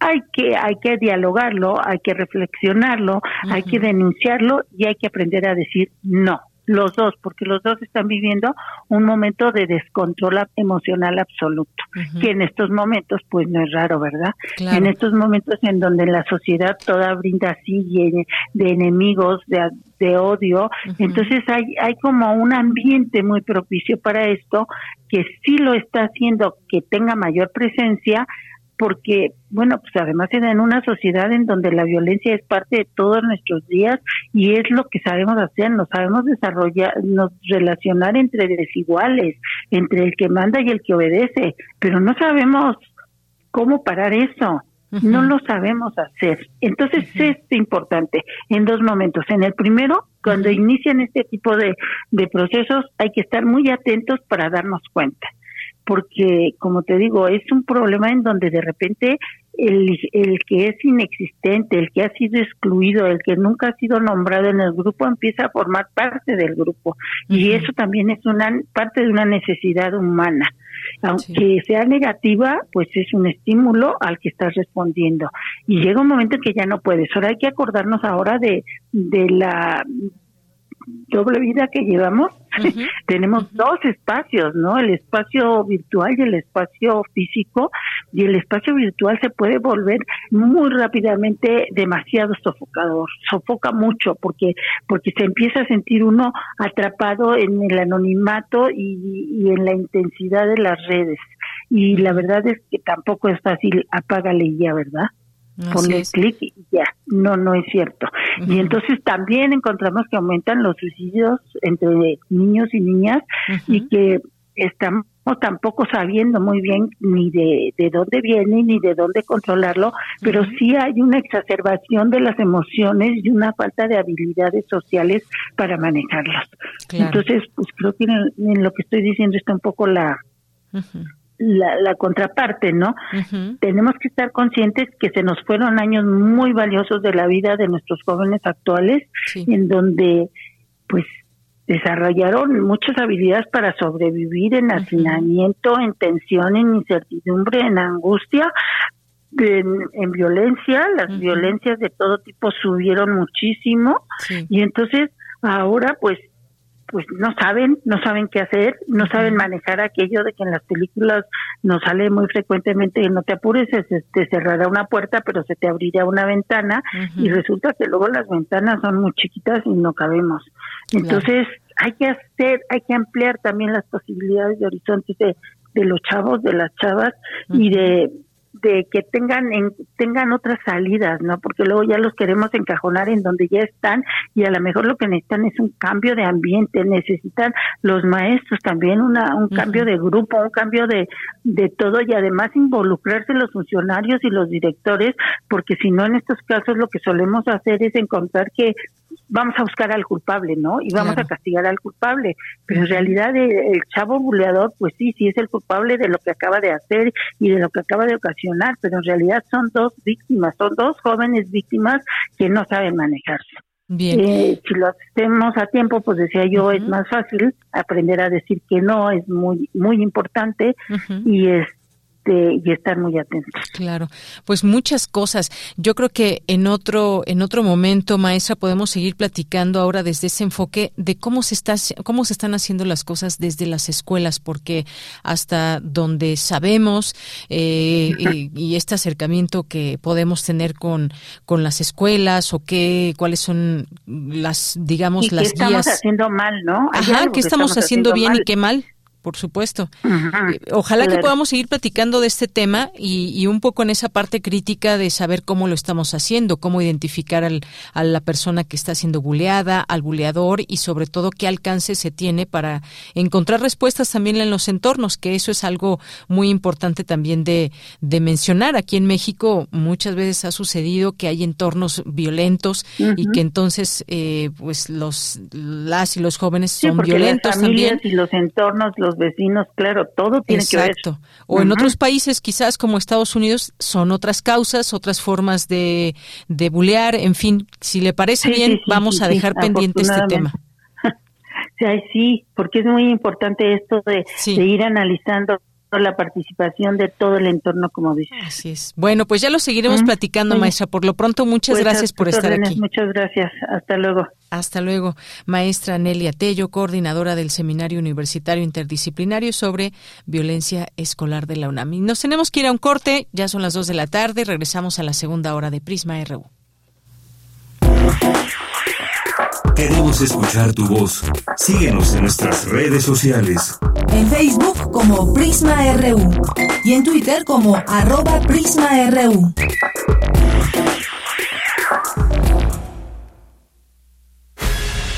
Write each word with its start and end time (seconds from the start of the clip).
hay 0.01 0.21
que 0.33 0.57
hay 0.57 0.77
que 0.83 0.97
dialogarlo, 0.97 1.77
hay 1.85 1.99
que 2.03 2.15
reflexionarlo, 2.15 3.21
hay 3.51 3.63
que 3.63 3.79
denunciarlo 3.79 4.63
y 4.77 4.87
hay 4.87 4.95
que 4.95 5.07
aprender 5.07 5.47
a 5.47 5.55
decir 5.55 5.91
no 6.03 6.41
los 6.67 6.95
dos, 6.95 7.15
porque 7.23 7.45
los 7.45 7.63
dos 7.63 7.81
están 7.83 8.09
viviendo 8.09 8.55
un 8.89 9.05
momento 9.05 9.53
de 9.53 9.67
descontrol 9.67 10.39
emocional 10.57 11.19
absoluto, 11.19 11.85
que 12.21 12.31
en 12.31 12.43
estos 12.43 12.71
momentos 12.71 13.21
pues 13.29 13.49
no 13.49 13.63
es 13.63 13.73
raro, 13.73 14.01
¿verdad? 14.01 14.33
En 14.59 14.87
estos 14.87 15.13
momentos 15.13 15.59
en 15.63 15.81
donde 15.81 16.07
la 16.07 16.25
sociedad 16.25 16.77
toda 16.85 17.15
brinda 17.15 17.51
así 17.51 17.83
de, 18.55 18.71
enemigos, 18.71 19.41
de, 19.47 19.71
de 19.99 20.17
odio, 20.17 20.71
entonces 20.99 21.43
hay, 21.49 21.75
hay 21.81 21.95
como 21.97 22.33
un 22.35 22.53
ambiente 22.53 23.23
muy 23.23 23.41
propicio 23.41 23.99
para 23.99 24.29
esto 24.29 24.67
que 25.09 25.25
sí 25.45 25.59
lo 25.59 25.75
está 25.75 26.05
haciendo 26.05 26.55
que 26.69 26.83
tenga 26.83 27.17
mayor 27.17 27.51
presencia, 27.53 28.27
porque, 28.81 29.33
bueno, 29.51 29.79
pues 29.79 29.93
además 30.03 30.31
en 30.33 30.59
una 30.59 30.83
sociedad 30.83 31.31
en 31.33 31.45
donde 31.45 31.71
la 31.71 31.85
violencia 31.85 32.35
es 32.35 32.43
parte 32.45 32.79
de 32.79 32.89
todos 32.97 33.23
nuestros 33.23 33.69
días 33.69 34.01
y 34.33 34.55
es 34.55 34.71
lo 34.71 34.85
que 34.91 35.01
sabemos 35.01 35.37
hacer, 35.37 35.71
nos 35.71 35.87
sabemos 35.91 36.25
desarrollar, 36.25 36.95
nos 37.05 37.31
relacionar 37.47 38.17
entre 38.17 38.49
desiguales, 38.49 39.37
entre 39.71 40.05
el 40.05 40.17
que 40.17 40.31
manda 40.31 40.63
y 40.63 40.71
el 40.71 40.81
que 40.81 40.95
obedece, 40.95 41.57
pero 41.79 42.01
no 42.01 42.15
sabemos 42.15 42.79
cómo 43.51 43.85
parar 43.85 44.15
eso. 44.15 44.63
No 45.03 45.23
lo 45.23 45.39
sabemos 45.47 45.93
hacer. 45.97 46.49
Entonces 46.61 47.05
es 47.15 47.37
importante 47.51 48.25
en 48.49 48.65
dos 48.65 48.81
momentos. 48.81 49.25
En 49.29 49.45
el 49.45 49.53
primero, 49.53 50.07
cuando 50.21 50.51
inician 50.51 51.01
este 51.01 51.23
tipo 51.25 51.57
de, 51.57 51.77
de 52.11 52.27
procesos, 52.27 52.87
hay 52.99 53.13
que 53.13 53.21
estar 53.21 53.45
muy 53.45 53.71
atentos 53.71 54.19
para 54.27 54.51
darnos 54.51 54.83
cuenta 54.93 55.29
porque, 55.91 56.55
como 56.61 56.85
te 56.85 56.99
digo, 56.99 57.27
es 57.27 57.43
un 57.51 57.65
problema 57.65 58.11
en 58.11 58.23
donde 58.23 58.49
de 58.49 58.61
repente 58.61 59.19
el, 59.59 59.99
el 60.13 60.39
que 60.47 60.69
es 60.69 60.85
inexistente, 60.85 61.81
el 61.81 61.91
que 61.91 62.03
ha 62.05 62.13
sido 62.13 62.41
excluido, 62.41 63.07
el 63.07 63.19
que 63.19 63.35
nunca 63.35 63.71
ha 63.71 63.75
sido 63.75 63.99
nombrado 63.99 64.51
en 64.51 64.61
el 64.61 64.73
grupo, 64.73 65.09
empieza 65.09 65.47
a 65.47 65.51
formar 65.51 65.89
parte 65.93 66.37
del 66.37 66.55
grupo. 66.55 66.97
Y 67.29 67.51
eso 67.51 67.73
también 67.73 68.09
es 68.11 68.25
una 68.25 68.57
parte 68.73 69.03
de 69.03 69.11
una 69.11 69.25
necesidad 69.25 69.93
humana. 69.93 70.49
Aunque 71.03 71.61
sea 71.67 71.85
negativa, 71.85 72.61
pues 72.73 72.87
es 72.95 73.13
un 73.13 73.27
estímulo 73.27 73.97
al 74.01 74.21
que 74.21 74.29
estás 74.29 74.55
respondiendo. 74.55 75.29
Y 75.67 75.81
llega 75.81 76.03
un 76.03 76.07
momento 76.07 76.37
en 76.37 76.43
que 76.43 76.55
ya 76.55 76.67
no 76.67 76.81
puedes. 76.83 77.09
Ahora 77.17 77.31
hay 77.31 77.37
que 77.37 77.49
acordarnos 77.49 78.05
ahora 78.05 78.39
de, 78.39 78.63
de 78.93 79.29
la 79.29 79.85
doble 80.87 81.41
vida 81.41 81.69
que 81.69 81.83
llevamos, 81.83 82.33
tenemos 83.07 83.53
dos 83.53 83.79
espacios, 83.85 84.55
¿no? 84.55 84.79
El 84.79 84.95
espacio 84.95 85.65
virtual 85.65 86.15
y 86.19 86.23
el 86.23 86.35
espacio 86.35 87.03
físico, 87.15 87.71
y 88.13 88.25
el 88.25 88.37
espacio 88.37 88.75
virtual 88.75 89.19
se 89.21 89.31
puede 89.31 89.59
volver 89.59 89.99
muy 90.31 90.71
rápidamente 90.71 91.67
demasiado 91.73 92.35
sofocador, 92.43 93.09
sofoca 93.29 93.73
mucho 93.73 94.15
porque 94.15 94.55
porque 94.87 95.13
se 95.17 95.25
empieza 95.25 95.61
a 95.61 95.67
sentir 95.67 96.03
uno 96.03 96.33
atrapado 96.59 97.37
en 97.37 97.63
el 97.71 97.79
anonimato 97.79 98.71
y, 98.71 99.49
en 99.49 99.65
la 99.65 99.75
intensidad 99.75 100.47
de 100.47 100.63
las 100.63 100.79
redes. 100.89 101.19
Y 101.69 101.97
la 101.97 102.13
verdad 102.13 102.47
es 102.47 102.61
que 102.71 102.79
tampoco 102.79 103.29
es 103.29 103.41
fácil, 103.41 103.87
apágale 103.91 104.57
ya, 104.57 104.75
¿verdad? 104.75 105.07
Ponle 105.73 106.03
clic 106.13 106.37
y 106.41 106.55
ya, 106.71 106.85
no, 107.07 107.37
no 107.37 107.55
es 107.55 107.65
cierto. 107.71 108.07
Y 108.47 108.59
entonces 108.59 109.03
también 109.05 109.53
encontramos 109.53 110.05
que 110.11 110.17
aumentan 110.17 110.63
los 110.63 110.77
suicidios 110.77 111.41
entre 111.63 112.19
niños 112.29 112.69
y 112.73 112.81
niñas 112.81 113.23
y 113.67 113.89
que 113.89 114.21
estamos 114.55 115.05
tampoco 115.41 115.87
sabiendo 115.91 116.41
muy 116.41 116.61
bien 116.61 116.91
ni 116.99 117.31
de, 117.31 117.73
de 117.77 117.91
dónde 117.91 118.21
viene 118.21 118.63
ni 118.63 118.79
de 118.81 118.95
dónde 118.95 119.23
controlarlo, 119.23 119.93
pero 120.23 120.45
sí 120.59 120.75
hay 120.77 121.01
una 121.01 121.19
exacerbación 121.19 122.11
de 122.11 122.21
las 122.21 122.39
emociones 122.39 123.13
y 123.23 123.31
una 123.31 123.53
falta 123.53 123.87
de 123.87 123.99
habilidades 123.99 124.65
sociales 124.69 125.23
para 125.57 125.77
manejarlas. 125.77 126.49
Entonces, 126.93 127.45
pues 127.55 127.69
creo 127.77 127.95
que 127.95 128.05
en, 128.05 128.63
lo 128.63 128.73
que 128.73 128.83
estoy 128.83 129.03
diciendo 129.03 129.37
está 129.37 129.53
un 129.53 129.61
poco 129.61 129.87
la, 129.87 130.19
la, 131.41 131.95
contraparte, 131.95 132.73
¿no? 132.73 132.95
Tenemos 133.61 133.95
que 134.01 134.09
estar 134.09 134.31
conscientes 134.31 134.89
que 134.99 135.09
se 135.11 135.23
nos 135.23 135.43
fueron 135.47 135.81
años 135.81 136.05
muy 136.05 136.53
valiosos 136.53 137.03
de 137.03 137.15
la 137.15 137.27
vida 137.27 137.57
de 137.57 137.67
nuestros 137.67 138.01
jóvenes 138.05 138.41
actuales, 138.45 139.09
en 139.35 139.69
donde, 139.69 140.29
pues, 140.87 141.07
desarrollaron 141.67 142.61
muchas 142.61 142.99
habilidades 142.99 143.47
para 143.53 143.75
sobrevivir 143.79 144.55
en 144.55 144.73
hacinamiento, 144.73 145.79
en 145.79 145.95
tensión, 145.95 146.57
en 146.57 146.75
incertidumbre, 146.77 147.61
en 147.61 147.79
angustia, 147.79 148.53
en, 149.39 150.11
violencia. 150.11 150.89
Las 150.97 151.19
violencias 151.19 151.79
de 151.79 151.89
todo 151.91 152.19
tipo 152.19 152.51
subieron 152.51 153.15
muchísimo. 153.15 154.03
Y 154.49 154.61
entonces 154.61 155.11
ahora, 155.41 155.97
pues, 156.01 156.19
pues 156.91 157.07
no 157.17 157.35
saben, 157.41 157.79
no 157.85 158.01
saben 158.03 158.29
qué 158.29 158.41
hacer, 158.41 158.77
no 158.89 159.07
saben 159.07 159.35
manejar 159.37 159.81
aquello 159.81 160.25
de 160.25 160.33
que 160.33 160.43
en 160.43 160.51
las 160.51 160.63
películas 160.65 161.25
nos 161.63 161.83
sale 161.83 162.11
muy 162.11 162.27
frecuentemente 162.27 163.01
no 163.11 163.23
te 163.23 163.35
apures, 163.35 163.69
se 163.71 163.83
te 164.13 164.27
cerrará 164.29 164.69
una 164.69 164.85
puerta, 164.85 165.21
pero 165.25 165.43
se 165.45 165.57
te 165.57 165.69
abrirá 165.69 166.05
una 166.05 166.25
ventana 166.25 166.83
y 167.17 167.29
resulta 167.29 167.75
que 167.79 167.87
luego 167.87 168.09
las 168.09 168.29
ventanas 168.29 168.81
son 168.81 169.01
muy 169.01 169.13
chiquitas 169.13 169.63
y 169.65 169.71
no 169.71 169.93
cabemos. 169.93 170.45
Entonces, 170.93 171.47
hay 171.77 171.93
que 171.93 172.07
hacer, 172.07 172.61
hay 172.69 172.81
que 172.83 172.95
ampliar 172.95 173.39
también 173.39 173.73
las 173.73 173.85
posibilidades 173.87 174.59
de 174.59 174.67
horizontes 174.67 175.17
de, 175.19 175.37
de 175.75 175.85
los 175.85 176.01
chavos, 176.03 176.43
de 176.43 176.53
las 176.53 176.75
chavas 176.77 177.13
y 177.49 177.71
de 177.71 178.11
de 178.53 178.87
que 178.91 179.03
tengan 179.03 179.53
en, 179.53 179.73
tengan 179.97 180.33
otras 180.33 180.59
salidas, 180.65 181.21
¿no? 181.23 181.39
Porque 181.39 181.65
luego 181.65 181.85
ya 181.85 181.99
los 181.99 182.15
queremos 182.15 182.53
encajonar 182.53 183.09
en 183.09 183.23
donde 183.23 183.49
ya 183.49 183.61
están 183.61 184.03
y 184.35 184.45
a 184.45 184.51
lo 184.51 184.61
mejor 184.61 184.87
lo 184.87 184.97
que 184.97 185.07
necesitan 185.07 185.45
es 185.45 185.59
un 185.61 185.71
cambio 185.79 186.17
de 186.17 186.25
ambiente, 186.25 186.85
necesitan 186.85 187.53
los 187.83 188.05
maestros 188.05 188.59
también 188.61 189.01
una 189.01 189.37
un 189.37 189.49
cambio 189.49 189.85
de 189.85 189.97
grupo, 189.97 190.43
un 190.43 190.51
cambio 190.51 190.87
de 190.87 191.09
de 191.45 191.69
todo 191.69 192.01
y 192.01 192.13
además 192.13 192.51
involucrarse 192.55 193.33
los 193.35 193.51
funcionarios 193.53 194.19
y 194.23 194.31
los 194.31 194.49
directores, 194.49 195.15
porque 195.49 195.77
si 195.77 195.91
no 195.91 196.05
en 196.07 196.17
estos 196.17 196.39
casos 196.47 196.77
lo 196.77 196.89
que 196.89 196.99
solemos 196.99 197.47
hacer 197.47 197.83
es 197.83 197.95
encontrar 197.95 198.51
que 198.57 198.75
vamos 199.31 199.55
a 199.57 199.63
buscar 199.63 199.93
al 199.93 200.05
culpable, 200.05 200.55
¿no? 200.57 200.81
Y 200.83 200.93
vamos 200.93 201.17
a 201.17 201.25
castigar 201.25 201.67
al 201.67 201.81
culpable. 201.81 202.37
Pero 202.67 202.83
en 202.83 202.89
realidad 202.89 203.35
eh, 203.37 203.73
el, 203.73 203.81
chavo 203.95 204.19
buleador, 204.19 204.75
pues 204.79 204.93
sí, 204.99 205.15
sí 205.17 205.29
es 205.29 205.37
el 205.39 205.49
culpable 205.49 205.97
de 205.97 206.09
lo 206.09 206.19
que 206.19 206.31
acaba 206.31 206.61
de 206.61 206.73
hacer 206.73 207.13
y 207.39 207.51
de 207.51 207.61
lo 207.61 207.71
que 207.71 207.81
acaba 207.81 208.07
de 208.07 208.17
ocasionar, 208.17 208.75
pero 208.81 208.99
en 208.99 209.05
realidad 209.05 209.43
son 209.51 209.71
dos 209.73 209.95
víctimas, 210.05 210.55
son 210.57 210.75
dos 210.77 211.01
jóvenes 211.01 211.51
víctimas 211.51 212.03
que 212.37 212.49
no 212.49 212.65
saben 212.69 212.97
manejarse. 212.97 213.57
Bien. 213.93 214.21
Eh, 214.21 214.61
si 214.67 214.75
lo 214.75 214.87
hacemos 214.87 215.57
a 215.57 215.67
tiempo, 215.67 216.01
pues 216.01 216.19
decía 216.19 216.47
yo, 216.47 216.71
es 216.71 216.83
más 216.87 217.09
fácil 217.09 217.55
aprender 217.73 218.21
a 218.21 218.31
decir 218.31 218.63
que 218.69 218.81
no, 218.81 219.11
es 219.11 219.29
muy 219.29 219.69
muy 219.75 220.01
importante 220.01 220.77
y 221.25 221.49
es 221.49 221.67
este, 222.21 222.61
y 222.65 222.73
estar 222.73 222.99
muy 222.99 223.19
atentos. 223.19 223.63
Claro, 223.73 224.09
pues 224.45 224.63
muchas 224.65 225.07
cosas. 225.07 225.51
Yo 225.77 225.95
creo 225.95 226.11
que 226.11 226.43
en 226.47 226.67
otro 226.67 227.23
en 227.27 227.41
otro 227.43 227.63
momento, 227.63 228.19
maestra, 228.19 228.57
podemos 228.57 228.91
seguir 228.91 229.17
platicando 229.17 229.81
ahora 229.81 230.03
desde 230.03 230.27
ese 230.27 230.45
enfoque 230.45 230.93
de 230.97 231.17
cómo 231.17 231.43
se 231.43 231.55
está 231.55 231.75
cómo 232.05 232.25
se 232.25 232.35
están 232.35 232.55
haciendo 232.55 232.85
las 232.85 233.05
cosas 233.05 233.39
desde 233.39 233.67
las 233.67 233.89
escuelas, 233.89 234.39
porque 234.41 234.87
hasta 235.23 235.81
donde 235.81 236.37
sabemos 236.37 237.15
eh, 237.49 238.13
y, 238.55 238.77
este 238.77 238.95
acercamiento 238.95 239.65
que 239.65 239.99
podemos 240.01 240.45
tener 240.45 240.75
con 240.75 241.13
con 241.45 241.63
las 241.63 241.81
escuelas 241.81 242.53
o 242.53 242.61
qué 242.61 243.15
cuáles 243.17 243.41
son 243.41 243.87
las 244.07 244.77
digamos 244.79 245.27
¿Y 245.27 245.35
las 245.35 245.45
qué 245.45 245.49
estamos 245.49 245.87
haciendo 245.87 246.29
mal, 246.31 246.55
¿no? 246.65 246.91
Ajá, 246.93 247.31
qué 247.33 247.41
estamos, 247.41 247.77
haciendo, 247.77 248.13
bien 248.13 248.35
y 248.37 248.45
qué 248.45 248.57
mal 248.57 248.85
por 249.23 249.37
supuesto. 249.37 249.91
Eh, 250.05 250.61
ojalá 250.73 251.07
que 251.07 251.19
podamos 251.19 251.51
seguir 251.51 251.69
platicando 251.69 252.21
de 252.21 252.27
este 252.27 252.49
tema 252.49 252.91
y, 252.99 253.47
un 253.47 253.61
poco 253.61 253.83
en 253.83 253.91
esa 253.91 254.09
parte 254.09 254.41
crítica 254.41 254.97
de 254.97 255.11
saber 255.11 255.43
cómo 255.43 255.67
lo 255.67 255.75
estamos 255.75 256.15
haciendo, 256.15 256.59
cómo 256.59 256.81
identificar 256.81 257.45
al, 257.45 257.63
a 257.93 258.05
la 258.05 258.21
persona 258.21 258.65
que 258.65 258.77
está 258.77 258.95
siendo 258.95 259.21
buleada, 259.21 259.81
al 259.81 260.03
buleador 260.03 260.63
y 260.67 260.77
sobre 260.77 261.07
todo 261.07 261.31
qué 261.31 261.49
alcance 261.49 261.95
se 261.95 262.11
tiene 262.11 262.47
para 262.47 262.83
encontrar 263.15 263.61
respuestas 263.61 264.11
también 264.11 264.37
en 264.37 264.51
los 264.51 264.69
entornos, 264.69 265.17
que 265.17 265.35
eso 265.35 265.51
es 265.51 265.65
algo 265.65 266.01
muy 266.29 266.49
importante 266.49 267.05
también 267.05 267.45
de, 267.45 267.73
de 268.01 268.21
mencionar. 268.21 268.77
Aquí 268.77 268.97
en 268.97 269.07
México 269.07 269.69
muchas 269.71 270.15
veces 270.15 270.45
ha 270.45 270.53
sucedido 270.53 271.13
que 271.13 271.29
hay 271.29 271.43
entornos 271.43 272.03
violentos 272.07 272.87
y 272.99 273.31
que 273.33 273.41
entonces 273.41 274.05
eh, 274.07 274.51
pues 274.57 274.89
los 274.89 275.41
las 275.53 276.17
y 276.17 276.21
los 276.21 276.39
jóvenes 276.39 276.73
son 276.73 276.99
violentos 276.99 277.59
también. 277.59 278.01
Y 278.03 278.13
los 278.13 278.33
entornos, 278.33 278.93
los 278.97 279.10
vecinos, 279.17 279.67
claro, 279.75 280.07
todo 280.17 280.43
tiene 280.43 280.65
que 280.69 280.77
ver. 280.77 280.95
O 281.47 281.61
en 281.61 281.73
otros 281.73 281.97
países, 281.97 282.41
quizás 282.41 282.79
como 282.79 282.99
Estados 282.99 283.37
Unidos, 283.37 283.73
son 283.79 284.13
otras 284.13 284.43
causas, 284.43 284.93
otras 284.95 285.21
formas 285.21 285.69
de, 285.69 286.15
de 286.49 286.71
bulear, 286.71 287.15
en 287.15 287.35
fin, 287.35 287.67
si 287.81 288.01
le 288.01 288.13
parece 288.13 288.51
bien, 288.51 288.81
vamos 288.87 289.23
a 289.23 289.29
dejar 289.29 289.55
pendiente 289.55 290.03
este 290.03 290.21
tema. 290.29 290.53
Sí, 291.79 291.87
sí, 292.13 292.47
porque 292.55 292.81
es 292.81 292.85
muy 292.85 293.11
importante 293.11 293.75
esto 293.75 294.03
de, 294.05 294.25
ir 294.63 294.83
analizando 294.83 295.61
la 295.93 296.15
participación 296.15 296.99
de 296.99 297.09
todo 297.09 297.37
el 297.37 297.47
entorno, 297.47 297.89
como 297.91 298.15
dices. 298.15 298.39
Así 298.47 298.71
es. 298.71 298.93
Bueno, 298.97 299.27
pues 299.27 299.41
ya 299.41 299.51
lo 299.51 299.59
seguiremos 299.59 300.03
platicando, 300.03 300.57
maestra. 300.57 300.87
Por 300.87 301.05
lo 301.05 301.15
pronto, 301.15 301.47
muchas 301.47 301.75
Pues, 301.75 301.85
gracias 301.85 302.13
por 302.13 302.29
estar 302.29 302.53
órdenes, 302.53 302.71
aquí. 302.71 302.81
Muchas 302.81 303.09
gracias. 303.09 303.51
Hasta 303.69 303.97
luego. 303.97 304.27
Hasta 304.51 304.81
luego, 304.81 305.17
maestra 305.47 305.99
Nelia 305.99 306.33
Tello, 306.33 306.69
coordinadora 306.69 307.37
del 307.37 307.51
Seminario 307.51 308.01
Universitario 308.01 308.65
Interdisciplinario 308.65 309.53
sobre 309.53 309.93
Violencia 310.27 310.89
Escolar 310.97 311.47
de 311.47 311.57
la 311.57 311.69
UNAM. 311.69 311.93
Y 311.95 312.01
nos 312.01 312.21
tenemos 312.21 312.51
que 312.51 312.61
ir 312.61 312.67
a 312.67 312.73
un 312.73 312.79
corte, 312.79 313.29
ya 313.33 313.47
son 313.47 313.63
las 313.63 313.75
dos 313.75 313.87
de 313.87 313.95
la 313.95 314.09
tarde, 314.09 314.45
regresamos 314.45 314.99
a 314.99 315.05
la 315.05 315.13
segunda 315.13 315.55
hora 315.55 315.71
de 315.71 315.81
Prisma 315.81 316.23
RU. 316.25 316.45
Queremos 319.77 320.21
escuchar 320.21 320.75
tu 320.75 320.87
voz. 320.87 321.23
Síguenos 321.57 322.13
en 322.15 322.23
nuestras 322.23 322.67
redes 322.67 323.05
sociales. 323.05 323.79
En 324.09 324.29
Facebook 324.29 324.91
como 324.91 325.33
Prisma 325.33 325.93
RU 325.95 326.31
y 326.85 326.95
en 326.95 327.05
Twitter 327.05 327.45
como 327.45 327.77
arroba 327.87 328.41
PrismaRU. 328.41 329.55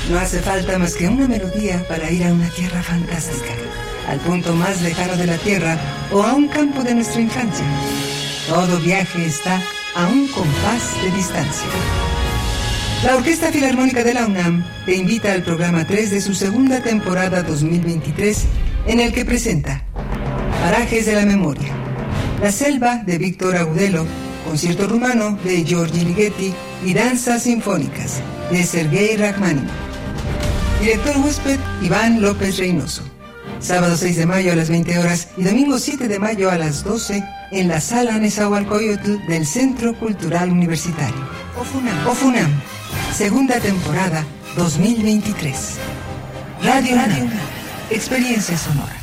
No 0.09 0.19
hace 0.19 0.41
falta 0.41 0.77
más 0.77 0.95
que 0.95 1.07
una 1.07 1.27
melodía 1.29 1.85
para 1.87 2.11
ir 2.11 2.25
a 2.25 2.33
una 2.33 2.49
tierra 2.49 2.83
fantástica, 2.83 3.53
al 4.09 4.19
punto 4.19 4.53
más 4.53 4.81
lejano 4.81 5.15
de 5.15 5.27
la 5.27 5.37
Tierra 5.37 5.77
o 6.11 6.21
a 6.21 6.33
un 6.33 6.49
campo 6.49 6.83
de 6.83 6.93
nuestra 6.93 7.21
infancia. 7.21 7.65
Todo 8.49 8.79
viaje 8.79 9.25
está 9.25 9.61
a 9.95 10.07
un 10.07 10.27
compás 10.27 11.01
de 11.01 11.09
distancia. 11.11 11.67
La 13.05 13.15
Orquesta 13.15 13.49
Filarmónica 13.51 14.03
de 14.03 14.13
la 14.13 14.25
UNAM 14.25 14.65
te 14.85 14.95
invita 14.95 15.31
al 15.31 15.41
programa 15.41 15.87
3 15.87 16.11
de 16.11 16.21
su 16.21 16.35
segunda 16.35 16.81
temporada 16.81 17.41
2023, 17.41 18.43
en 18.87 18.99
el 18.99 19.13
que 19.13 19.23
presenta 19.23 19.85
Parajes 20.61 21.05
de 21.05 21.15
la 21.15 21.25
Memoria, 21.25 21.73
La 22.41 22.51
Selva 22.51 22.97
de 22.97 23.17
Víctor 23.17 23.55
Agudelo, 23.55 24.05
Concierto 24.45 24.85
Rumano 24.87 25.37
de 25.45 25.63
Giorgi 25.63 26.03
Ligeti 26.03 26.53
y 26.85 26.93
Danzas 26.93 27.43
Sinfónicas 27.43 28.19
de 28.51 28.63
Sergei 28.63 29.15
Rachmaninoff. 29.15 29.92
Director 30.81 31.17
huésped 31.17 31.59
Iván 31.81 32.21
López 32.21 32.57
Reynoso. 32.57 33.03
Sábado 33.59 33.95
6 33.95 34.17
de 34.17 34.25
mayo 34.25 34.51
a 34.51 34.55
las 34.55 34.69
20 34.69 34.99
horas 34.99 35.29
y 35.37 35.43
domingo 35.43 35.79
7 35.79 36.07
de 36.07 36.19
mayo 36.19 36.51
a 36.51 36.57
las 36.57 36.83
12 36.83 37.23
en 37.51 37.67
la 37.67 37.79
sala 37.79 38.17
Nezahualcóyotl 38.17 39.25
del 39.27 39.45
Centro 39.45 39.97
Cultural 39.97 40.51
Universitario. 40.51 41.25
Ofunam. 41.57 42.07
Ofunam. 42.07 42.51
Segunda 43.13 43.59
temporada 43.59 44.25
2023. 44.57 45.55
Radio 46.63 46.95
UNAM. 46.95 47.29
Experiencia 47.89 48.57
sonora. 48.57 49.02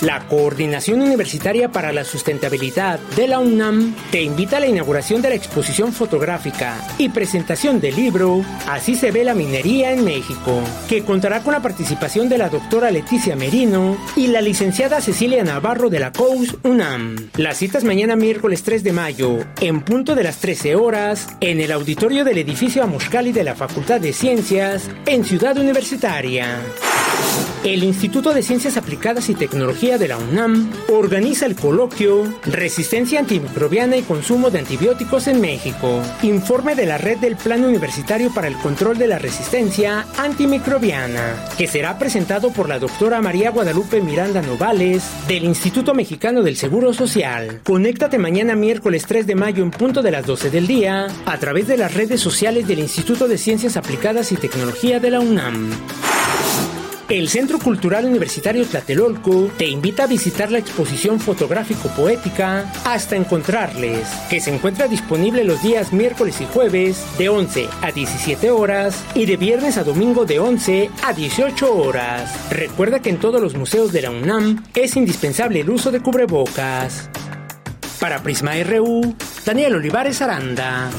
La 0.00 0.20
Coordinación 0.28 1.02
Universitaria 1.02 1.72
para 1.72 1.92
la 1.92 2.04
Sustentabilidad 2.04 3.00
de 3.16 3.26
la 3.26 3.40
UNAM 3.40 3.96
te 4.12 4.22
invita 4.22 4.58
a 4.58 4.60
la 4.60 4.68
inauguración 4.68 5.22
de 5.22 5.30
la 5.30 5.34
exposición 5.34 5.92
fotográfica 5.92 6.76
y 6.98 7.08
presentación 7.08 7.80
del 7.80 7.96
libro 7.96 8.44
Así 8.68 8.94
se 8.94 9.10
ve 9.10 9.24
la 9.24 9.34
minería 9.34 9.90
en 9.90 10.04
México, 10.04 10.62
que 10.88 11.02
contará 11.02 11.42
con 11.42 11.52
la 11.52 11.62
participación 11.62 12.28
de 12.28 12.38
la 12.38 12.48
doctora 12.48 12.92
Leticia 12.92 13.34
Merino 13.34 13.96
y 14.14 14.28
la 14.28 14.40
licenciada 14.40 15.00
Cecilia 15.00 15.42
Navarro 15.42 15.90
de 15.90 15.98
la 15.98 16.12
COUS 16.12 16.58
UNAM. 16.62 17.30
Las 17.36 17.56
citas 17.56 17.82
mañana 17.82 18.14
miércoles 18.14 18.62
3 18.62 18.84
de 18.84 18.92
mayo, 18.92 19.38
en 19.60 19.80
punto 19.80 20.14
de 20.14 20.22
las 20.22 20.38
13 20.38 20.76
horas, 20.76 21.26
en 21.40 21.60
el 21.60 21.72
auditorio 21.72 22.24
del 22.24 22.38
edificio 22.38 22.84
Amoshcali 22.84 23.32
de 23.32 23.42
la 23.42 23.56
Facultad 23.56 24.00
de 24.00 24.12
Ciencias, 24.12 24.88
en 25.06 25.24
Ciudad 25.24 25.58
Universitaria. 25.58 26.60
El 27.64 27.82
Instituto 27.82 28.32
de 28.32 28.42
Ciencias 28.42 28.76
Aplicadas 28.76 29.28
y 29.28 29.34
Tecnología 29.34 29.87
de 29.96 30.08
la 30.08 30.18
UNAM 30.18 30.70
organiza 30.88 31.46
el 31.46 31.56
coloquio 31.56 32.24
Resistencia 32.44 33.20
antimicrobiana 33.20 33.96
y 33.96 34.02
consumo 34.02 34.50
de 34.50 34.58
antibióticos 34.58 35.28
en 35.28 35.40
México. 35.40 36.02
Informe 36.22 36.74
de 36.74 36.84
la 36.84 36.98
red 36.98 37.16
del 37.18 37.36
Plan 37.36 37.64
Universitario 37.64 38.30
para 38.34 38.48
el 38.48 38.56
Control 38.56 38.98
de 38.98 39.06
la 39.06 39.18
Resistencia 39.18 40.04
Antimicrobiana, 40.18 41.46
que 41.56 41.66
será 41.66 41.98
presentado 41.98 42.50
por 42.52 42.68
la 42.68 42.78
doctora 42.78 43.22
María 43.22 43.50
Guadalupe 43.50 44.02
Miranda 44.02 44.42
Novales 44.42 45.04
del 45.26 45.44
Instituto 45.44 45.94
Mexicano 45.94 46.42
del 46.42 46.56
Seguro 46.56 46.92
Social. 46.92 47.60
Conéctate 47.64 48.18
mañana 48.18 48.56
miércoles 48.56 49.06
3 49.06 49.26
de 49.26 49.36
mayo 49.36 49.62
en 49.62 49.70
punto 49.70 50.02
de 50.02 50.10
las 50.10 50.26
12 50.26 50.50
del 50.50 50.66
día 50.66 51.06
a 51.24 51.38
través 51.38 51.66
de 51.66 51.78
las 51.78 51.94
redes 51.94 52.20
sociales 52.20 52.68
del 52.68 52.80
Instituto 52.80 53.26
de 53.26 53.38
Ciencias 53.38 53.78
Aplicadas 53.78 54.32
y 54.32 54.36
Tecnología 54.36 55.00
de 55.00 55.10
la 55.10 55.20
UNAM. 55.20 55.70
El 57.08 57.30
Centro 57.30 57.58
Cultural 57.58 58.04
Universitario 58.04 58.66
Tlatelolco 58.66 59.50
te 59.56 59.66
invita 59.66 60.02
a 60.02 60.06
visitar 60.06 60.52
la 60.52 60.58
exposición 60.58 61.18
fotográfico-poética 61.18 62.70
Hasta 62.84 63.16
Encontrarles, 63.16 64.06
que 64.28 64.40
se 64.40 64.54
encuentra 64.54 64.88
disponible 64.88 65.42
los 65.42 65.62
días 65.62 65.94
miércoles 65.94 66.38
y 66.42 66.44
jueves 66.44 67.06
de 67.16 67.30
11 67.30 67.68
a 67.80 67.92
17 67.92 68.50
horas 68.50 69.02
y 69.14 69.24
de 69.24 69.38
viernes 69.38 69.78
a 69.78 69.84
domingo 69.84 70.26
de 70.26 70.38
11 70.38 70.90
a 71.02 71.14
18 71.14 71.74
horas. 71.74 72.50
Recuerda 72.50 73.00
que 73.00 73.08
en 73.08 73.18
todos 73.18 73.40
los 73.40 73.54
museos 73.54 73.90
de 73.90 74.02
la 74.02 74.10
UNAM 74.10 74.62
es 74.74 74.94
indispensable 74.94 75.60
el 75.60 75.70
uso 75.70 75.90
de 75.90 76.00
cubrebocas. 76.00 77.08
Para 77.98 78.22
Prisma 78.22 78.52
RU, 78.64 79.16
Daniel 79.46 79.76
Olivares 79.76 80.20
Aranda. 80.20 80.90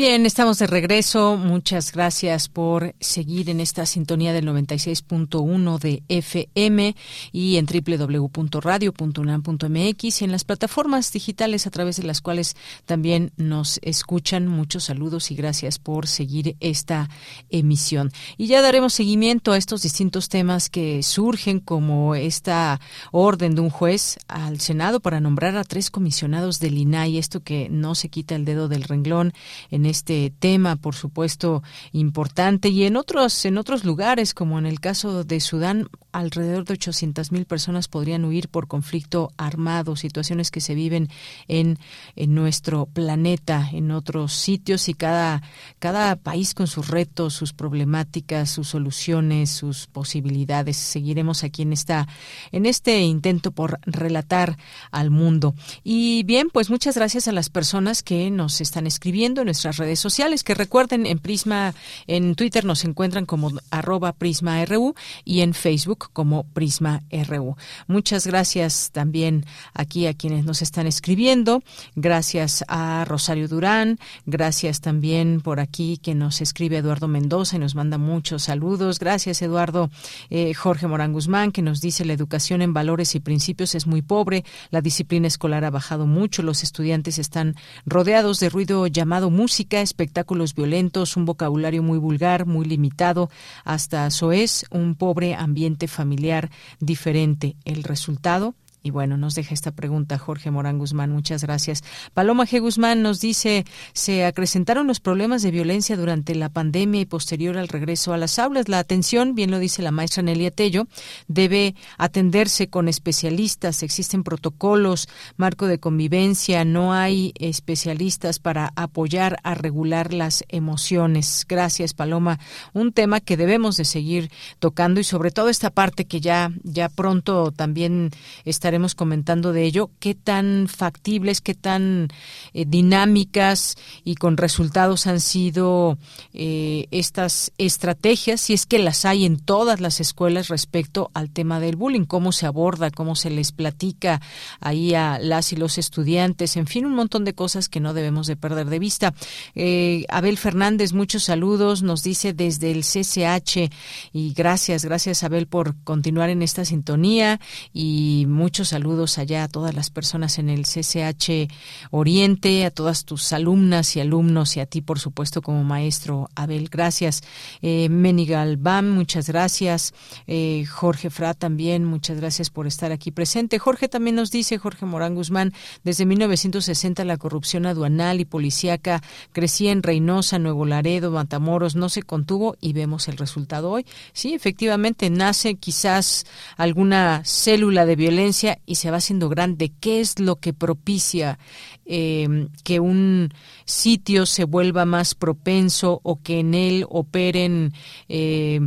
Bien, 0.00 0.24
estamos 0.24 0.58
de 0.58 0.66
regreso. 0.66 1.36
Muchas 1.36 1.92
gracias 1.92 2.48
por 2.48 2.94
seguir 3.00 3.50
en 3.50 3.60
esta 3.60 3.84
sintonía 3.84 4.32
del 4.32 4.46
96.1 4.46 5.78
de 5.78 6.02
FM 6.08 6.96
y 7.32 7.58
en 7.58 7.66
www.radio.unam.mx 7.66 10.22
y 10.22 10.24
en 10.24 10.32
las 10.32 10.44
plataformas 10.44 11.12
digitales 11.12 11.66
a 11.66 11.70
través 11.70 11.98
de 11.98 12.04
las 12.04 12.22
cuales 12.22 12.56
también 12.86 13.32
nos 13.36 13.78
escuchan. 13.82 14.46
Muchos 14.46 14.84
saludos 14.84 15.30
y 15.32 15.34
gracias 15.34 15.78
por 15.78 16.06
seguir 16.06 16.56
esta 16.60 17.10
emisión. 17.50 18.10
Y 18.38 18.46
ya 18.46 18.62
daremos 18.62 18.94
seguimiento 18.94 19.52
a 19.52 19.58
estos 19.58 19.82
distintos 19.82 20.30
temas 20.30 20.70
que 20.70 21.02
surgen 21.02 21.60
como 21.60 22.14
esta 22.14 22.80
orden 23.12 23.54
de 23.54 23.60
un 23.60 23.68
juez 23.68 24.16
al 24.28 24.60
Senado 24.60 25.00
para 25.00 25.20
nombrar 25.20 25.58
a 25.58 25.64
tres 25.64 25.90
comisionados 25.90 26.58
del 26.58 26.78
INAI. 26.78 27.18
Esto 27.18 27.40
que 27.40 27.68
no 27.68 27.94
se 27.94 28.08
quita 28.08 28.34
el 28.34 28.46
dedo 28.46 28.66
del 28.66 28.84
renglón 28.84 29.34
en 29.70 29.89
este 29.90 30.32
tema, 30.38 30.76
por 30.76 30.94
supuesto, 30.94 31.62
importante 31.92 32.68
y 32.68 32.84
en 32.84 32.96
otros 32.96 33.44
en 33.44 33.58
otros 33.58 33.84
lugares, 33.84 34.34
como 34.34 34.58
en 34.58 34.66
el 34.66 34.80
caso 34.80 35.24
de 35.24 35.40
Sudán, 35.40 35.88
alrededor 36.12 36.64
de 36.64 36.74
800 36.74 37.32
mil 37.32 37.46
personas 37.46 37.88
podrían 37.88 38.24
huir 38.24 38.48
por 38.48 38.68
conflicto 38.68 39.32
armado, 39.36 39.96
situaciones 39.96 40.50
que 40.50 40.60
se 40.60 40.74
viven 40.74 41.08
en, 41.48 41.78
en 42.16 42.34
nuestro 42.34 42.86
planeta, 42.86 43.68
en 43.72 43.90
otros 43.90 44.32
sitios 44.32 44.88
y 44.88 44.94
cada 44.94 45.42
cada 45.78 46.16
país 46.16 46.54
con 46.54 46.66
sus 46.66 46.88
retos, 46.88 47.34
sus 47.34 47.52
problemáticas, 47.52 48.50
sus 48.50 48.68
soluciones, 48.68 49.50
sus 49.50 49.86
posibilidades. 49.86 50.76
Seguiremos 50.76 51.44
aquí 51.44 51.62
en 51.62 51.72
esta 51.72 52.08
en 52.52 52.66
este 52.66 53.00
intento 53.00 53.52
por 53.52 53.78
relatar 53.82 54.56
al 54.90 55.10
mundo. 55.10 55.54
Y 55.84 56.22
bien, 56.24 56.48
pues 56.50 56.70
muchas 56.70 56.96
gracias 56.96 57.28
a 57.28 57.32
las 57.32 57.50
personas 57.50 58.02
que 58.02 58.30
nos 58.30 58.60
están 58.60 58.86
escribiendo 58.86 59.42
en 59.42 59.46
nuestras 59.46 59.76
redes 59.76 60.00
sociales, 60.00 60.44
que 60.44 60.54
recuerden 60.54 61.06
en 61.06 61.18
Prisma, 61.18 61.74
en 62.06 62.34
Twitter 62.34 62.64
nos 62.64 62.84
encuentran 62.84 63.26
como 63.26 63.50
arroba 63.70 64.12
Prisma 64.12 64.64
RU 64.64 64.94
y 65.24 65.40
en 65.40 65.54
Facebook 65.54 65.99
como 66.08 66.44
Prisma 66.44 67.02
RU. 67.10 67.56
Muchas 67.86 68.26
gracias 68.26 68.90
también 68.92 69.44
aquí 69.74 70.06
a 70.06 70.14
quienes 70.14 70.44
nos 70.44 70.62
están 70.62 70.86
escribiendo. 70.86 71.62
Gracias 71.94 72.64
a 72.68 73.04
Rosario 73.04 73.48
Durán, 73.48 73.98
gracias 74.26 74.80
también 74.80 75.40
por 75.40 75.60
aquí 75.60 75.98
que 75.98 76.14
nos 76.14 76.40
escribe 76.40 76.78
Eduardo 76.78 77.08
Mendoza 77.08 77.56
y 77.56 77.58
nos 77.58 77.74
manda 77.74 77.98
muchos 77.98 78.44
saludos. 78.44 78.98
Gracias 78.98 79.42
Eduardo 79.42 79.90
eh, 80.30 80.54
Jorge 80.54 80.86
Morán 80.86 81.12
Guzmán 81.12 81.52
que 81.52 81.62
nos 81.62 81.80
dice 81.80 82.04
la 82.04 82.12
educación 82.12 82.62
en 82.62 82.72
valores 82.72 83.14
y 83.14 83.20
principios 83.20 83.74
es 83.74 83.86
muy 83.86 84.02
pobre, 84.02 84.44
la 84.70 84.80
disciplina 84.80 85.26
escolar 85.26 85.64
ha 85.64 85.70
bajado 85.70 86.06
mucho, 86.06 86.42
los 86.42 86.62
estudiantes 86.62 87.18
están 87.18 87.56
rodeados 87.86 88.40
de 88.40 88.48
ruido 88.48 88.86
llamado 88.86 89.30
música, 89.30 89.80
espectáculos 89.80 90.54
violentos, 90.54 91.16
un 91.16 91.24
vocabulario 91.24 91.82
muy 91.82 91.98
vulgar, 91.98 92.46
muy 92.46 92.64
limitado, 92.64 93.30
hasta 93.64 94.10
soez, 94.10 94.64
un 94.70 94.94
pobre 94.94 95.34
ambiente 95.34 95.88
familiar 95.90 96.50
diferente. 96.80 97.56
El 97.64 97.82
resultado, 97.84 98.54
y 98.82 98.90
bueno, 98.90 99.16
nos 99.16 99.34
deja 99.34 99.52
esta 99.52 99.72
pregunta 99.72 100.18
Jorge 100.18 100.50
Morán 100.50 100.78
Guzmán. 100.78 101.10
Muchas 101.10 101.44
gracias. 101.44 101.82
Paloma 102.14 102.46
G. 102.46 102.60
Guzmán 102.60 103.02
nos 103.02 103.20
dice, 103.20 103.66
se 103.92 104.24
acrecentaron 104.24 104.86
los 104.86 105.00
problemas 105.00 105.42
de 105.42 105.50
violencia 105.50 105.96
durante 105.96 106.34
la 106.34 106.48
pandemia 106.48 107.02
y 107.02 107.06
posterior 107.06 107.58
al 107.58 107.68
regreso 107.68 108.14
a 108.14 108.16
las 108.16 108.38
aulas. 108.38 108.68
La 108.68 108.78
atención, 108.78 109.34
bien 109.34 109.50
lo 109.50 109.58
dice 109.58 109.82
la 109.82 109.90
maestra 109.90 110.22
Nelia 110.22 110.50
Tello, 110.50 110.86
debe 111.28 111.74
atenderse 111.98 112.68
con 112.68 112.88
especialistas. 112.88 113.82
Existen 113.82 114.22
protocolos, 114.22 115.08
marco 115.36 115.66
de 115.66 115.78
convivencia, 115.78 116.64
no 116.64 116.94
hay 116.94 117.32
especialistas 117.38 118.38
para 118.38 118.72
apoyar 118.76 119.38
a 119.42 119.54
regular 119.54 120.14
las 120.14 120.44
emociones. 120.48 121.44
Gracias, 121.46 121.92
Paloma. 121.92 122.38
Un 122.72 122.92
tema 122.92 123.20
que 123.20 123.36
debemos 123.36 123.76
de 123.76 123.84
seguir 123.84 124.30
tocando 124.58 125.00
y 125.00 125.04
sobre 125.04 125.30
todo 125.30 125.50
esta 125.50 125.68
parte 125.68 126.06
que 126.06 126.20
ya, 126.20 126.50
ya 126.62 126.88
pronto 126.88 127.52
también 127.52 128.10
está 128.44 128.69
estaremos 128.70 128.94
comentando 128.94 129.52
de 129.52 129.64
ello, 129.64 129.90
qué 129.98 130.14
tan 130.14 130.68
factibles, 130.68 131.40
qué 131.40 131.56
tan 131.56 132.06
eh, 132.54 132.64
dinámicas 132.68 133.76
y 134.04 134.14
con 134.14 134.36
resultados 134.36 135.08
han 135.08 135.18
sido 135.18 135.98
eh, 136.32 136.86
estas 136.92 137.50
estrategias, 137.58 138.42
si 138.42 138.52
es 138.52 138.66
que 138.66 138.78
las 138.78 139.04
hay 139.04 139.24
en 139.24 139.40
todas 139.40 139.80
las 139.80 139.98
escuelas 139.98 140.46
respecto 140.46 141.10
al 141.14 141.30
tema 141.30 141.58
del 141.58 141.74
bullying, 141.74 142.04
cómo 142.04 142.30
se 142.30 142.46
aborda, 142.46 142.92
cómo 142.92 143.16
se 143.16 143.30
les 143.30 143.50
platica 143.50 144.20
ahí 144.60 144.94
a 144.94 145.18
las 145.18 145.52
y 145.52 145.56
los 145.56 145.76
estudiantes, 145.76 146.56
en 146.56 146.68
fin, 146.68 146.86
un 146.86 146.94
montón 146.94 147.24
de 147.24 147.34
cosas 147.34 147.68
que 147.68 147.80
no 147.80 147.92
debemos 147.92 148.28
de 148.28 148.36
perder 148.36 148.68
de 148.68 148.78
vista. 148.78 149.14
Eh, 149.56 150.04
Abel 150.10 150.38
Fernández, 150.38 150.92
muchos 150.92 151.24
saludos, 151.24 151.82
nos 151.82 152.04
dice 152.04 152.34
desde 152.34 152.70
el 152.70 152.82
CCH 152.82 153.68
y 154.12 154.32
gracias, 154.32 154.84
gracias 154.84 155.24
Abel 155.24 155.48
por 155.48 155.74
continuar 155.82 156.30
en 156.30 156.42
esta 156.42 156.64
sintonía 156.64 157.40
y 157.72 158.26
muchos 158.28 158.59
saludos 158.68 159.18
allá 159.18 159.44
a 159.44 159.48
todas 159.48 159.74
las 159.74 159.90
personas 159.90 160.38
en 160.38 160.48
el 160.48 160.62
CCH 160.62 161.50
Oriente, 161.90 162.64
a 162.64 162.70
todas 162.70 163.04
tus 163.04 163.32
alumnas 163.32 163.96
y 163.96 164.00
alumnos 164.00 164.56
y 164.56 164.60
a 164.60 164.66
ti, 164.66 164.80
por 164.80 164.98
supuesto, 164.98 165.42
como 165.42 165.64
maestro 165.64 166.28
Abel. 166.34 166.68
Gracias. 166.70 167.22
Eh, 167.62 167.88
Menigal 167.88 168.56
Bam, 168.56 168.90
muchas 168.90 169.28
gracias. 169.28 169.94
Eh, 170.26 170.64
Jorge 170.66 171.10
Fra 171.10 171.34
también, 171.34 171.84
muchas 171.84 172.18
gracias 172.18 172.50
por 172.50 172.66
estar 172.66 172.92
aquí 172.92 173.10
presente. 173.10 173.58
Jorge 173.58 173.88
también 173.88 174.16
nos 174.16 174.30
dice, 174.30 174.58
Jorge 174.58 174.86
Morán 174.86 175.14
Guzmán, 175.14 175.52
desde 175.84 176.06
1960 176.06 177.04
la 177.04 177.16
corrupción 177.16 177.66
aduanal 177.66 178.20
y 178.20 178.24
policíaca 178.24 179.02
crecía 179.32 179.72
en 179.72 179.82
Reynosa, 179.82 180.38
Nuevo 180.38 180.66
Laredo, 180.66 181.10
Matamoros, 181.10 181.76
no 181.76 181.88
se 181.88 182.02
contuvo 182.02 182.56
y 182.60 182.72
vemos 182.72 183.08
el 183.08 183.16
resultado 183.16 183.70
hoy. 183.70 183.86
Sí, 184.12 184.34
efectivamente, 184.34 185.10
nace 185.10 185.56
quizás 185.56 186.26
alguna 186.56 187.22
célula 187.24 187.86
de 187.86 187.96
violencia 187.96 188.49
y 188.66 188.76
se 188.76 188.90
va 188.90 188.98
haciendo 188.98 189.28
grande. 189.28 189.72
¿Qué 189.80 190.00
es 190.00 190.18
lo 190.18 190.36
que 190.36 190.52
propicia 190.52 191.38
eh, 191.84 192.48
que 192.64 192.80
un 192.80 193.30
sitio 193.70 194.26
se 194.26 194.44
vuelva 194.44 194.84
más 194.84 195.14
propenso 195.14 196.00
o 196.02 196.20
que 196.20 196.40
en 196.40 196.54
él 196.54 196.84
operen, 196.88 197.72
eh, 198.08 198.60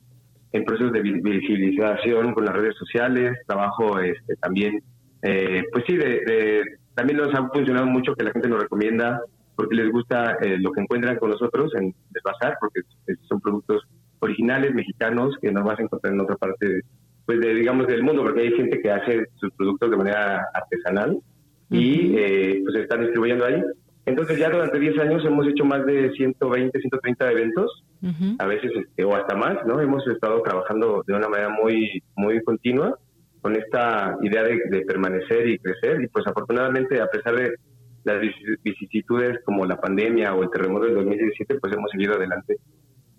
en 0.54 0.64
procesos 0.64 0.94
de 0.94 1.02
visibilización 1.02 2.34
con 2.34 2.46
las 2.46 2.56
redes 2.56 2.78
sociales, 2.78 3.38
trabajo 3.46 4.00
este, 4.00 4.38
también, 4.38 4.82
eh, 5.22 5.64
pues 5.74 5.84
sí, 5.86 5.98
de, 5.98 6.64
también 6.94 7.18
nos 7.18 7.36
ha 7.36 7.46
funcionado 7.50 7.88
mucho 7.88 8.16
que 8.16 8.24
la 8.24 8.32
gente 8.32 8.48
nos 8.48 8.62
recomienda 8.62 9.20
porque 9.56 9.76
les 9.76 9.92
gusta 9.92 10.38
eh, 10.42 10.58
lo 10.60 10.72
que 10.72 10.82
encuentran 10.82 11.18
con 11.18 11.30
nosotros 11.32 11.74
en 11.76 11.86
el 11.86 12.22
bazar, 12.24 12.58
porque 12.60 12.82
son 13.28 13.40
productos 13.40 13.84
originales, 14.20 14.74
mexicanos, 14.74 15.36
que 15.42 15.52
no 15.52 15.64
vas 15.64 15.80
a 15.80 15.84
encontrar 15.84 16.14
en 16.14 16.22
otra 16.22 16.36
parte, 16.36 16.82
pues 17.26 17.40
de, 17.40 17.54
digamos, 17.54 17.88
del 17.88 18.04
mundo, 18.04 18.24
porque 18.24 18.42
hay 18.42 18.52
gente 18.52 18.82
que 18.82 18.92
hace 18.92 19.26
sus 19.36 19.52
productos 19.54 19.92
de 19.92 19.98
manera 19.98 20.48
artesanal 20.54 21.20
y 21.70 22.16
eh, 22.18 22.62
pues 22.64 22.76
están 22.76 23.02
distribuyendo 23.02 23.46
ahí. 23.46 23.62
Entonces 24.06 24.38
ya 24.38 24.50
durante 24.50 24.80
10 24.80 25.00
años 25.00 25.26
hemos 25.26 25.48
hecho 25.48 25.66
más 25.66 25.86
de 25.86 26.12
120, 26.12 26.80
130 26.80 27.32
eventos, 27.32 27.84
a 28.38 28.46
veces 28.46 28.72
este, 28.76 29.04
o 29.04 29.16
hasta 29.16 29.36
más, 29.36 29.66
¿no? 29.66 29.82
Hemos 29.82 30.08
estado 30.08 30.40
trabajando 30.44 31.04
de 31.08 31.14
una 31.16 31.28
manera 31.28 31.50
muy, 31.50 32.04
muy 32.16 32.40
continua 32.44 32.96
con 33.42 33.56
esta 33.56 34.16
idea 34.22 34.44
de, 34.44 34.62
de 34.70 34.82
permanecer 34.82 35.48
y 35.48 35.58
crecer 35.58 36.04
y 36.04 36.08
pues 36.08 36.26
afortunadamente 36.28 37.02
a 37.02 37.08
pesar 37.08 37.36
de 37.36 37.56
las 38.06 38.22
vicisitudes 38.64 39.40
como 39.44 39.66
la 39.66 39.82
pandemia 39.82 40.34
o 40.34 40.44
el 40.44 40.52
terremoto 40.52 40.86
del 40.86 40.96
2017, 40.96 41.60
pues 41.60 41.74
hemos 41.74 41.92
seguido 41.92 42.14
adelante. 42.14 42.58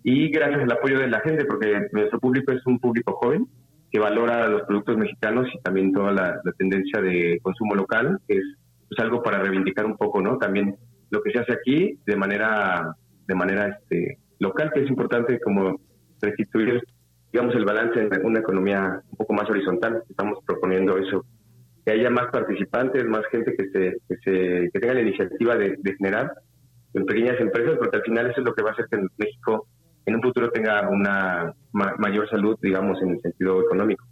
Y 0.05 0.29
gracias 0.31 0.63
al 0.63 0.73
apoyo 0.73 1.01
de 1.01 1.09
la 1.09 1.21
gente, 1.21 1.45
porque 1.45 1.89
nuestro 1.91 2.21
público 2.21 2.53
es 2.53 2.65
un 2.67 2.79
público 2.79 3.15
joven 3.15 3.49
que 3.91 3.99
valora 3.99 4.47
los 4.49 4.63
productos 4.63 4.97
mexicanos 4.97 5.49
y 5.53 5.61
también 5.61 5.93
toda 5.93 6.13
la, 6.13 6.41
tendencia 6.57 7.01
de 7.01 7.41
consumo 7.43 7.75
local, 7.75 8.21
que 8.29 8.39
es 8.39 8.45
pues, 8.89 9.01
algo 9.01 9.23
para 9.23 9.41
reivindicar 9.41 9.85
un 9.85 9.97
poco, 9.97 10.23
¿no? 10.23 10.39
También 10.39 10.77
lo 11.11 11.23
que 11.23 11.33
se 11.33 11.41
hace 11.41 11.53
aquí 11.53 11.99
de 12.07 12.17
manera, 12.17 12.95
de 13.27 13.35
manera 13.35 13.69
este, 13.69 14.19
local, 14.39 14.71
que 14.73 14.85
es 14.85 14.89
importante 14.89 15.41
como 15.41 15.81
restituir, 16.21 16.81
digamos, 17.33 17.57
el 17.57 17.65
balance 17.65 18.01
en 18.01 18.25
una 18.25 18.39
economía 18.39 19.03
un 19.11 19.17
poco 19.17 19.35
más 19.35 19.51
horizontal. 19.51 20.05
Estamos 20.09 20.39
proponiendo 20.47 20.97
eso 20.99 21.25
que 21.87 21.93
haya 21.93 22.11
más 22.11 22.27
participantes, 22.33 23.07
más 23.07 23.25
gente 23.31 23.55
que 23.57 23.69
se, 23.71 23.97
que, 24.09 24.17
se, 24.25 24.71
que 24.73 24.81
tenga 24.81 24.95
la 24.95 25.03
iniciativa 25.03 25.57
de, 25.57 25.79
generar 25.97 26.33
en 26.95 27.07
pequeñas 27.07 27.41
empresas, 27.41 27.77
porque 27.79 27.99
al 27.99 28.03
final 28.03 28.27
eso 28.27 28.41
es 28.41 28.47
lo 28.47 28.55
que 28.55 28.63
va 28.65 28.71
a 28.71 28.73
hacer 28.73 28.87
que 28.91 29.07
México 29.17 29.69
en 30.05 30.17
un 30.17 30.23
futuro 30.23 30.51
tenga 30.51 30.89
una 30.89 31.55
mayor 31.73 32.29
salud, 32.29 32.59
digamos, 32.61 33.01
en 33.03 33.11
el 33.11 33.21
sentido 33.21 33.61
económico. 33.61 34.05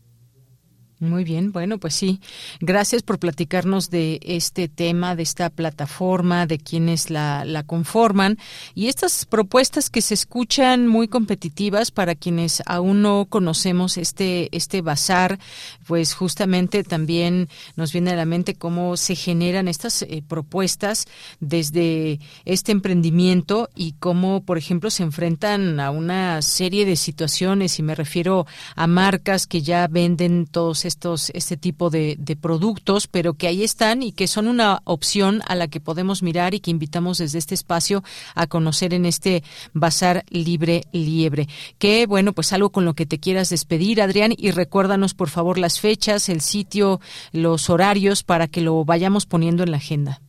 Muy 1.00 1.24
bien, 1.24 1.50
bueno, 1.50 1.78
pues 1.78 1.94
sí. 1.94 2.20
Gracias 2.60 3.02
por 3.02 3.18
platicarnos 3.18 3.90
de 3.90 4.20
este 4.22 4.68
tema, 4.68 5.16
de 5.16 5.24
esta 5.24 5.50
plataforma, 5.50 6.46
de 6.46 6.58
quienes 6.58 7.10
la, 7.10 7.44
la 7.44 7.64
conforman 7.64 8.38
y 8.74 8.86
estas 8.86 9.26
propuestas 9.26 9.90
que 9.90 10.00
se 10.00 10.14
escuchan 10.14 10.86
muy 10.86 11.08
competitivas 11.08 11.90
para 11.90 12.14
quienes 12.14 12.62
aún 12.66 13.02
no 13.02 13.26
conocemos 13.28 13.96
este, 13.96 14.56
este 14.56 14.82
bazar, 14.82 15.40
pues 15.86 16.14
justamente 16.14 16.84
también 16.84 17.48
nos 17.74 17.92
viene 17.92 18.12
a 18.12 18.16
la 18.16 18.24
mente 18.24 18.54
cómo 18.54 18.96
se 18.96 19.16
generan 19.16 19.66
estas 19.66 20.02
eh, 20.02 20.22
propuestas 20.26 21.06
desde 21.40 22.20
este 22.44 22.70
emprendimiento 22.70 23.68
y 23.74 23.92
cómo, 23.98 24.44
por 24.44 24.58
ejemplo, 24.58 24.90
se 24.90 25.02
enfrentan 25.02 25.80
a 25.80 25.90
una 25.90 26.40
serie 26.40 26.84
de 26.84 26.94
situaciones 26.94 27.80
y 27.80 27.82
me 27.82 27.96
refiero 27.96 28.46
a 28.76 28.86
marcas 28.86 29.48
que 29.48 29.60
ya 29.60 29.88
venden 29.88 30.46
todos 30.46 30.84
estos, 30.94 31.30
este 31.30 31.56
tipo 31.56 31.90
de, 31.90 32.16
productos, 32.40 33.06
pero 33.08 33.34
que 33.34 33.46
ahí 33.46 33.62
están 33.62 34.02
y 34.02 34.12
que 34.12 34.26
son 34.26 34.46
una 34.46 34.78
opción 34.84 35.40
a 35.46 35.54
la 35.54 35.68
que 35.68 35.80
podemos 35.80 36.22
mirar 36.22 36.54
y 36.54 36.60
que 36.60 36.70
invitamos 36.70 37.18
desde 37.18 37.38
este 37.38 37.54
espacio 37.54 38.02
a 38.34 38.46
conocer 38.46 38.94
en 38.94 39.06
este 39.06 39.42
Bazar 39.72 40.24
Libre 40.30 40.82
Liebre. 40.92 41.46
Que 41.78 42.06
bueno, 42.06 42.32
pues 42.32 42.52
algo 42.52 42.70
con 42.70 42.84
lo 42.84 42.94
que 42.94 43.06
te 43.06 43.18
quieras 43.18 43.50
despedir, 43.50 44.00
Adrián, 44.00 44.32
y 44.36 44.50
recuérdanos 44.50 45.14
por 45.14 45.28
favor 45.28 45.58
las 45.58 45.80
fechas, 45.80 46.28
el 46.28 46.40
sitio, 46.40 47.00
los 47.32 47.70
horarios 47.70 48.22
para 48.22 48.46
que 48.46 48.60
lo 48.60 48.84
vayamos 48.84 49.26
poniendo 49.26 49.62
en 49.62 49.70
la 49.70 49.78
agenda. 49.78 50.20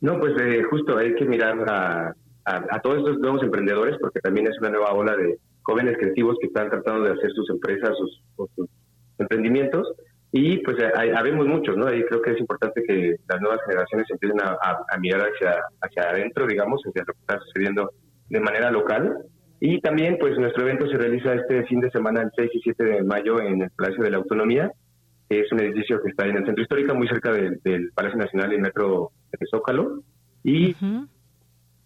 No, 0.00 0.18
pues 0.20 0.34
eh, 0.40 0.62
justo 0.70 0.98
hay 0.98 1.14
que 1.14 1.24
mirar 1.24 1.58
a, 1.68 2.14
a, 2.44 2.80
todos 2.80 2.98
estos 2.98 3.18
nuevos 3.18 3.42
emprendedores 3.42 3.96
porque 4.00 4.20
también 4.20 4.46
es 4.46 4.58
una 4.60 4.70
nueva 4.70 4.92
ola 4.92 5.16
de 5.16 5.38
jóvenes 5.62 5.96
creativos 5.98 6.36
que 6.40 6.46
están 6.48 6.70
tratando 6.70 7.04
de 7.04 7.12
hacer 7.12 7.30
sus 7.32 7.48
empresas, 7.50 7.90
sus 7.96 8.68
emprendimientos 9.18 9.92
y 10.32 10.58
pues 10.58 10.76
habemos 11.14 11.46
muchos, 11.46 11.76
¿no? 11.76 11.92
Y 11.92 12.04
creo 12.04 12.20
que 12.20 12.32
es 12.32 12.40
importante 12.40 12.82
que 12.86 13.16
las 13.28 13.40
nuevas 13.40 13.60
generaciones 13.66 14.06
empiecen 14.10 14.40
a, 14.42 14.98
mirar 14.98 15.30
hacia, 15.32 15.62
hacia 15.80 16.10
adentro, 16.10 16.46
digamos, 16.46 16.82
hacia 16.82 17.04
lo 17.06 17.12
que 17.14 17.20
está 17.20 17.40
sucediendo 17.40 17.90
de 18.28 18.40
manera 18.40 18.70
local. 18.70 19.16
Y 19.60 19.80
también, 19.80 20.18
pues 20.20 20.36
nuestro 20.38 20.64
evento 20.64 20.86
se 20.88 20.98
realiza 20.98 21.32
este 21.32 21.64
fin 21.64 21.80
de 21.80 21.90
semana, 21.90 22.22
el 22.22 22.30
6 22.36 22.50
y 22.52 22.60
7 22.60 22.84
de 22.84 23.02
mayo, 23.02 23.40
en 23.40 23.62
el 23.62 23.70
Palacio 23.70 24.04
de 24.04 24.10
la 24.10 24.18
Autonomía, 24.18 24.70
que 25.28 25.40
es 25.40 25.50
un 25.52 25.60
edificio 25.60 26.02
que 26.02 26.10
está 26.10 26.26
en 26.26 26.36
el 26.36 26.44
centro 26.44 26.62
histórico, 26.62 26.94
muy 26.94 27.08
cerca 27.08 27.32
del, 27.32 27.90
Palacio 27.94 28.18
Nacional 28.18 28.52
y 28.52 28.58
Metro 28.58 29.12
de 29.32 29.46
Zócalo. 29.50 30.02
Y 30.44 30.76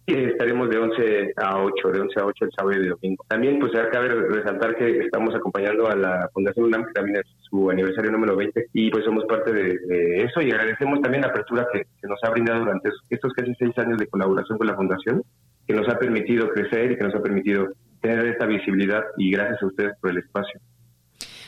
estaremos 0.07 0.69
de 0.69 0.77
11 0.77 1.33
a 1.37 1.63
8, 1.63 1.87
de 1.89 2.01
11 2.01 2.19
a 2.19 2.25
8 2.25 2.45
el 2.45 2.51
sábado 2.51 2.81
y 2.81 2.87
domingo. 2.87 3.25
También 3.27 3.59
pues 3.59 3.71
cabe 3.91 4.09
resaltar 4.09 4.75
que 4.75 4.99
estamos 4.99 5.33
acompañando 5.35 5.87
a 5.87 5.95
la 5.95 6.29
Fundación 6.33 6.65
UNAM, 6.65 6.85
que 6.85 6.93
también 6.93 7.17
es 7.17 7.25
su 7.49 7.69
aniversario 7.69 8.11
número 8.11 8.35
20, 8.35 8.67
y 8.73 8.89
pues 8.89 9.05
somos 9.05 9.25
parte 9.25 9.53
de, 9.53 10.23
eso 10.23 10.41
y 10.41 10.51
agradecemos 10.51 11.01
también 11.01 11.21
la 11.21 11.29
apertura 11.29 11.67
que, 11.71 11.83
que, 12.01 12.07
nos 12.07 12.19
ha 12.23 12.29
brindado 12.29 12.61
durante 12.61 12.89
estos 13.09 13.33
casi 13.33 13.53
seis 13.55 13.77
años 13.77 13.97
de 13.97 14.07
colaboración 14.07 14.57
con 14.57 14.67
la 14.67 14.75
Fundación, 14.75 15.23
que 15.67 15.73
nos 15.73 15.87
ha 15.89 15.97
permitido 15.97 16.49
crecer 16.49 16.91
y 16.91 16.97
que 16.97 17.03
nos 17.03 17.15
ha 17.15 17.21
permitido 17.21 17.67
tener 18.01 18.25
esta 18.25 18.45
visibilidad 18.45 19.03
y 19.17 19.31
gracias 19.31 19.61
a 19.61 19.67
ustedes 19.67 19.93
por 20.01 20.11
el 20.11 20.17
espacio. 20.17 20.59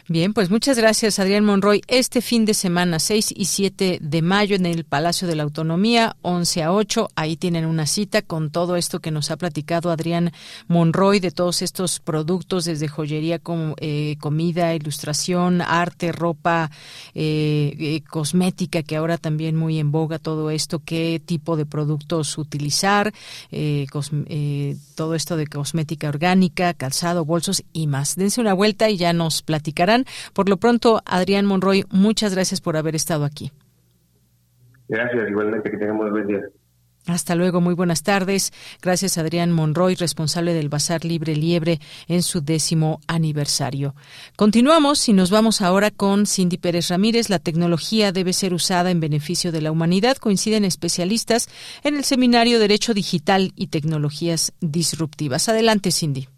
Bien, 0.10 0.34
pues 0.34 0.50
muchas 0.50 0.78
gracias, 0.78 1.18
Adrián 1.18 1.46
Monroy. 1.46 1.82
Este 1.88 2.20
fin 2.20 2.44
de 2.44 2.54
semana, 2.54 3.00
6 3.00 3.34
y 3.38 3.46
7 3.46 4.00
de 4.02 4.22
mayo, 4.22 4.58
en 4.58 4.66
el 4.66 4.84
Palacio 4.84 5.30
de 5.30 5.38
la 5.38 5.44
Autonomía, 5.44 6.18
11 6.24 6.62
a 6.64 6.74
8, 6.74 7.08
ahí 7.16 7.38
tienen 7.38 7.66
una 7.66 7.88
cita 7.88 8.22
con 8.22 8.52
todo 8.52 8.76
esto 8.76 9.00
que 9.00 9.12
nos 9.12 9.32
ha 9.32 9.38
platicado 9.38 9.92
Adrián 9.92 10.34
Monroy, 10.68 11.22
de 11.22 11.32
todos 11.32 11.62
estos 11.62 12.02
productos, 12.02 12.66
desde 12.66 12.90
joyería, 12.90 13.40
como, 13.40 13.76
eh, 13.80 14.18
comida, 14.20 14.76
ilustración, 14.76 15.62
arte, 15.62 16.12
ropa, 16.12 16.70
eh, 17.16 17.74
eh, 17.80 18.02
cosmética, 18.02 18.84
que 18.84 18.98
ahora 18.98 19.18
también 19.18 19.56
muy 19.56 19.80
en 19.80 19.94
boga 19.94 20.20
todo 20.20 20.50
esto, 20.50 20.82
qué 20.84 21.22
tipo 21.26 21.56
de 21.56 21.66
productos 21.66 22.38
utilizar, 22.38 23.14
todo 24.96 25.16
esto 25.16 25.38
de 25.38 25.48
cosmética 25.48 26.10
orgánica, 26.10 26.74
calzado, 26.74 27.24
bolsos 27.24 27.64
y 27.72 27.88
más. 27.88 28.18
Dense 28.18 28.42
una 28.42 28.54
vuelta 28.54 28.90
y 28.90 28.98
ya 28.98 29.14
nos 29.14 29.42
platicarán 29.44 29.93
por 30.34 30.50
lo 30.50 30.58
pronto, 30.58 31.02
Adrián 31.06 31.46
Monroy, 31.46 31.86
muchas 31.90 32.34
gracias 32.34 32.62
por 32.62 32.78
haber 32.78 32.96
estado 32.96 33.26
aquí. 33.26 33.52
Gracias, 34.88 35.30
igualmente, 35.30 35.72
que 35.72 35.78
tengamos 35.78 36.12
buen 36.12 36.28
día. 36.28 36.42
Hasta 37.06 37.36
luego, 37.36 37.60
muy 37.60 37.74
buenas 37.74 38.04
tardes. 38.04 38.54
Gracias 38.82 39.18
Adrián 39.18 39.52
Monroy, 39.52 39.96
responsable 39.96 40.54
del 40.54 40.70
Bazar 40.70 41.04
Libre 41.04 41.36
Liebre 41.36 41.80
en 42.08 42.24
su 42.24 42.40
décimo 42.40 43.02
aniversario. 43.08 43.94
Continuamos 44.38 45.10
y 45.10 45.14
nos 45.14 45.30
vamos 45.30 45.62
ahora 45.62 45.92
con 45.92 46.26
Cindy 46.26 46.58
Pérez 46.58 46.88
Ramírez. 46.88 47.30
La 47.30 47.40
tecnología 47.40 48.14
debe 48.14 48.32
ser 48.32 48.54
usada 48.54 48.90
en 48.90 49.02
beneficio 49.02 49.52
de 49.52 49.62
la 49.62 49.72
humanidad. 49.72 50.16
Coinciden 50.16 50.64
especialistas 50.64 51.50
en 51.84 51.98
el 51.98 52.06
seminario 52.06 52.58
Derecho 52.58 52.94
Digital 52.94 53.52
y 53.58 53.68
Tecnologías 53.68 54.54
Disruptivas. 54.62 55.50
Adelante, 55.50 55.92
Cindy. 55.92 56.30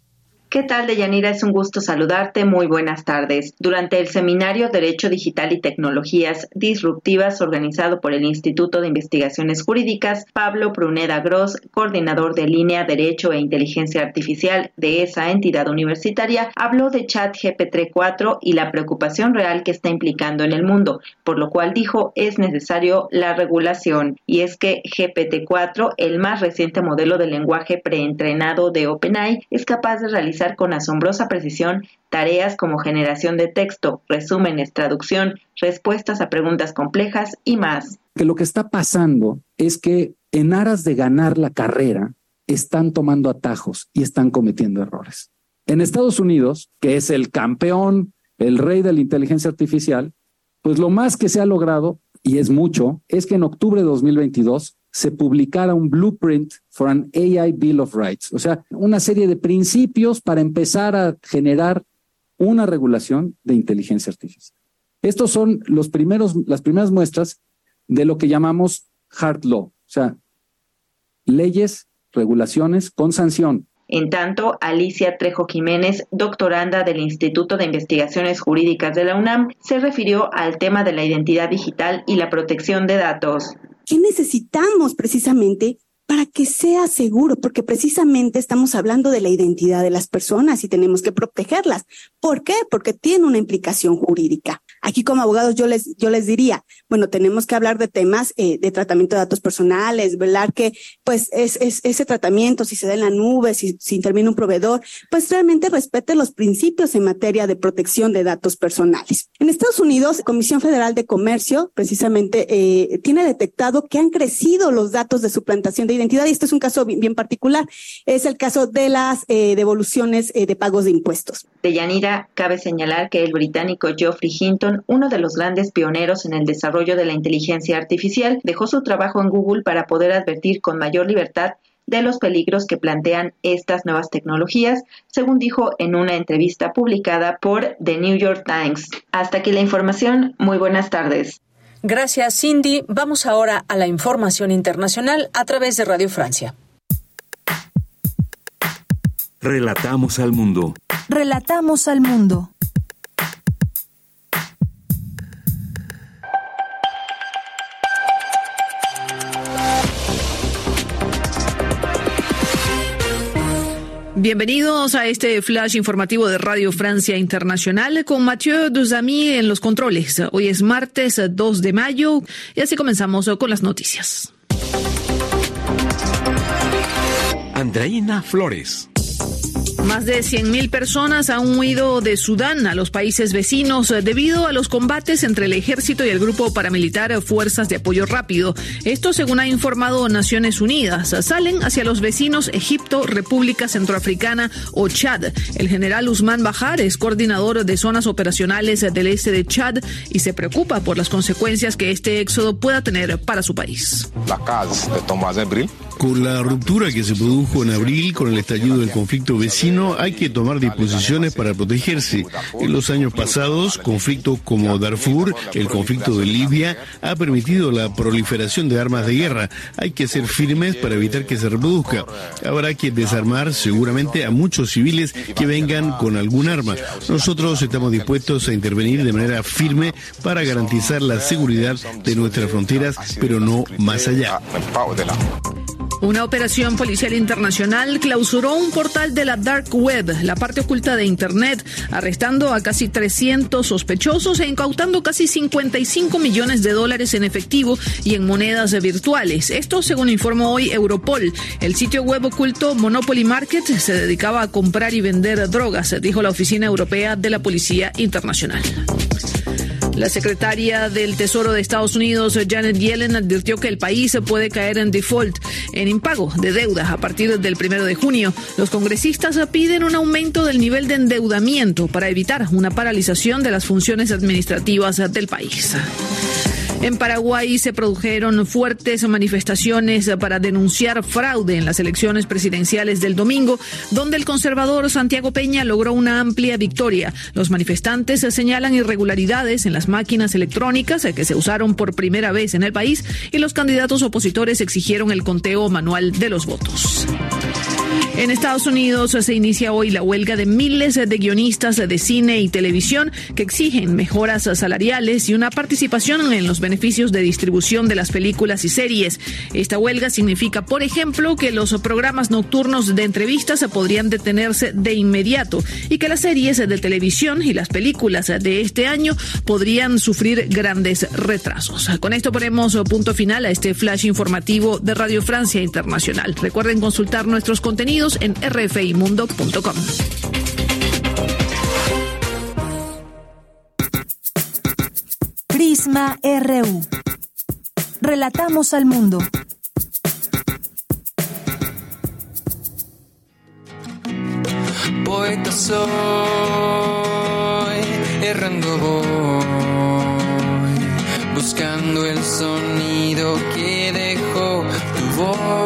¿Qué 0.48 0.62
tal, 0.62 0.86
Deyanira? 0.86 1.30
Es 1.30 1.42
un 1.42 1.50
gusto 1.50 1.80
saludarte. 1.80 2.44
Muy 2.44 2.68
buenas 2.68 3.04
tardes. 3.04 3.54
Durante 3.58 3.98
el 3.98 4.06
seminario 4.06 4.68
Derecho 4.68 5.08
Digital 5.08 5.52
y 5.52 5.60
Tecnologías 5.60 6.48
Disruptivas 6.54 7.40
organizado 7.40 8.00
por 8.00 8.14
el 8.14 8.24
Instituto 8.24 8.80
de 8.80 8.86
Investigaciones 8.86 9.64
Jurídicas, 9.64 10.24
Pablo 10.32 10.72
Pruneda 10.72 11.18
Gross, 11.18 11.60
coordinador 11.72 12.36
de 12.36 12.46
línea 12.46 12.84
Derecho 12.84 13.32
e 13.32 13.38
Inteligencia 13.38 14.02
Artificial 14.02 14.70
de 14.76 15.02
esa 15.02 15.32
entidad 15.32 15.68
universitaria, 15.68 16.52
habló 16.54 16.90
de 16.90 17.06
Chat 17.06 17.36
GPT-4 17.36 18.38
y 18.40 18.52
la 18.52 18.70
preocupación 18.70 19.34
real 19.34 19.64
que 19.64 19.72
está 19.72 19.88
implicando 19.88 20.44
en 20.44 20.52
el 20.52 20.62
mundo, 20.62 21.00
por 21.24 21.40
lo 21.40 21.50
cual 21.50 21.74
dijo 21.74 22.12
es 22.14 22.38
necesario 22.38 23.08
la 23.10 23.34
regulación. 23.34 24.16
Y 24.26 24.42
es 24.42 24.56
que 24.56 24.80
GPT-4, 24.96 25.94
el 25.96 26.20
más 26.20 26.40
reciente 26.40 26.82
modelo 26.82 27.18
de 27.18 27.26
lenguaje 27.26 27.78
preentrenado 27.82 28.70
de 28.70 28.86
OpenAI, 28.86 29.44
es 29.50 29.64
capaz 29.64 29.98
de 29.98 30.08
realizar 30.08 30.35
con 30.56 30.72
asombrosa 30.72 31.28
precisión 31.28 31.84
tareas 32.10 32.56
como 32.56 32.78
generación 32.78 33.36
de 33.36 33.48
texto, 33.48 34.02
resúmenes, 34.08 34.72
traducción, 34.72 35.34
respuestas 35.60 36.20
a 36.20 36.30
preguntas 36.30 36.72
complejas 36.72 37.36
y 37.44 37.56
más. 37.56 37.98
Que 38.14 38.24
lo 38.24 38.34
que 38.34 38.44
está 38.44 38.68
pasando 38.68 39.40
es 39.58 39.78
que 39.78 40.14
en 40.32 40.52
aras 40.52 40.84
de 40.84 40.94
ganar 40.94 41.38
la 41.38 41.50
carrera, 41.50 42.14
están 42.46 42.92
tomando 42.92 43.28
atajos 43.28 43.88
y 43.92 44.02
están 44.02 44.30
cometiendo 44.30 44.82
errores. 44.82 45.30
En 45.66 45.80
Estados 45.80 46.20
Unidos, 46.20 46.70
que 46.80 46.96
es 46.96 47.10
el 47.10 47.30
campeón, 47.30 48.12
el 48.38 48.58
rey 48.58 48.82
de 48.82 48.92
la 48.92 49.00
inteligencia 49.00 49.50
artificial, 49.50 50.12
pues 50.62 50.78
lo 50.78 50.90
más 50.90 51.16
que 51.16 51.28
se 51.28 51.40
ha 51.40 51.46
logrado, 51.46 52.00
y 52.22 52.38
es 52.38 52.50
mucho, 52.50 53.02
es 53.08 53.26
que 53.26 53.36
en 53.36 53.42
octubre 53.42 53.80
de 53.80 53.86
2022 53.86 54.76
se 54.96 55.10
publicara 55.10 55.74
un 55.74 55.90
blueprint 55.90 56.54
for 56.70 56.88
an 56.88 57.10
AI 57.14 57.52
Bill 57.52 57.80
of 57.80 57.94
Rights, 57.94 58.32
o 58.32 58.38
sea, 58.38 58.64
una 58.70 58.98
serie 58.98 59.28
de 59.28 59.36
principios 59.36 60.22
para 60.22 60.40
empezar 60.40 60.96
a 60.96 61.18
generar 61.22 61.84
una 62.38 62.64
regulación 62.64 63.36
de 63.44 63.52
inteligencia 63.52 64.10
artificial. 64.10 64.58
Estos 65.02 65.32
son 65.32 65.60
los 65.66 65.90
primeros, 65.90 66.34
las 66.46 66.62
primeras 66.62 66.92
muestras 66.92 67.42
de 67.88 68.06
lo 68.06 68.16
que 68.16 68.28
llamamos 68.28 68.86
hard 69.20 69.44
law, 69.44 69.64
o 69.64 69.74
sea, 69.84 70.16
leyes, 71.26 71.88
regulaciones 72.10 72.90
con 72.90 73.12
sanción. 73.12 73.66
En 73.88 74.08
tanto, 74.08 74.56
Alicia 74.62 75.18
Trejo 75.18 75.44
Jiménez, 75.46 76.06
doctoranda 76.10 76.84
del 76.84 77.00
Instituto 77.00 77.58
de 77.58 77.66
Investigaciones 77.66 78.40
Jurídicas 78.40 78.94
de 78.94 79.04
la 79.04 79.14
UNAM, 79.14 79.50
se 79.60 79.78
refirió 79.78 80.32
al 80.32 80.56
tema 80.56 80.84
de 80.84 80.92
la 80.92 81.04
identidad 81.04 81.50
digital 81.50 82.02
y 82.06 82.16
la 82.16 82.30
protección 82.30 82.86
de 82.86 82.96
datos. 82.96 83.56
¿Qué 83.86 83.98
necesitamos 83.98 84.96
precisamente 84.96 85.78
para 86.06 86.26
que 86.26 86.44
sea 86.44 86.88
seguro? 86.88 87.36
Porque 87.36 87.62
precisamente 87.62 88.40
estamos 88.40 88.74
hablando 88.74 89.10
de 89.10 89.20
la 89.20 89.28
identidad 89.28 89.84
de 89.84 89.90
las 89.90 90.08
personas 90.08 90.64
y 90.64 90.68
tenemos 90.68 91.02
que 91.02 91.12
protegerlas. 91.12 91.84
¿Por 92.18 92.42
qué? 92.42 92.54
Porque 92.68 92.94
tiene 92.94 93.26
una 93.26 93.38
implicación 93.38 93.96
jurídica. 93.96 94.60
Aquí 94.86 95.02
como 95.02 95.20
abogados 95.20 95.56
yo 95.56 95.66
les, 95.66 95.96
yo 95.96 96.10
les 96.10 96.26
diría, 96.26 96.64
bueno, 96.88 97.08
tenemos 97.08 97.44
que 97.44 97.56
hablar 97.56 97.76
de 97.76 97.88
temas 97.88 98.32
eh, 98.36 98.56
de 98.60 98.70
tratamiento 98.70 99.16
de 99.16 99.22
datos 99.22 99.40
personales, 99.40 100.16
velar 100.16 100.52
que 100.52 100.74
pues 101.02 101.28
es, 101.32 101.56
es, 101.60 101.80
ese 101.82 102.04
tratamiento, 102.04 102.64
si 102.64 102.76
se 102.76 102.86
da 102.86 102.94
en 102.94 103.00
la 103.00 103.10
nube, 103.10 103.52
si, 103.54 103.76
interviene 103.90 104.28
un 104.28 104.36
proveedor, 104.36 104.80
pues 105.10 105.28
realmente 105.28 105.70
respete 105.70 106.14
los 106.14 106.30
principios 106.30 106.94
en 106.94 107.02
materia 107.02 107.48
de 107.48 107.56
protección 107.56 108.12
de 108.12 108.22
datos 108.22 108.56
personales. 108.56 109.28
En 109.40 109.48
Estados 109.48 109.80
Unidos, 109.80 110.22
Comisión 110.24 110.60
Federal 110.60 110.94
de 110.94 111.04
Comercio 111.04 111.72
precisamente 111.74 112.46
eh, 112.48 112.98
tiene 112.98 113.24
detectado 113.24 113.82
que 113.82 113.98
han 113.98 114.10
crecido 114.10 114.70
los 114.70 114.92
datos 114.92 115.20
de 115.20 115.30
suplantación 115.30 115.88
de 115.88 115.94
identidad 115.94 116.26
y 116.26 116.30
este 116.30 116.46
es 116.46 116.52
un 116.52 116.60
caso 116.60 116.84
bien, 116.84 117.16
particular. 117.16 117.66
Es 118.04 118.24
el 118.24 118.36
caso 118.36 118.68
de 118.68 118.88
las 118.88 119.24
eh, 119.26 119.56
devoluciones 119.56 120.30
eh, 120.36 120.46
de 120.46 120.54
pagos 120.54 120.84
de 120.84 120.92
impuestos. 120.92 121.48
De 121.64 121.72
Yanira, 121.72 122.28
cabe 122.34 122.58
señalar 122.58 123.10
que 123.10 123.24
el 123.24 123.32
británico 123.32 123.88
Geoffrey 123.96 124.30
Hinton 124.38 124.75
uno 124.86 125.08
de 125.08 125.18
los 125.18 125.34
grandes 125.34 125.72
pioneros 125.72 126.24
en 126.26 126.34
el 126.34 126.44
desarrollo 126.44 126.96
de 126.96 127.04
la 127.04 127.12
inteligencia 127.12 127.76
artificial, 127.76 128.40
dejó 128.42 128.66
su 128.66 128.82
trabajo 128.82 129.20
en 129.20 129.28
Google 129.28 129.62
para 129.62 129.86
poder 129.86 130.12
advertir 130.12 130.60
con 130.60 130.78
mayor 130.78 131.06
libertad 131.06 131.54
de 131.86 132.02
los 132.02 132.18
peligros 132.18 132.66
que 132.66 132.76
plantean 132.76 133.32
estas 133.42 133.84
nuevas 133.84 134.10
tecnologías, 134.10 134.82
según 135.06 135.38
dijo 135.38 135.70
en 135.78 135.94
una 135.94 136.14
entrevista 136.14 136.72
publicada 136.72 137.38
por 137.40 137.76
The 137.82 137.98
New 137.98 138.16
York 138.16 138.44
Times. 138.44 138.88
Hasta 139.12 139.38
aquí 139.38 139.52
la 139.52 139.60
información. 139.60 140.34
Muy 140.38 140.58
buenas 140.58 140.90
tardes. 140.90 141.40
Gracias, 141.82 142.40
Cindy. 142.40 142.84
Vamos 142.88 143.26
ahora 143.26 143.64
a 143.68 143.76
la 143.76 143.86
información 143.86 144.50
internacional 144.50 145.30
a 145.32 145.44
través 145.44 145.76
de 145.76 145.84
Radio 145.84 146.08
Francia. 146.08 146.54
Relatamos 149.40 150.18
al 150.18 150.32
mundo. 150.32 150.74
Relatamos 151.08 151.86
al 151.86 152.00
mundo. 152.00 152.50
Bienvenidos 164.26 164.96
a 164.96 165.06
este 165.06 165.40
flash 165.40 165.76
informativo 165.76 166.26
de 166.26 166.36
Radio 166.36 166.72
Francia 166.72 167.16
Internacional 167.16 168.04
con 168.04 168.24
Mathieu 168.24 168.70
Duzamy 168.70 169.28
en 169.28 169.46
los 169.46 169.60
controles. 169.60 170.20
Hoy 170.32 170.48
es 170.48 170.62
martes 170.62 171.22
2 171.30 171.62
de 171.62 171.72
mayo 171.72 172.22
y 172.56 172.60
así 172.60 172.74
comenzamos 172.74 173.30
con 173.38 173.50
las 173.50 173.62
noticias. 173.62 174.32
Andreina 177.54 178.20
Flores. 178.20 178.90
Más 179.86 180.04
de 180.04 180.18
100.000 180.18 180.68
personas 180.68 181.30
han 181.30 181.56
huido 181.56 182.00
de 182.00 182.16
Sudán 182.16 182.66
a 182.66 182.74
los 182.74 182.90
países 182.90 183.32
vecinos 183.32 183.94
debido 184.02 184.48
a 184.48 184.52
los 184.52 184.68
combates 184.68 185.22
entre 185.22 185.46
el 185.46 185.52
ejército 185.52 186.04
y 186.04 186.08
el 186.08 186.18
grupo 186.18 186.52
paramilitar 186.52 187.22
Fuerzas 187.22 187.68
de 187.68 187.76
Apoyo 187.76 188.04
Rápido. 188.04 188.54
Esto 188.84 189.12
según 189.12 189.38
ha 189.38 189.46
informado 189.46 190.08
Naciones 190.08 190.60
Unidas. 190.60 191.14
Salen 191.24 191.62
hacia 191.62 191.84
los 191.84 192.00
vecinos 192.00 192.50
Egipto, 192.52 193.06
República 193.06 193.68
Centroafricana 193.68 194.50
o 194.72 194.88
Chad. 194.88 195.26
El 195.54 195.68
general 195.68 196.08
Usman 196.08 196.42
Bajar 196.42 196.80
es 196.80 196.98
coordinador 196.98 197.64
de 197.64 197.76
zonas 197.76 198.08
operacionales 198.08 198.80
del 198.80 199.06
este 199.06 199.30
de 199.30 199.44
Chad 199.44 199.76
y 200.10 200.18
se 200.18 200.34
preocupa 200.34 200.80
por 200.80 200.98
las 200.98 201.08
consecuencias 201.08 201.76
que 201.76 201.92
este 201.92 202.20
éxodo 202.20 202.58
pueda 202.58 202.82
tener 202.82 203.20
para 203.22 203.42
su 203.44 203.54
país. 203.54 204.10
La 204.26 204.38
casa 204.38 204.92
de 204.94 205.00
Tomás 205.02 205.36
Con 205.98 206.22
la 206.22 206.42
ruptura 206.42 206.92
que 206.92 207.02
se 207.02 207.14
produjo 207.14 207.62
en 207.62 207.70
abril 207.70 208.12
con 208.12 208.28
el 208.28 208.38
estallido 208.38 208.78
del 208.78 208.90
conflicto 208.90 209.38
vecino, 209.38 209.96
hay 209.98 210.12
que 210.12 210.28
tomar 210.28 210.60
disposiciones 210.60 211.34
para 211.34 211.54
protegerse. 211.54 212.26
En 212.60 212.72
los 212.72 212.90
años 212.90 213.14
pasados, 213.14 213.78
conflictos 213.78 214.38
como 214.44 214.78
Darfur, 214.78 215.34
el 215.54 215.68
conflicto 215.68 216.18
de 216.18 216.26
Libia, 216.26 216.76
ha 217.00 217.16
permitido 217.16 217.72
la 217.72 217.94
proliferación 217.94 218.68
de 218.68 218.78
armas 218.78 219.06
de 219.06 219.14
guerra. 219.14 219.50
Hay 219.78 219.92
que 219.92 220.06
ser 220.06 220.26
firmes 220.26 220.76
para 220.76 220.96
evitar 220.96 221.24
que 221.24 221.38
se 221.38 221.48
reproduzca. 221.48 222.04
Habrá 222.44 222.74
que 222.74 222.90
desarmar 222.90 223.54
seguramente 223.54 224.24
a 224.24 224.30
muchos 224.30 224.72
civiles 224.72 225.12
que 225.12 225.46
vengan 225.46 225.92
con 225.92 226.16
algún 226.16 226.48
arma. 226.48 226.76
Nosotros 227.08 227.62
estamos 227.62 227.90
dispuestos 227.90 228.48
a 228.48 228.52
intervenir 228.52 229.02
de 229.02 229.12
manera 229.12 229.42
firme 229.42 229.94
para 230.22 230.44
garantizar 230.44 231.00
la 231.00 231.20
seguridad 231.20 231.76
de 232.04 232.16
nuestras 232.16 232.50
fronteras, 232.50 232.96
pero 233.18 233.40
no 233.40 233.64
más 233.78 234.08
allá. 234.08 234.40
Una 236.00 236.24
operación 236.24 236.76
policial 236.76 237.14
internacional 237.14 238.00
clausuró 238.00 238.54
un 238.54 238.70
portal 238.70 239.14
de 239.14 239.24
la 239.24 239.36
Dark 239.36 239.74
Web, 239.74 240.14
la 240.22 240.36
parte 240.36 240.60
oculta 240.60 240.94
de 240.94 241.06
Internet, 241.06 241.64
arrestando 241.90 242.52
a 242.52 242.60
casi 242.60 242.88
300 242.88 243.66
sospechosos 243.66 244.40
e 244.40 244.46
incautando 244.46 245.02
casi 245.02 245.26
55 245.26 246.18
millones 246.18 246.62
de 246.62 246.72
dólares 246.72 247.14
en 247.14 247.24
efectivo 247.24 247.78
y 248.04 248.14
en 248.14 248.26
monedas 248.26 248.72
virtuales. 248.82 249.50
Esto 249.50 249.82
según 249.82 250.10
informó 250.10 250.52
hoy 250.52 250.70
Europol. 250.70 251.32
El 251.60 251.74
sitio 251.74 252.02
web 252.02 252.24
oculto 252.26 252.74
Monopoly 252.74 253.24
Market 253.24 253.64
se 253.64 253.94
dedicaba 253.94 254.42
a 254.42 254.50
comprar 254.50 254.92
y 254.94 255.00
vender 255.00 255.48
drogas, 255.50 255.94
dijo 256.00 256.22
la 256.22 256.30
Oficina 256.30 256.66
Europea 256.66 257.16
de 257.16 257.30
la 257.30 257.38
Policía 257.38 257.92
Internacional. 257.96 258.62
La 259.96 260.10
secretaria 260.10 260.90
del 260.90 261.16
Tesoro 261.16 261.52
de 261.52 261.60
Estados 261.62 261.96
Unidos, 261.96 262.38
Janet 262.48 262.76
Yellen, 262.76 263.16
advirtió 263.16 263.56
que 263.56 263.68
el 263.68 263.78
país 263.78 264.16
puede 264.26 264.50
caer 264.50 264.76
en 264.76 264.90
default, 264.90 265.38
en 265.72 265.88
impago 265.88 266.30
de 266.36 266.52
deuda 266.52 266.92
a 266.92 266.98
partir 266.98 267.38
del 267.40 267.56
primero 267.56 267.84
de 267.84 267.94
junio. 267.94 268.34
Los 268.58 268.68
congresistas 268.68 269.38
piden 269.50 269.84
un 269.84 269.94
aumento 269.94 270.44
del 270.44 270.58
nivel 270.58 270.86
de 270.86 270.94
endeudamiento 270.94 271.88
para 271.88 272.10
evitar 272.10 272.46
una 272.52 272.70
paralización 272.70 273.42
de 273.42 273.50
las 273.50 273.64
funciones 273.64 274.12
administrativas 274.12 274.96
del 275.10 275.28
país. 275.28 275.74
En 276.82 276.98
Paraguay 276.98 277.58
se 277.58 277.72
produjeron 277.72 278.46
fuertes 278.46 279.06
manifestaciones 279.08 280.10
para 280.20 280.38
denunciar 280.38 281.02
fraude 281.02 281.56
en 281.56 281.64
las 281.64 281.80
elecciones 281.80 282.26
presidenciales 282.26 283.00
del 283.00 283.16
domingo, 283.16 283.58
donde 283.90 284.16
el 284.16 284.24
conservador 284.24 284.88
Santiago 284.90 285.32
Peña 285.32 285.64
logró 285.64 285.92
una 285.92 286.20
amplia 286.20 286.56
victoria. 286.56 287.12
Los 287.34 287.50
manifestantes 287.50 288.20
señalan 288.34 288.74
irregularidades 288.74 289.66
en 289.66 289.72
las 289.72 289.88
máquinas 289.88 290.34
electrónicas 290.34 291.06
que 291.14 291.24
se 291.24 291.34
usaron 291.34 291.74
por 291.74 291.94
primera 291.94 292.32
vez 292.32 292.54
en 292.54 292.62
el 292.62 292.72
país 292.72 293.04
y 293.32 293.38
los 293.38 293.52
candidatos 293.52 294.02
opositores 294.02 294.60
exigieron 294.60 295.10
el 295.10 295.24
conteo 295.24 295.68
manual 295.68 296.12
de 296.12 296.30
los 296.30 296.46
votos. 296.46 297.06
En 298.16 298.30
Estados 298.30 298.66
Unidos 298.66 299.10
se 299.10 299.34
inicia 299.34 299.74
hoy 299.74 299.90
la 299.90 300.00
huelga 300.00 300.36
de 300.36 300.46
miles 300.46 300.94
de 300.94 301.18
guionistas 301.18 301.76
de 301.76 301.98
cine 301.98 302.40
y 302.40 302.48
televisión 302.48 303.12
que 303.34 303.42
exigen 303.42 303.94
mejoras 303.94 304.48
salariales 304.54 305.28
y 305.28 305.34
una 305.34 305.50
participación 305.50 306.32
en 306.32 306.46
los 306.46 306.60
beneficios 306.60 307.12
de 307.12 307.20
distribución 307.20 307.88
de 307.88 307.94
las 307.94 308.10
películas 308.10 308.64
y 308.64 308.70
series. 308.70 309.20
Esta 309.52 309.76
huelga 309.76 310.08
significa, 310.08 310.64
por 310.64 310.82
ejemplo, 310.82 311.36
que 311.36 311.52
los 311.52 311.78
programas 311.82 312.30
nocturnos 312.30 312.94
de 312.94 313.04
entrevistas 313.04 313.62
podrían 313.70 314.08
detenerse 314.08 314.72
de 314.72 314.94
inmediato 314.94 315.62
y 315.90 315.98
que 315.98 316.08
las 316.08 316.20
series 316.20 316.56
de 316.56 316.78
televisión 316.78 317.42
y 317.42 317.52
las 317.52 317.68
películas 317.68 318.28
de 318.28 318.62
este 318.62 318.86
año 318.86 319.14
podrían 319.44 319.98
sufrir 319.98 320.46
grandes 320.48 321.06
retrasos. 321.12 321.90
Con 322.00 322.14
esto 322.14 322.32
ponemos 322.32 322.78
punto 322.88 323.12
final 323.12 323.44
a 323.44 323.50
este 323.50 323.74
flash 323.74 324.06
informativo 324.06 324.78
de 324.78 324.94
Radio 324.94 325.20
Francia 325.20 325.60
Internacional. 325.60 326.34
Recuerden 326.40 326.80
consultar 326.80 327.26
nuestros 327.26 327.60
contenidos 328.06 328.18
en 328.20 328.34
rfimundo.com. 328.34 329.74
Prisma 335.48 336.18
RU. 336.22 336.86
Relatamos 338.00 338.74
al 338.74 338.84
mundo. 338.84 339.18
Poeta 345.04 345.52
soy, 345.52 345.76
errando 348.22 348.78
voy, 348.78 349.44
buscando 351.34 352.06
el 352.06 352.22
sonido 352.22 353.36
que 353.54 353.92
dejó 353.92 354.64
tu 354.98 355.04
voz, 355.22 355.65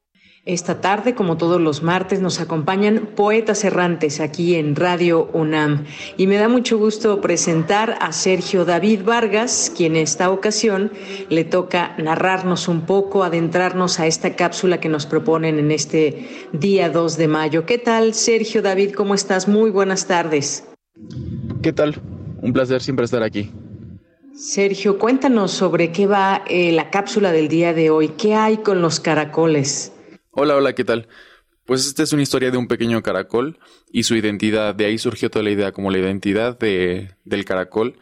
Esta 0.51 0.81
tarde, 0.81 1.15
como 1.15 1.37
todos 1.37 1.61
los 1.61 1.81
martes, 1.81 2.19
nos 2.19 2.41
acompañan 2.41 3.11
poetas 3.15 3.63
errantes 3.63 4.19
aquí 4.19 4.55
en 4.55 4.75
Radio 4.75 5.29
UNAM. 5.31 5.85
Y 6.17 6.27
me 6.27 6.35
da 6.35 6.49
mucho 6.49 6.77
gusto 6.77 7.21
presentar 7.21 7.95
a 8.01 8.11
Sergio 8.11 8.65
David 8.65 9.05
Vargas, 9.05 9.71
quien 9.73 9.95
en 9.95 10.01
esta 10.01 10.29
ocasión 10.29 10.91
le 11.29 11.45
toca 11.45 11.95
narrarnos 11.97 12.67
un 12.67 12.81
poco, 12.81 13.23
adentrarnos 13.23 14.01
a 14.01 14.07
esta 14.07 14.35
cápsula 14.35 14.81
que 14.81 14.89
nos 14.89 15.05
proponen 15.05 15.57
en 15.57 15.71
este 15.71 16.27
día 16.51 16.89
2 16.89 17.15
de 17.15 17.29
mayo. 17.29 17.65
¿Qué 17.65 17.77
tal, 17.77 18.13
Sergio 18.13 18.61
David? 18.61 18.91
¿Cómo 18.91 19.15
estás? 19.15 19.47
Muy 19.47 19.69
buenas 19.69 20.05
tardes. 20.05 20.65
¿Qué 21.61 21.71
tal? 21.71 21.95
Un 22.41 22.51
placer 22.51 22.81
siempre 22.81 23.05
estar 23.05 23.23
aquí. 23.23 23.49
Sergio, 24.35 24.99
cuéntanos 24.99 25.51
sobre 25.51 25.93
qué 25.93 26.07
va 26.07 26.43
eh, 26.49 26.73
la 26.73 26.89
cápsula 26.89 27.31
del 27.31 27.47
día 27.47 27.73
de 27.73 27.89
hoy. 27.89 28.09
¿Qué 28.09 28.35
hay 28.35 28.57
con 28.57 28.81
los 28.81 28.99
caracoles? 28.99 29.93
Hola, 30.33 30.55
hola, 30.55 30.73
¿qué 30.73 30.85
tal? 30.85 31.09
Pues 31.65 31.85
esta 31.85 32.03
es 32.03 32.13
una 32.13 32.21
historia 32.21 32.51
de 32.51 32.57
un 32.57 32.69
pequeño 32.69 33.03
caracol 33.03 33.59
y 33.91 34.03
su 34.03 34.15
identidad. 34.15 34.73
De 34.73 34.85
ahí 34.85 34.97
surgió 34.97 35.29
toda 35.29 35.43
la 35.43 35.51
idea 35.51 35.73
como 35.73 35.91
la 35.91 35.97
identidad 35.97 36.57
de, 36.57 37.11
del 37.25 37.43
caracol, 37.43 37.99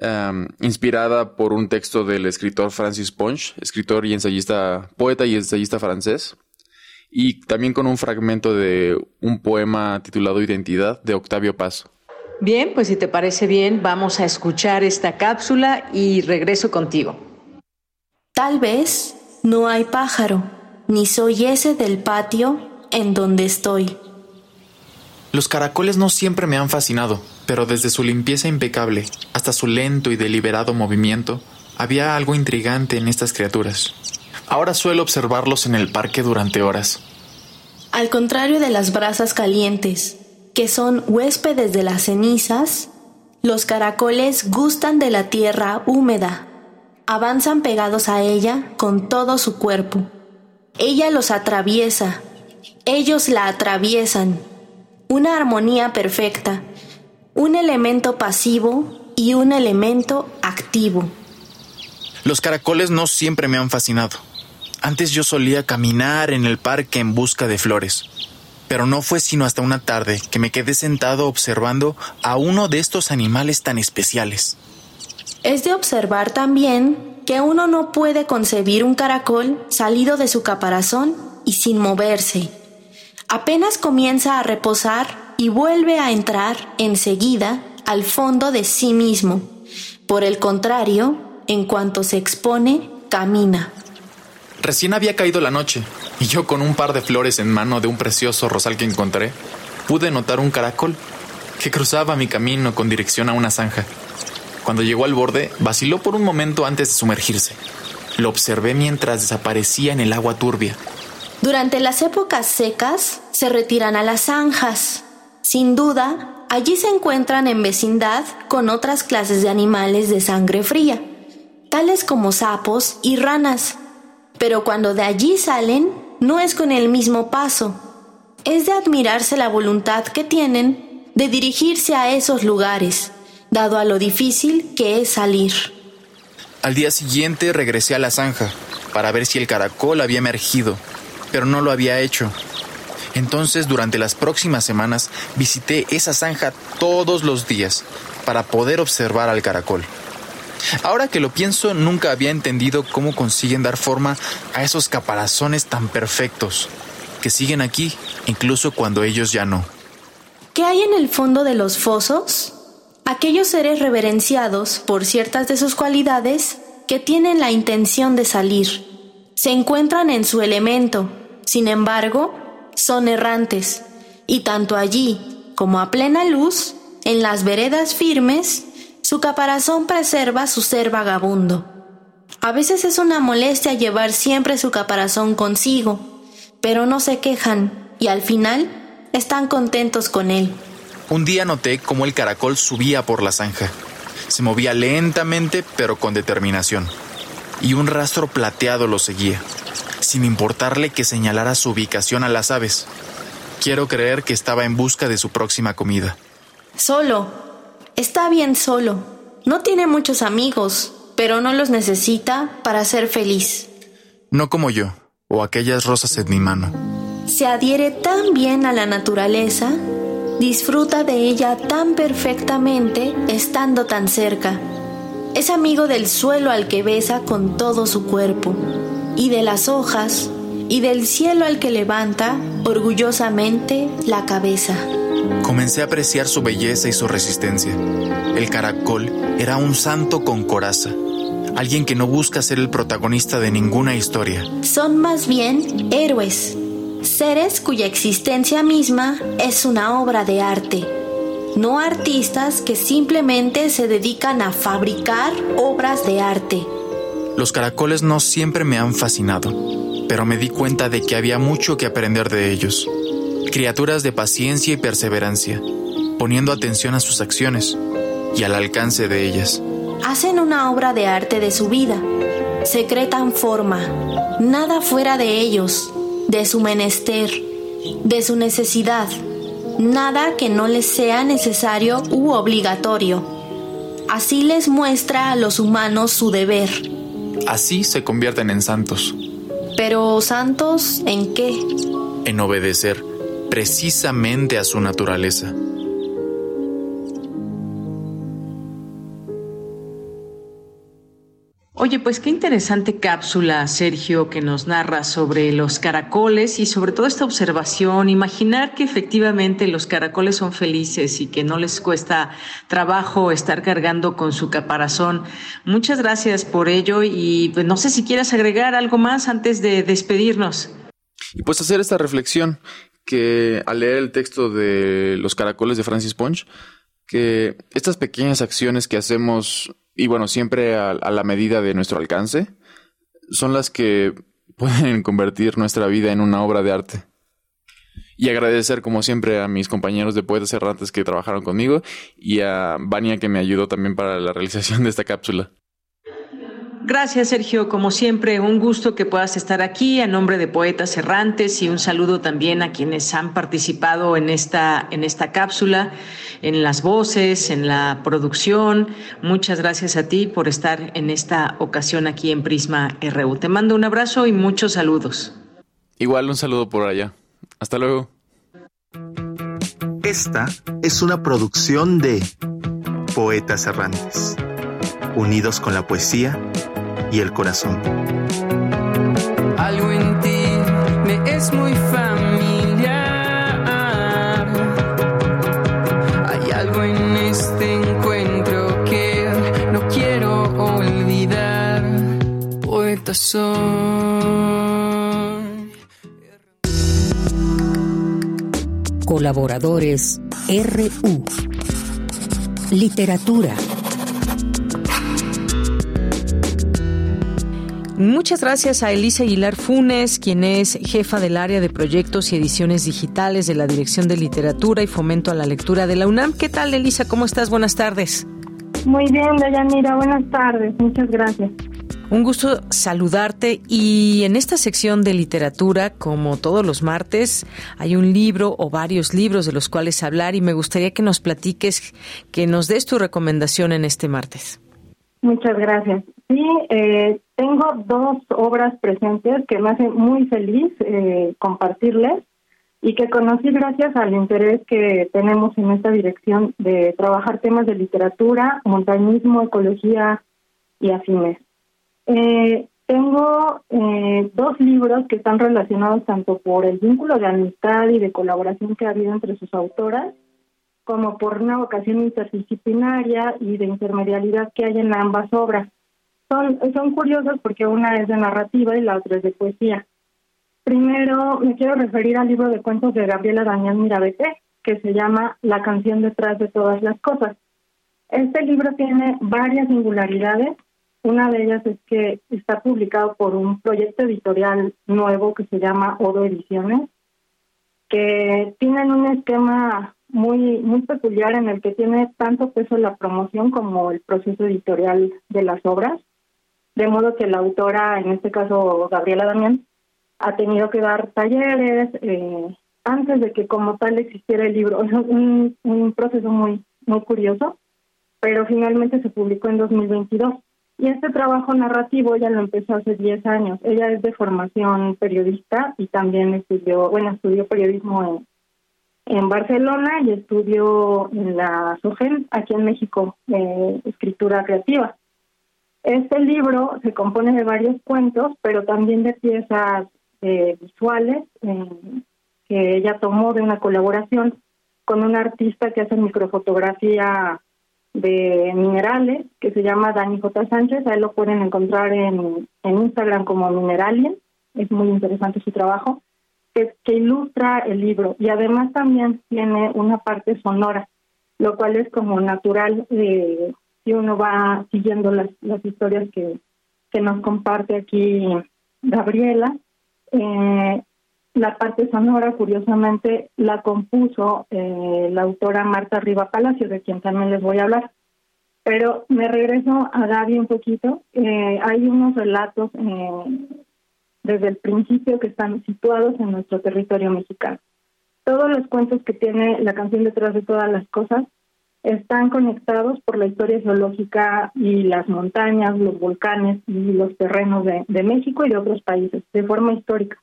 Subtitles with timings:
[0.00, 5.80] um, inspirada por un texto del escritor Francis Ponch, escritor y ensayista, poeta y ensayista
[5.80, 6.36] francés,
[7.10, 11.86] y también con un fragmento de un poema titulado Identidad de Octavio Paz.
[12.40, 17.18] Bien, pues si te parece bien, vamos a escuchar esta cápsula y regreso contigo.
[18.34, 22.58] Tal vez no hay pájaro ni soy ese del patio
[22.90, 23.96] en donde estoy.
[25.32, 30.10] Los caracoles no siempre me han fascinado, pero desde su limpieza impecable hasta su lento
[30.10, 31.40] y deliberado movimiento,
[31.78, 33.94] había algo intrigante en estas criaturas.
[34.46, 37.00] Ahora suelo observarlos en el parque durante horas.
[37.92, 40.18] Al contrario de las brasas calientes,
[40.54, 42.90] que son huéspedes de las cenizas,
[43.42, 46.46] los caracoles gustan de la tierra húmeda.
[47.06, 50.06] Avanzan pegados a ella con todo su cuerpo.
[50.78, 52.22] Ella los atraviesa,
[52.84, 54.38] ellos la atraviesan.
[55.08, 56.62] Una armonía perfecta,
[57.34, 61.08] un elemento pasivo y un elemento activo.
[62.24, 64.18] Los caracoles no siempre me han fascinado.
[64.80, 68.04] Antes yo solía caminar en el parque en busca de flores,
[68.68, 72.78] pero no fue sino hasta una tarde que me quedé sentado observando a uno de
[72.78, 74.56] estos animales tan especiales.
[75.42, 81.14] Es de observar también que uno no puede concebir un caracol salido de su caparazón
[81.44, 82.50] y sin moverse.
[83.28, 89.40] Apenas comienza a reposar y vuelve a entrar enseguida al fondo de sí mismo.
[90.06, 91.16] Por el contrario,
[91.46, 93.72] en cuanto se expone, camina.
[94.60, 95.82] Recién había caído la noche,
[96.20, 99.32] y yo con un par de flores en mano de un precioso rosal que encontré,
[99.88, 100.94] pude notar un caracol
[101.60, 103.84] que cruzaba mi camino con dirección a una zanja.
[104.64, 107.54] Cuando llegó al borde, vaciló por un momento antes de sumergirse.
[108.18, 110.76] Lo observé mientras desaparecía en el agua turbia.
[111.40, 115.04] Durante las épocas secas se retiran a las zanjas.
[115.40, 121.02] Sin duda, allí se encuentran en vecindad con otras clases de animales de sangre fría,
[121.68, 123.76] tales como sapos y ranas.
[124.38, 125.90] Pero cuando de allí salen,
[126.20, 127.74] no es con el mismo paso.
[128.44, 133.10] Es de admirarse la voluntad que tienen de dirigirse a esos lugares,
[133.52, 135.52] dado a lo difícil que es salir.
[136.62, 138.50] Al día siguiente regresé a la zanja
[138.94, 140.78] para ver si el caracol había emergido,
[141.30, 142.32] pero no lo había hecho.
[143.14, 147.84] Entonces, durante las próximas semanas, visité esa zanja todos los días
[148.24, 149.84] para poder observar al caracol.
[150.82, 154.16] Ahora que lo pienso, nunca había entendido cómo consiguen dar forma
[154.54, 156.70] a esos caparazones tan perfectos,
[157.20, 157.92] que siguen aquí
[158.24, 159.62] incluso cuando ellos ya no.
[160.54, 162.54] ¿Qué hay en el fondo de los fosos?
[163.04, 168.86] Aquellos seres reverenciados por ciertas de sus cualidades que tienen la intención de salir.
[169.34, 171.08] Se encuentran en su elemento,
[171.44, 172.34] sin embargo,
[172.76, 173.82] son errantes,
[174.26, 176.74] y tanto allí como a plena luz,
[177.04, 178.64] en las veredas firmes,
[179.02, 181.66] su caparazón preserva su ser vagabundo.
[182.40, 186.00] A veces es una molestia llevar siempre su caparazón consigo,
[186.60, 188.68] pero no se quejan y al final
[189.12, 190.52] están contentos con él.
[191.12, 193.70] Un día noté cómo el caracol subía por la zanja.
[194.28, 196.88] Se movía lentamente pero con determinación,
[197.60, 199.38] y un rastro plateado lo seguía,
[200.00, 202.86] sin importarle que señalara su ubicación a las aves.
[203.60, 206.16] Quiero creer que estaba en busca de su próxima comida.
[206.78, 207.30] Solo.
[207.94, 209.04] Está bien solo.
[209.44, 213.68] No tiene muchos amigos, pero no los necesita para ser feliz.
[214.30, 214.94] No como yo,
[215.28, 216.72] o aquellas rosas en mi mano.
[217.26, 219.72] Se adhiere tan bien a la naturaleza
[220.40, 224.60] disfruta de ella tan perfectamente estando tan cerca.
[225.34, 228.54] Es amigo del suelo al que besa con todo su cuerpo,
[229.16, 230.30] y de las hojas,
[230.68, 234.74] y del cielo al que levanta orgullosamente la cabeza.
[235.42, 237.72] Comencé a apreciar su belleza y su resistencia.
[238.36, 240.90] El caracol era un santo con coraza,
[241.56, 244.44] alguien que no busca ser el protagonista de ninguna historia.
[244.62, 246.56] Son más bien héroes,
[247.02, 250.86] seres cuya existencia misma es una obra de arte,
[251.56, 256.66] no artistas que simplemente se dedican a fabricar obras de arte.
[257.36, 259.52] Los caracoles no siempre me han fascinado,
[260.08, 262.88] pero me di cuenta de que había mucho que aprender de ellos.
[263.50, 265.60] Criaturas de paciencia y perseverancia,
[266.18, 267.76] poniendo atención a sus acciones
[268.36, 269.62] y al alcance de ellas.
[270.06, 272.00] Hacen una obra de arte de su vida,
[272.64, 273.86] secretan forma,
[274.40, 275.92] nada fuera de ellos,
[276.32, 277.30] de su menester,
[278.04, 279.06] de su necesidad,
[279.78, 283.22] nada que no les sea necesario u obligatorio.
[284.08, 286.70] Así les muestra a los humanos su deber.
[287.46, 289.14] Así se convierten en santos.
[289.76, 291.54] Pero santos en qué?
[292.24, 293.04] En obedecer
[293.50, 295.52] precisamente a su naturaleza.
[301.84, 307.06] Oye, pues qué interesante cápsula, Sergio, que nos narra sobre los caracoles y sobre todo
[307.06, 312.38] esta observación, imaginar que efectivamente los caracoles son felices y que no les cuesta
[312.68, 315.24] trabajo estar cargando con su caparazón.
[315.64, 319.82] Muchas gracias por ello y pues no sé si quieras agregar algo más antes de
[319.82, 320.70] despedirnos.
[321.34, 322.60] Y pues hacer esta reflexión
[323.04, 326.46] que al leer el texto de Los caracoles de Francis Ponch,
[327.08, 332.48] que estas pequeñas acciones que hacemos y bueno, siempre a, la medida de nuestro alcance,
[333.30, 334.12] son las que
[334.56, 337.04] pueden convertir nuestra vida en una obra de arte.
[338.16, 341.82] Y agradecer, como siempre, a mis compañeros de Poetas Errantes que trabajaron conmigo
[342.16, 345.52] y a Vania que me ayudó también para la realización de esta cápsula.
[346.84, 347.68] Gracias, Sergio.
[347.68, 351.78] Como siempre, un gusto que puedas estar aquí a nombre de Poetas Errantes y un
[351.78, 355.92] saludo también a quienes han participado en esta, en esta cápsula,
[356.42, 358.88] en las voces, en la producción.
[359.22, 363.36] Muchas gracias a ti por estar en esta ocasión aquí en Prisma RU.
[363.36, 365.34] Te mando un abrazo y muchos saludos.
[365.98, 367.12] Igual un saludo por allá.
[367.60, 368.10] Hasta luego.
[370.02, 370.46] Esta
[370.82, 372.24] es una producción de
[373.14, 374.36] Poetas Errantes,
[375.14, 376.36] unidos con la poesía
[377.12, 377.78] y el corazón.
[379.58, 380.44] Algo en ti
[381.06, 382.92] me es muy familiar.
[386.26, 389.28] Hay algo en este encuentro que
[389.72, 390.44] no quiero
[390.74, 391.84] olvidar.
[392.62, 393.52] Poeta soy.
[399.04, 400.18] Colaboradores
[400.48, 401.24] RU.
[402.70, 403.54] Literatura.
[408.02, 412.84] Muchas gracias a Elisa Aguilar Funes, quien es jefa del área de proyectos y ediciones
[412.84, 416.32] digitales de la Dirección de Literatura y Fomento a la Lectura de la UNAM.
[416.32, 417.06] ¿Qué tal, Elisa?
[417.06, 417.48] ¿Cómo estás?
[417.48, 418.26] Buenas tardes.
[418.84, 419.94] Muy bien, Dayanira.
[419.94, 420.74] Buenas tardes.
[420.80, 421.48] Muchas gracias.
[422.10, 427.46] Un gusto saludarte y en esta sección de literatura, como todos los martes,
[427.78, 431.20] hay un libro o varios libros de los cuales hablar y me gustaría que nos
[431.20, 431.94] platiques,
[432.32, 434.60] que nos des tu recomendación en este martes.
[435.22, 436.02] Muchas gracias.
[436.32, 442.24] Sí, eh, tengo dos obras presentes que me hacen muy feliz eh, compartirles
[442.80, 447.74] y que conocí gracias al interés que tenemos en esta dirección de trabajar temas de
[447.74, 450.24] literatura, montañismo, ecología
[450.80, 451.36] y afines.
[452.06, 453.60] Eh, tengo
[454.34, 458.86] dos libros que están relacionados tanto por el vínculo de amistad y de colaboración que
[458.86, 460.14] ha habido entre sus autoras,
[460.84, 465.68] como por una vocación interdisciplinaria y de intermedialidad que hay en ambas obras.
[466.32, 469.86] Son, son curiosos porque una es de narrativa y la otra es de poesía.
[470.64, 475.36] Primero me quiero referir al libro de cuentos de Gabriela Daniel Mirabete, que se llama
[475.42, 477.36] La canción detrás de todas las cosas.
[478.08, 480.56] Este libro tiene varias singularidades.
[481.02, 485.98] Una de ellas es que está publicado por un proyecto editorial nuevo que se llama
[486.00, 486.88] Odo Ediciones,
[487.90, 493.50] que tienen un esquema muy muy peculiar en el que tiene tanto peso la promoción
[493.50, 496.00] como el proceso editorial de las obras,
[496.74, 499.66] de modo que la autora, en este caso Gabriela Damián,
[500.18, 504.78] ha tenido que dar talleres eh, antes de que como tal existiera el libro.
[504.80, 507.58] Un, un proceso muy, muy curioso,
[508.20, 510.34] pero finalmente se publicó en 2022.
[510.78, 513.58] Y este trabajo narrativo ya lo empezó hace 10 años.
[513.62, 518.26] Ella es de formación periodista y también estudió, bueno, estudió periodismo
[519.06, 524.96] en, en Barcelona y estudió en la SOGEN, aquí en México, eh, escritura creativa.
[525.82, 529.88] Este libro se compone de varios cuentos, pero también de piezas
[530.20, 531.68] eh, visuales eh,
[532.46, 534.40] que ella tomó de una colaboración
[534.84, 537.40] con un artista que hace microfotografía
[537.94, 540.46] de minerales que se llama Dani J.
[540.46, 540.86] Sánchez.
[540.86, 544.18] Ahí lo pueden encontrar en, en Instagram como Mineralien.
[544.54, 546.02] Es muy interesante su trabajo.
[546.54, 550.86] Que, que ilustra el libro y además también tiene una parte sonora,
[551.38, 553.54] lo cual es como natural eh,
[553.84, 556.38] si uno va siguiendo las, las historias que,
[556.90, 558.26] que nos comparte aquí
[558.82, 559.56] Gabriela.
[560.10, 560.82] Eh,
[561.34, 567.30] la parte sonora, curiosamente, la compuso eh, la autora Marta Riva Palacio, de quien también
[567.30, 567.90] les voy a hablar.
[568.64, 571.02] Pero me regreso a Gaby un poquito.
[571.14, 573.48] Eh, hay unos relatos eh,
[574.22, 577.58] desde el principio que están situados en nuestro territorio mexicano.
[578.24, 581.24] Todos los cuentos que tiene la canción detrás de todas las cosas
[581.82, 588.02] están conectados por la historia geológica y las montañas, los volcanes y los terrenos de,
[588.02, 590.18] México y de otros países, de forma histórica.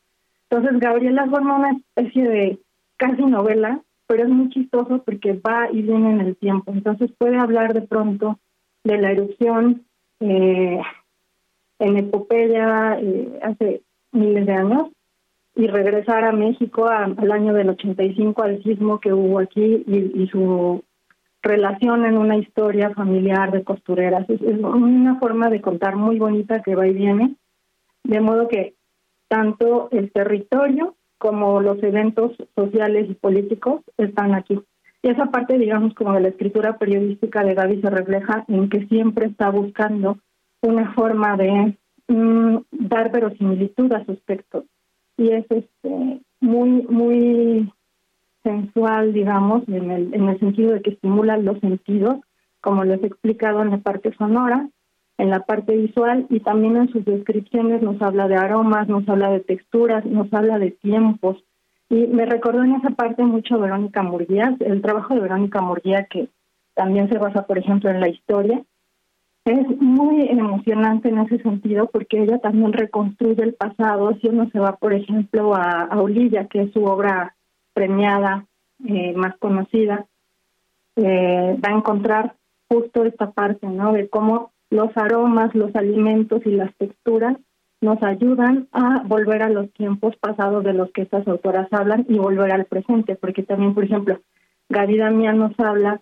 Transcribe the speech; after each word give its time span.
Entonces, 0.49 0.80
Gabriela 0.80 1.27
forma 1.30 1.57
una 1.57 1.72
especie 1.72 2.27
de 2.27 2.60
casi 2.98 3.23
novela, 3.23 3.81
pero 4.07 4.23
es 4.23 4.30
muy 4.30 4.49
chistoso 4.49 5.03
porque 5.03 5.34
va 5.34 5.69
y 5.72 5.81
viene 5.81 6.11
en 6.11 6.22
el 6.22 6.38
tiempo. 6.38 6.72
Entonces, 6.72 7.11
puede 7.18 7.38
hablar 7.38 7.73
de 7.73 7.81
pronto 7.81 8.40
de 8.84 8.98
la 8.98 9.11
erupción 9.11 9.86
eh, 10.22 10.81
en 11.80 11.98
Epopeya 11.98 12.99
eh, 12.99 13.40
hace 13.44 13.81
miles 14.11 14.45
de 14.45 14.53
años 14.53 14.84
y 15.56 15.68
regresar 15.68 16.23
a 16.23 16.31
México 16.31 16.88
al 16.88 17.31
año 17.31 17.53
del 17.53 17.69
85 17.69 18.41
al 18.41 18.64
sismo 18.64 18.99
que 18.99 19.14
hubo 19.14 19.40
aquí 19.40 19.84
y 19.86 20.27
su 20.27 20.84
relación 21.41 22.06
en 22.06 22.18
una 22.18 22.38
historia 22.38 22.91
familiar 22.91 23.52
de 23.52 23.64
costureras. 23.64 24.30
Es, 24.30 24.41
es, 24.41 24.60
una 24.60 25.20
forma 25.20 25.49
de 25.49 25.61
contar 25.61 25.95
muy 25.95 26.20
bonita 26.20 26.61
que 26.61 26.76
va 26.76 26.88
y 26.88 26.94
viene, 26.94 27.36
de 28.03 28.22
modo 28.22 28.48
que 28.48 28.76
tanto 29.28 29.90
el 29.91 30.11
territorio 30.11 30.95
como 31.18 31.61
los 31.61 31.82
eventos 31.84 32.32
sociales 32.56 33.10
y 33.10 33.14
políticos 33.14 33.82
están 33.98 34.34
aquí. 34.34 34.60
Y 35.02 35.10
esa 35.10 35.28
parte, 35.28 35.57
digamos, 35.57 35.94
como 35.94 36.14
de 36.14 36.22
la 36.22 36.30
escritura 36.30 36.78
periodística 36.78 37.44
de 37.44 37.53
Gaby 37.53 37.82
se 37.82 37.90
refleja 37.90 38.45
en 38.48 38.70
que 38.70 38.86
siempre 38.88 39.28
está 39.28 39.49
buscando 39.49 40.18
una 40.61 40.94
forma 40.94 41.38
de 41.38 41.78
mm, 42.07 42.57
dar 42.72 43.11
verosimilitud 43.11 43.91
a 43.94 44.03
sus 44.06 44.22
textos. 44.26 44.66
Y 45.18 45.32
es 45.32 45.45
este, 45.49 46.22
muy, 46.41 46.70
muy 46.90 47.72
sensual, 48.50 49.14
digamos, 49.14 49.64
en 49.68 49.92
el, 49.92 50.14
en 50.14 50.28
el 50.28 50.40
sentido 50.40 50.74
de 50.74 50.82
que 50.82 50.92
estimula 50.92 51.38
los 51.38 51.60
sentidos, 51.60 52.18
como 52.62 52.84
les 52.84 53.02
he 53.04 53.08
explicado 53.08 53.62
en 53.62 53.70
la 53.70 53.78
parte 53.78 54.14
sonora, 54.18 54.68
en 55.18 55.30
la 55.30 55.42
parte 55.42 55.76
visual 55.76 56.26
y 56.30 56.40
también 56.40 56.78
en 56.78 56.90
sus 56.90 57.06
descripciones 57.06 57.82
nos 57.82 58.02
habla 58.02 58.28
de 58.28 58.38
aromas, 58.38 58.88
nos 58.88 59.08
habla 59.08 59.30
de 59.30 59.42
texturas, 59.42 60.06
nos 60.06 60.34
habla 60.34 60.58
de 60.58 60.72
tiempos. 60.72 61.38
Y 61.90 62.08
me 62.08 62.26
recordó 62.26 62.64
en 62.64 62.76
esa 62.76 62.92
parte 62.92 63.24
mucho 63.24 63.60
Verónica 63.60 64.02
Murguía, 64.02 64.56
el 64.60 64.82
trabajo 64.82 65.14
de 65.14 65.22
Verónica 65.22 65.62
Murguía 65.62 66.08
que 66.10 66.30
también 66.74 67.10
se 67.10 67.18
basa, 67.18 67.46
por 67.46 67.58
ejemplo, 67.58 67.90
en 67.90 68.00
la 68.00 68.10
historia. 68.10 68.64
Es 69.46 69.68
muy 69.82 70.28
emocionante 70.30 71.10
en 71.10 71.20
ese 71.20 71.40
sentido 71.40 71.90
porque 71.92 72.24
ella 72.24 72.40
también 72.40 72.72
reconstruye 72.74 73.44
el 73.44 73.54
pasado. 73.54 74.16
Si 74.22 74.28
uno 74.28 74.50
se 74.52 74.60
va, 74.60 74.78
por 74.78 74.94
ejemplo, 74.94 75.54
a, 75.56 75.84
a 75.84 76.02
Olilla, 76.02 76.48
que 76.48 76.62
es 76.62 76.72
su 76.72 76.84
obra 76.86 77.36
premiada 77.80 78.45
eh, 78.85 79.14
más 79.15 79.38
conocida, 79.38 80.06
eh, 80.97 81.57
va 81.64 81.69
a 81.69 81.77
encontrar 81.77 82.35
justo 82.68 83.06
esta 83.06 83.31
parte, 83.31 83.68
¿no? 83.68 83.93
De 83.93 84.10
cómo 84.10 84.51
los 84.69 84.89
aromas, 84.97 85.56
los 85.56 85.73
alimentos 85.77 86.41
y 86.45 86.51
las 86.51 86.76
texturas 86.76 87.38
nos 87.80 88.03
ayudan 88.03 88.68
a 88.73 89.01
volver 89.06 89.43
a 89.43 89.49
los 89.49 89.72
tiempos 89.72 90.14
pasados 90.18 90.65
de 90.65 90.73
los 90.73 90.91
que 90.91 91.03
estas 91.03 91.26
autoras 91.26 91.69
hablan 91.72 92.06
y 92.10 92.18
volver 92.18 92.51
al 92.51 92.65
presente, 92.65 93.15
porque 93.15 93.43
también, 93.43 93.73
por 93.73 93.85
ejemplo, 93.85 94.19
Gaby 94.68 94.97
Damián 94.97 95.38
nos 95.38 95.57
habla 95.57 96.01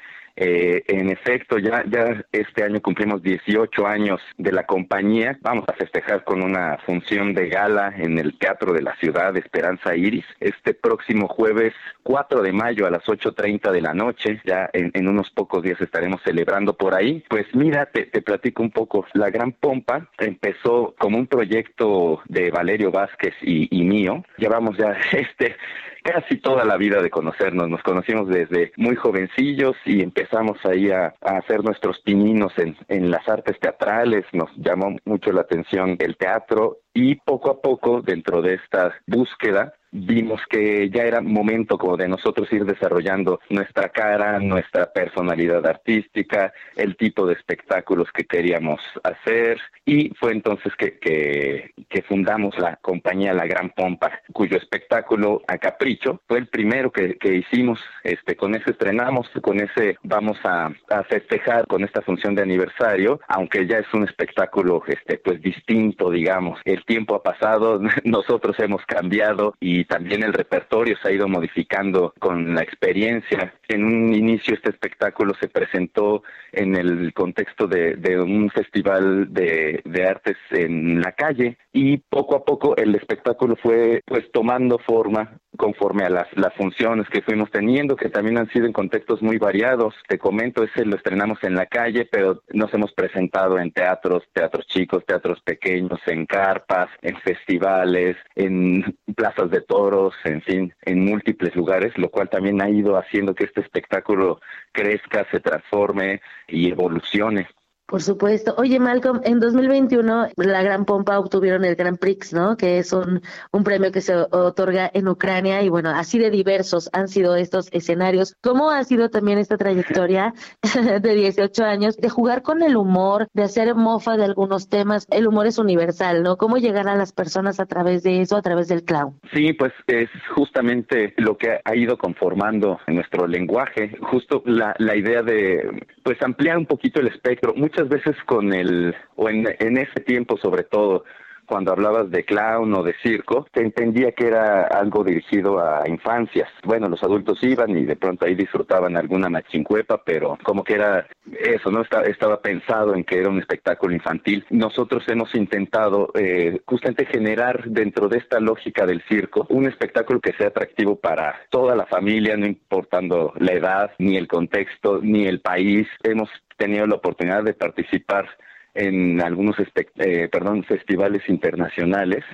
eh, 0.43 0.85
en 0.89 1.11
efecto, 1.11 1.59
ya, 1.59 1.85
ya 1.87 2.25
este 2.33 2.65
año 2.65 2.81
cumplimos 2.81 3.23
18 3.23 3.87
años 3.87 4.23
de 4.39 4.53
la 4.53 4.65
compañía. 4.65 5.39
Vamos 5.43 5.69
a 5.69 5.75
festejar 5.75 6.25
con 6.25 6.43
una 6.43 6.79
función 6.87 7.35
de 7.35 7.51
gala 7.51 7.93
en 7.95 8.19
el 8.19 8.39
Teatro 8.39 8.73
de 8.73 8.81
la 8.81 8.97
Ciudad 8.97 9.37
Esperanza 9.37 9.95
Iris 9.95 10.25
este 10.41 10.73
próximo 10.73 11.29
jueves 11.29 11.75
4 12.05 12.41
de 12.41 12.53
mayo 12.53 12.87
a 12.87 12.91
las 12.91 13.05
8.30 13.05 13.71
de 13.71 13.83
la 13.83 13.93
noche. 13.93 14.41
Ya 14.47 14.71
en, 14.73 15.07
unos 15.07 15.31
pocos 15.31 15.63
días 15.63 15.79
estaremos 15.79 16.23
celebrando 16.25 16.73
por 16.73 16.95
ahí. 16.95 17.23
Pues 17.29 17.45
mira, 17.53 17.85
te, 17.85 18.07
te 18.07 18.23
platico 18.23 18.63
un 18.63 18.71
poco. 18.71 19.05
La 19.13 19.29
Gran 19.29 19.53
Pompa 19.53 20.09
empezó 20.17 20.95
como 20.99 21.19
un 21.19 21.27
proyecto 21.27 22.23
de 22.29 22.51
Valerio 22.51 22.91
Vázquez 22.91 23.35
y, 23.43 23.69
y 23.79 23.85
mío. 23.85 24.25
Llevamos 24.39 24.79
ya 24.79 24.97
este 25.13 25.55
casi 26.03 26.37
toda 26.39 26.65
la 26.65 26.77
vida 26.77 27.03
de 27.03 27.11
conocernos. 27.11 27.69
Nos 27.69 27.83
conocimos 27.83 28.29
desde 28.29 28.73
muy 28.77 28.97
jovencillos 28.97 29.77
y 29.85 30.03
empezamos 30.03 30.59
ahí 30.65 30.91
a, 30.91 31.15
hacer 31.21 31.65
nuestros 31.65 32.01
pininos 32.01 32.53
en, 32.59 32.77
en 32.89 33.11
las 33.11 33.29
artes 33.29 33.59
teatrales. 33.61 34.25
Nos 34.33 34.51
llamó 34.57 34.97
mucho 35.05 35.33
la 35.33 35.43
atención 35.43 35.97
el 35.99 36.17
teatro 36.17 36.79
y 36.95 37.17
poco 37.17 37.51
a 37.51 37.61
poco 37.61 38.03
dentro 38.03 38.43
de 38.43 38.55
esta 38.55 38.95
búsqueda 39.07 39.75
vimos 39.93 40.41
que 40.49 40.89
ya 40.91 41.03
era 41.03 41.21
momento 41.21 41.79
como 41.79 41.97
de 41.97 42.09
nosotros 42.09 42.53
ir 42.53 42.65
desarrollando 42.65 43.41
nuestra 43.49 43.89
cara, 43.89 44.39
nuestra 44.39 44.93
personalidad 44.93 45.67
artística, 45.67 46.53
el 46.77 46.97
tipo 46.97 47.27
de 47.27 47.35
espectáculos 47.35 48.09
que 48.13 48.25
queríamos 48.25 48.81
hacer. 49.03 49.61
Y 49.85 50.11
fue 50.21 50.33
entonces 50.33 50.73
que, 50.77 50.99
que, 50.99 52.03
fundamos 52.09 52.59
la 52.59 52.77
compañía 52.77 53.35
La 53.35 53.47
Gran 53.47 53.71
Pompa, 53.71 54.11
cuyo 54.33 54.57
espectáculo 54.57 55.43
a 55.47 55.59
capricho 55.59 56.23
fue 56.27 56.39
el 56.39 56.49
primero 56.49 56.91
que, 56.91 57.17
que 57.19 57.37
hicimos, 57.37 57.79
este, 58.03 58.37
con 58.37 58.55
ese 58.55 58.71
estrenamos, 58.71 59.29
con 59.43 59.61
ese 59.61 59.97
vamos 60.03 60.39
a, 60.45 60.73
a, 60.89 61.05
festejar 61.05 61.67
con 61.67 61.85
esta 61.85 62.03
función 62.03 62.35
de 62.35 62.43
aniversario, 62.43 63.21
aunque 63.29 63.67
ya 63.67 63.79
es 63.79 63.87
un 63.93 64.05
espectáculo 64.05 64.83
este, 64.87 65.19
pues 65.19 65.41
distinto, 65.43 66.11
digamos, 66.11 66.59
el 66.65 66.85
tiempo 66.85 67.15
ha 67.15 67.23
pasado, 67.23 67.81
nosotros 68.05 68.59
hemos 68.59 68.85
cambiado 68.87 69.55
y 69.61 69.80
también 69.85 70.23
el 70.23 70.33
repertorio 70.33 70.97
se 71.03 71.09
ha 71.09 71.13
ido 71.13 71.29
modificando 71.29 72.15
con 72.19 72.55
la 72.55 72.63
experiencia. 72.63 73.55
En 73.69 73.85
un 73.85 74.15
inicio 74.15 74.55
este 74.55 74.71
espectáculo 74.71 75.35
se 75.41 75.49
presentó 75.49 76.23
en 76.53 76.75
el 76.75 77.13
contexto 77.15 77.67
de, 77.67 78.21
un 78.21 78.51
festival 78.51 79.33
de, 79.33 79.83
artes 80.09 80.37
en 80.51 81.01
la 81.01 81.13
calle 81.13 81.59
y 81.73 81.99
poco 81.99 82.35
a 82.35 82.45
poco 82.45 82.77
el 82.77 82.95
espectáculo 82.95 83.57
fue 83.57 84.03
pues 84.07 84.31
tomando 84.33 84.79
forma 84.79 85.39
conforme 85.57 86.05
a 86.05 86.11
las, 86.11 86.27
las 86.37 86.55
funciones 86.55 87.07
que 87.11 87.23
fuimos 87.23 87.51
teniendo, 87.51 87.97
que 87.97 88.09
también 88.09 88.39
han 88.39 88.49
sido 88.49 88.67
en 88.67 88.73
contextos 88.73 89.21
muy 89.21 89.37
variados. 89.37 89.95
Te 90.09 90.19
comento, 90.19 90.63
ese 90.63 90.87
lo 90.87 90.97
estrenamos 90.97 91.39
en 91.43 91.55
la 91.55 91.67
calle, 91.67 92.09
pero 92.11 92.43
nos 92.53 92.73
hemos 92.73 92.93
presentado 92.93 93.59
en 93.59 93.71
teatros, 93.71 94.23
teatros 94.33 94.67
chicos, 94.67 95.05
teatros 95.05 95.41
pequeños, 95.43 96.01
en 96.07 96.25
carpas, 96.25 96.89
en 97.03 97.17
festivales, 97.21 98.17
en 98.35 98.97
plazas 99.15 99.51
de 99.51 99.61
toros, 99.71 100.15
en 100.25 100.43
fin, 100.43 100.75
en 100.83 101.05
múltiples 101.05 101.55
lugares, 101.55 101.97
lo 101.97 102.11
cual 102.11 102.29
también 102.29 102.61
ha 102.61 102.69
ido 102.69 102.97
haciendo 102.97 103.37
que 103.37 103.45
este 103.45 103.61
espectáculo 103.61 104.41
crezca, 104.73 105.25
se 105.31 105.39
transforme 105.39 106.21
y 106.49 106.71
evolucione. 106.71 107.47
Por 107.91 108.03
supuesto. 108.03 108.55
Oye, 108.57 108.79
Malcolm, 108.79 109.21
en 109.25 109.41
2021 109.41 110.29
la 110.37 110.63
Gran 110.63 110.85
Pompa 110.85 111.19
obtuvieron 111.19 111.65
el 111.65 111.75
Grand 111.75 111.99
Prix, 111.99 112.33
¿no? 112.33 112.57
Que 112.57 112.79
es 112.79 112.93
un, 112.93 113.21
un 113.51 113.65
premio 113.65 113.91
que 113.91 114.01
se 114.01 114.15
otorga 114.15 114.89
en 114.95 115.09
Ucrania 115.09 115.61
y 115.65 115.69
bueno, 115.71 115.91
así 115.91 116.21
de 116.21 116.31
diversos 116.31 116.89
han 116.93 117.09
sido 117.09 117.35
estos 117.35 117.69
escenarios. 117.73 118.37
¿Cómo 118.43 118.71
ha 118.71 118.85
sido 118.85 119.11
también 119.11 119.39
esta 119.39 119.57
trayectoria 119.57 120.35
de 121.03 121.15
18 121.15 121.65
años 121.65 121.97
de 121.97 122.09
jugar 122.09 122.43
con 122.43 122.63
el 122.63 122.77
humor, 122.77 123.27
de 123.35 123.43
hacer 123.43 123.75
mofa 123.75 124.17
de 124.17 124.25
algunos 124.25 124.69
temas? 124.69 125.09
El 125.11 125.27
humor 125.27 125.49
es 125.49 125.59
universal, 125.59 126.23
¿no? 126.23 126.37
¿Cómo 126.37 126.59
llegar 126.59 126.87
a 126.87 126.95
las 126.95 127.13
personas 127.13 127.59
a 127.59 127.67
través 127.67 128.05
de 128.05 128.21
eso, 128.21 128.37
a 128.37 128.43
través 128.43 128.69
del 128.69 128.85
clown? 128.85 129.19
Sí, 129.35 129.53
pues 129.55 129.73
es 129.89 130.09
justamente 130.37 131.13
lo 131.17 131.37
que 131.37 131.59
ha 131.65 131.75
ido 131.75 131.99
conformando 131.99 132.79
nuestro 132.87 133.27
lenguaje, 133.27 133.97
justo 134.01 134.45
la, 134.47 134.77
la 134.79 134.95
idea 134.95 135.23
de 135.23 135.89
pues 136.05 136.23
ampliar 136.23 136.57
un 136.57 136.67
poquito 136.67 137.01
el 137.01 137.09
espectro. 137.09 137.53
Muchas 137.57 137.80
veces 137.89 138.17
con 138.27 138.53
el, 138.53 138.95
o 139.17 139.29
en, 139.29 139.47
en 139.59 139.79
ese 139.79 140.01
tiempo 140.01 140.37
sobre 140.37 140.65
todo, 140.65 141.05
cuando 141.51 141.73
hablabas 141.73 142.09
de 142.13 142.25
clown 142.25 142.73
o 142.75 142.85
de 142.85 142.95
circo, 143.03 143.45
te 143.51 143.61
entendía 143.61 144.13
que 144.13 144.29
era 144.29 144.69
algo 144.69 145.03
dirigido 145.03 145.59
a 145.59 145.83
infancias. 145.89 146.49
Bueno, 146.63 146.89
los 146.89 147.03
adultos 147.03 147.43
iban 147.43 147.77
y 147.77 147.85
de 147.85 147.97
pronto 147.97 148.25
ahí 148.25 148.37
disfrutaban 148.37 148.97
alguna 148.97 149.29
machincuepa, 149.29 150.01
pero 150.05 150.39
como 150.45 150.63
que 150.63 150.75
era 150.75 151.09
eso, 151.41 151.73
¿no? 151.73 151.83
Estaba, 151.83 152.05
estaba 152.05 152.41
pensado 152.41 152.95
en 152.95 153.03
que 153.03 153.19
era 153.19 153.29
un 153.29 153.41
espectáculo 153.41 153.93
infantil. 153.93 154.45
Nosotros 154.51 155.03
hemos 155.09 155.35
intentado 155.35 156.13
eh, 156.15 156.61
justamente 156.67 157.05
generar 157.07 157.65
dentro 157.65 158.09
de 158.09 158.19
esta 158.19 158.39
lógica 158.39 158.87
del 158.87 159.03
circo 159.09 159.45
un 159.49 159.67
espectáculo 159.67 160.21
que 160.21 160.35
sea 160.35 160.49
atractivo 160.49 161.01
para 161.01 161.35
toda 161.51 161.75
la 161.75 161.87
familia, 161.87 162.37
no 162.37 162.47
importando 162.47 163.33
la 163.41 163.53
edad, 163.55 163.91
ni 163.99 164.17
el 164.17 164.29
contexto, 164.29 165.01
ni 165.03 165.27
el 165.27 165.41
país. 165.41 165.89
Hemos 166.05 166.31
tenido 166.61 166.87
la 166.87 166.97
oportunidad 166.97 167.43
de 167.43 167.55
participar 167.55 168.29
en 168.75 169.21
algunos 169.21 169.57
eh, 169.59 170.29
perdón, 170.31 170.63
festivales 170.65 171.23
internacionales. 171.29 172.25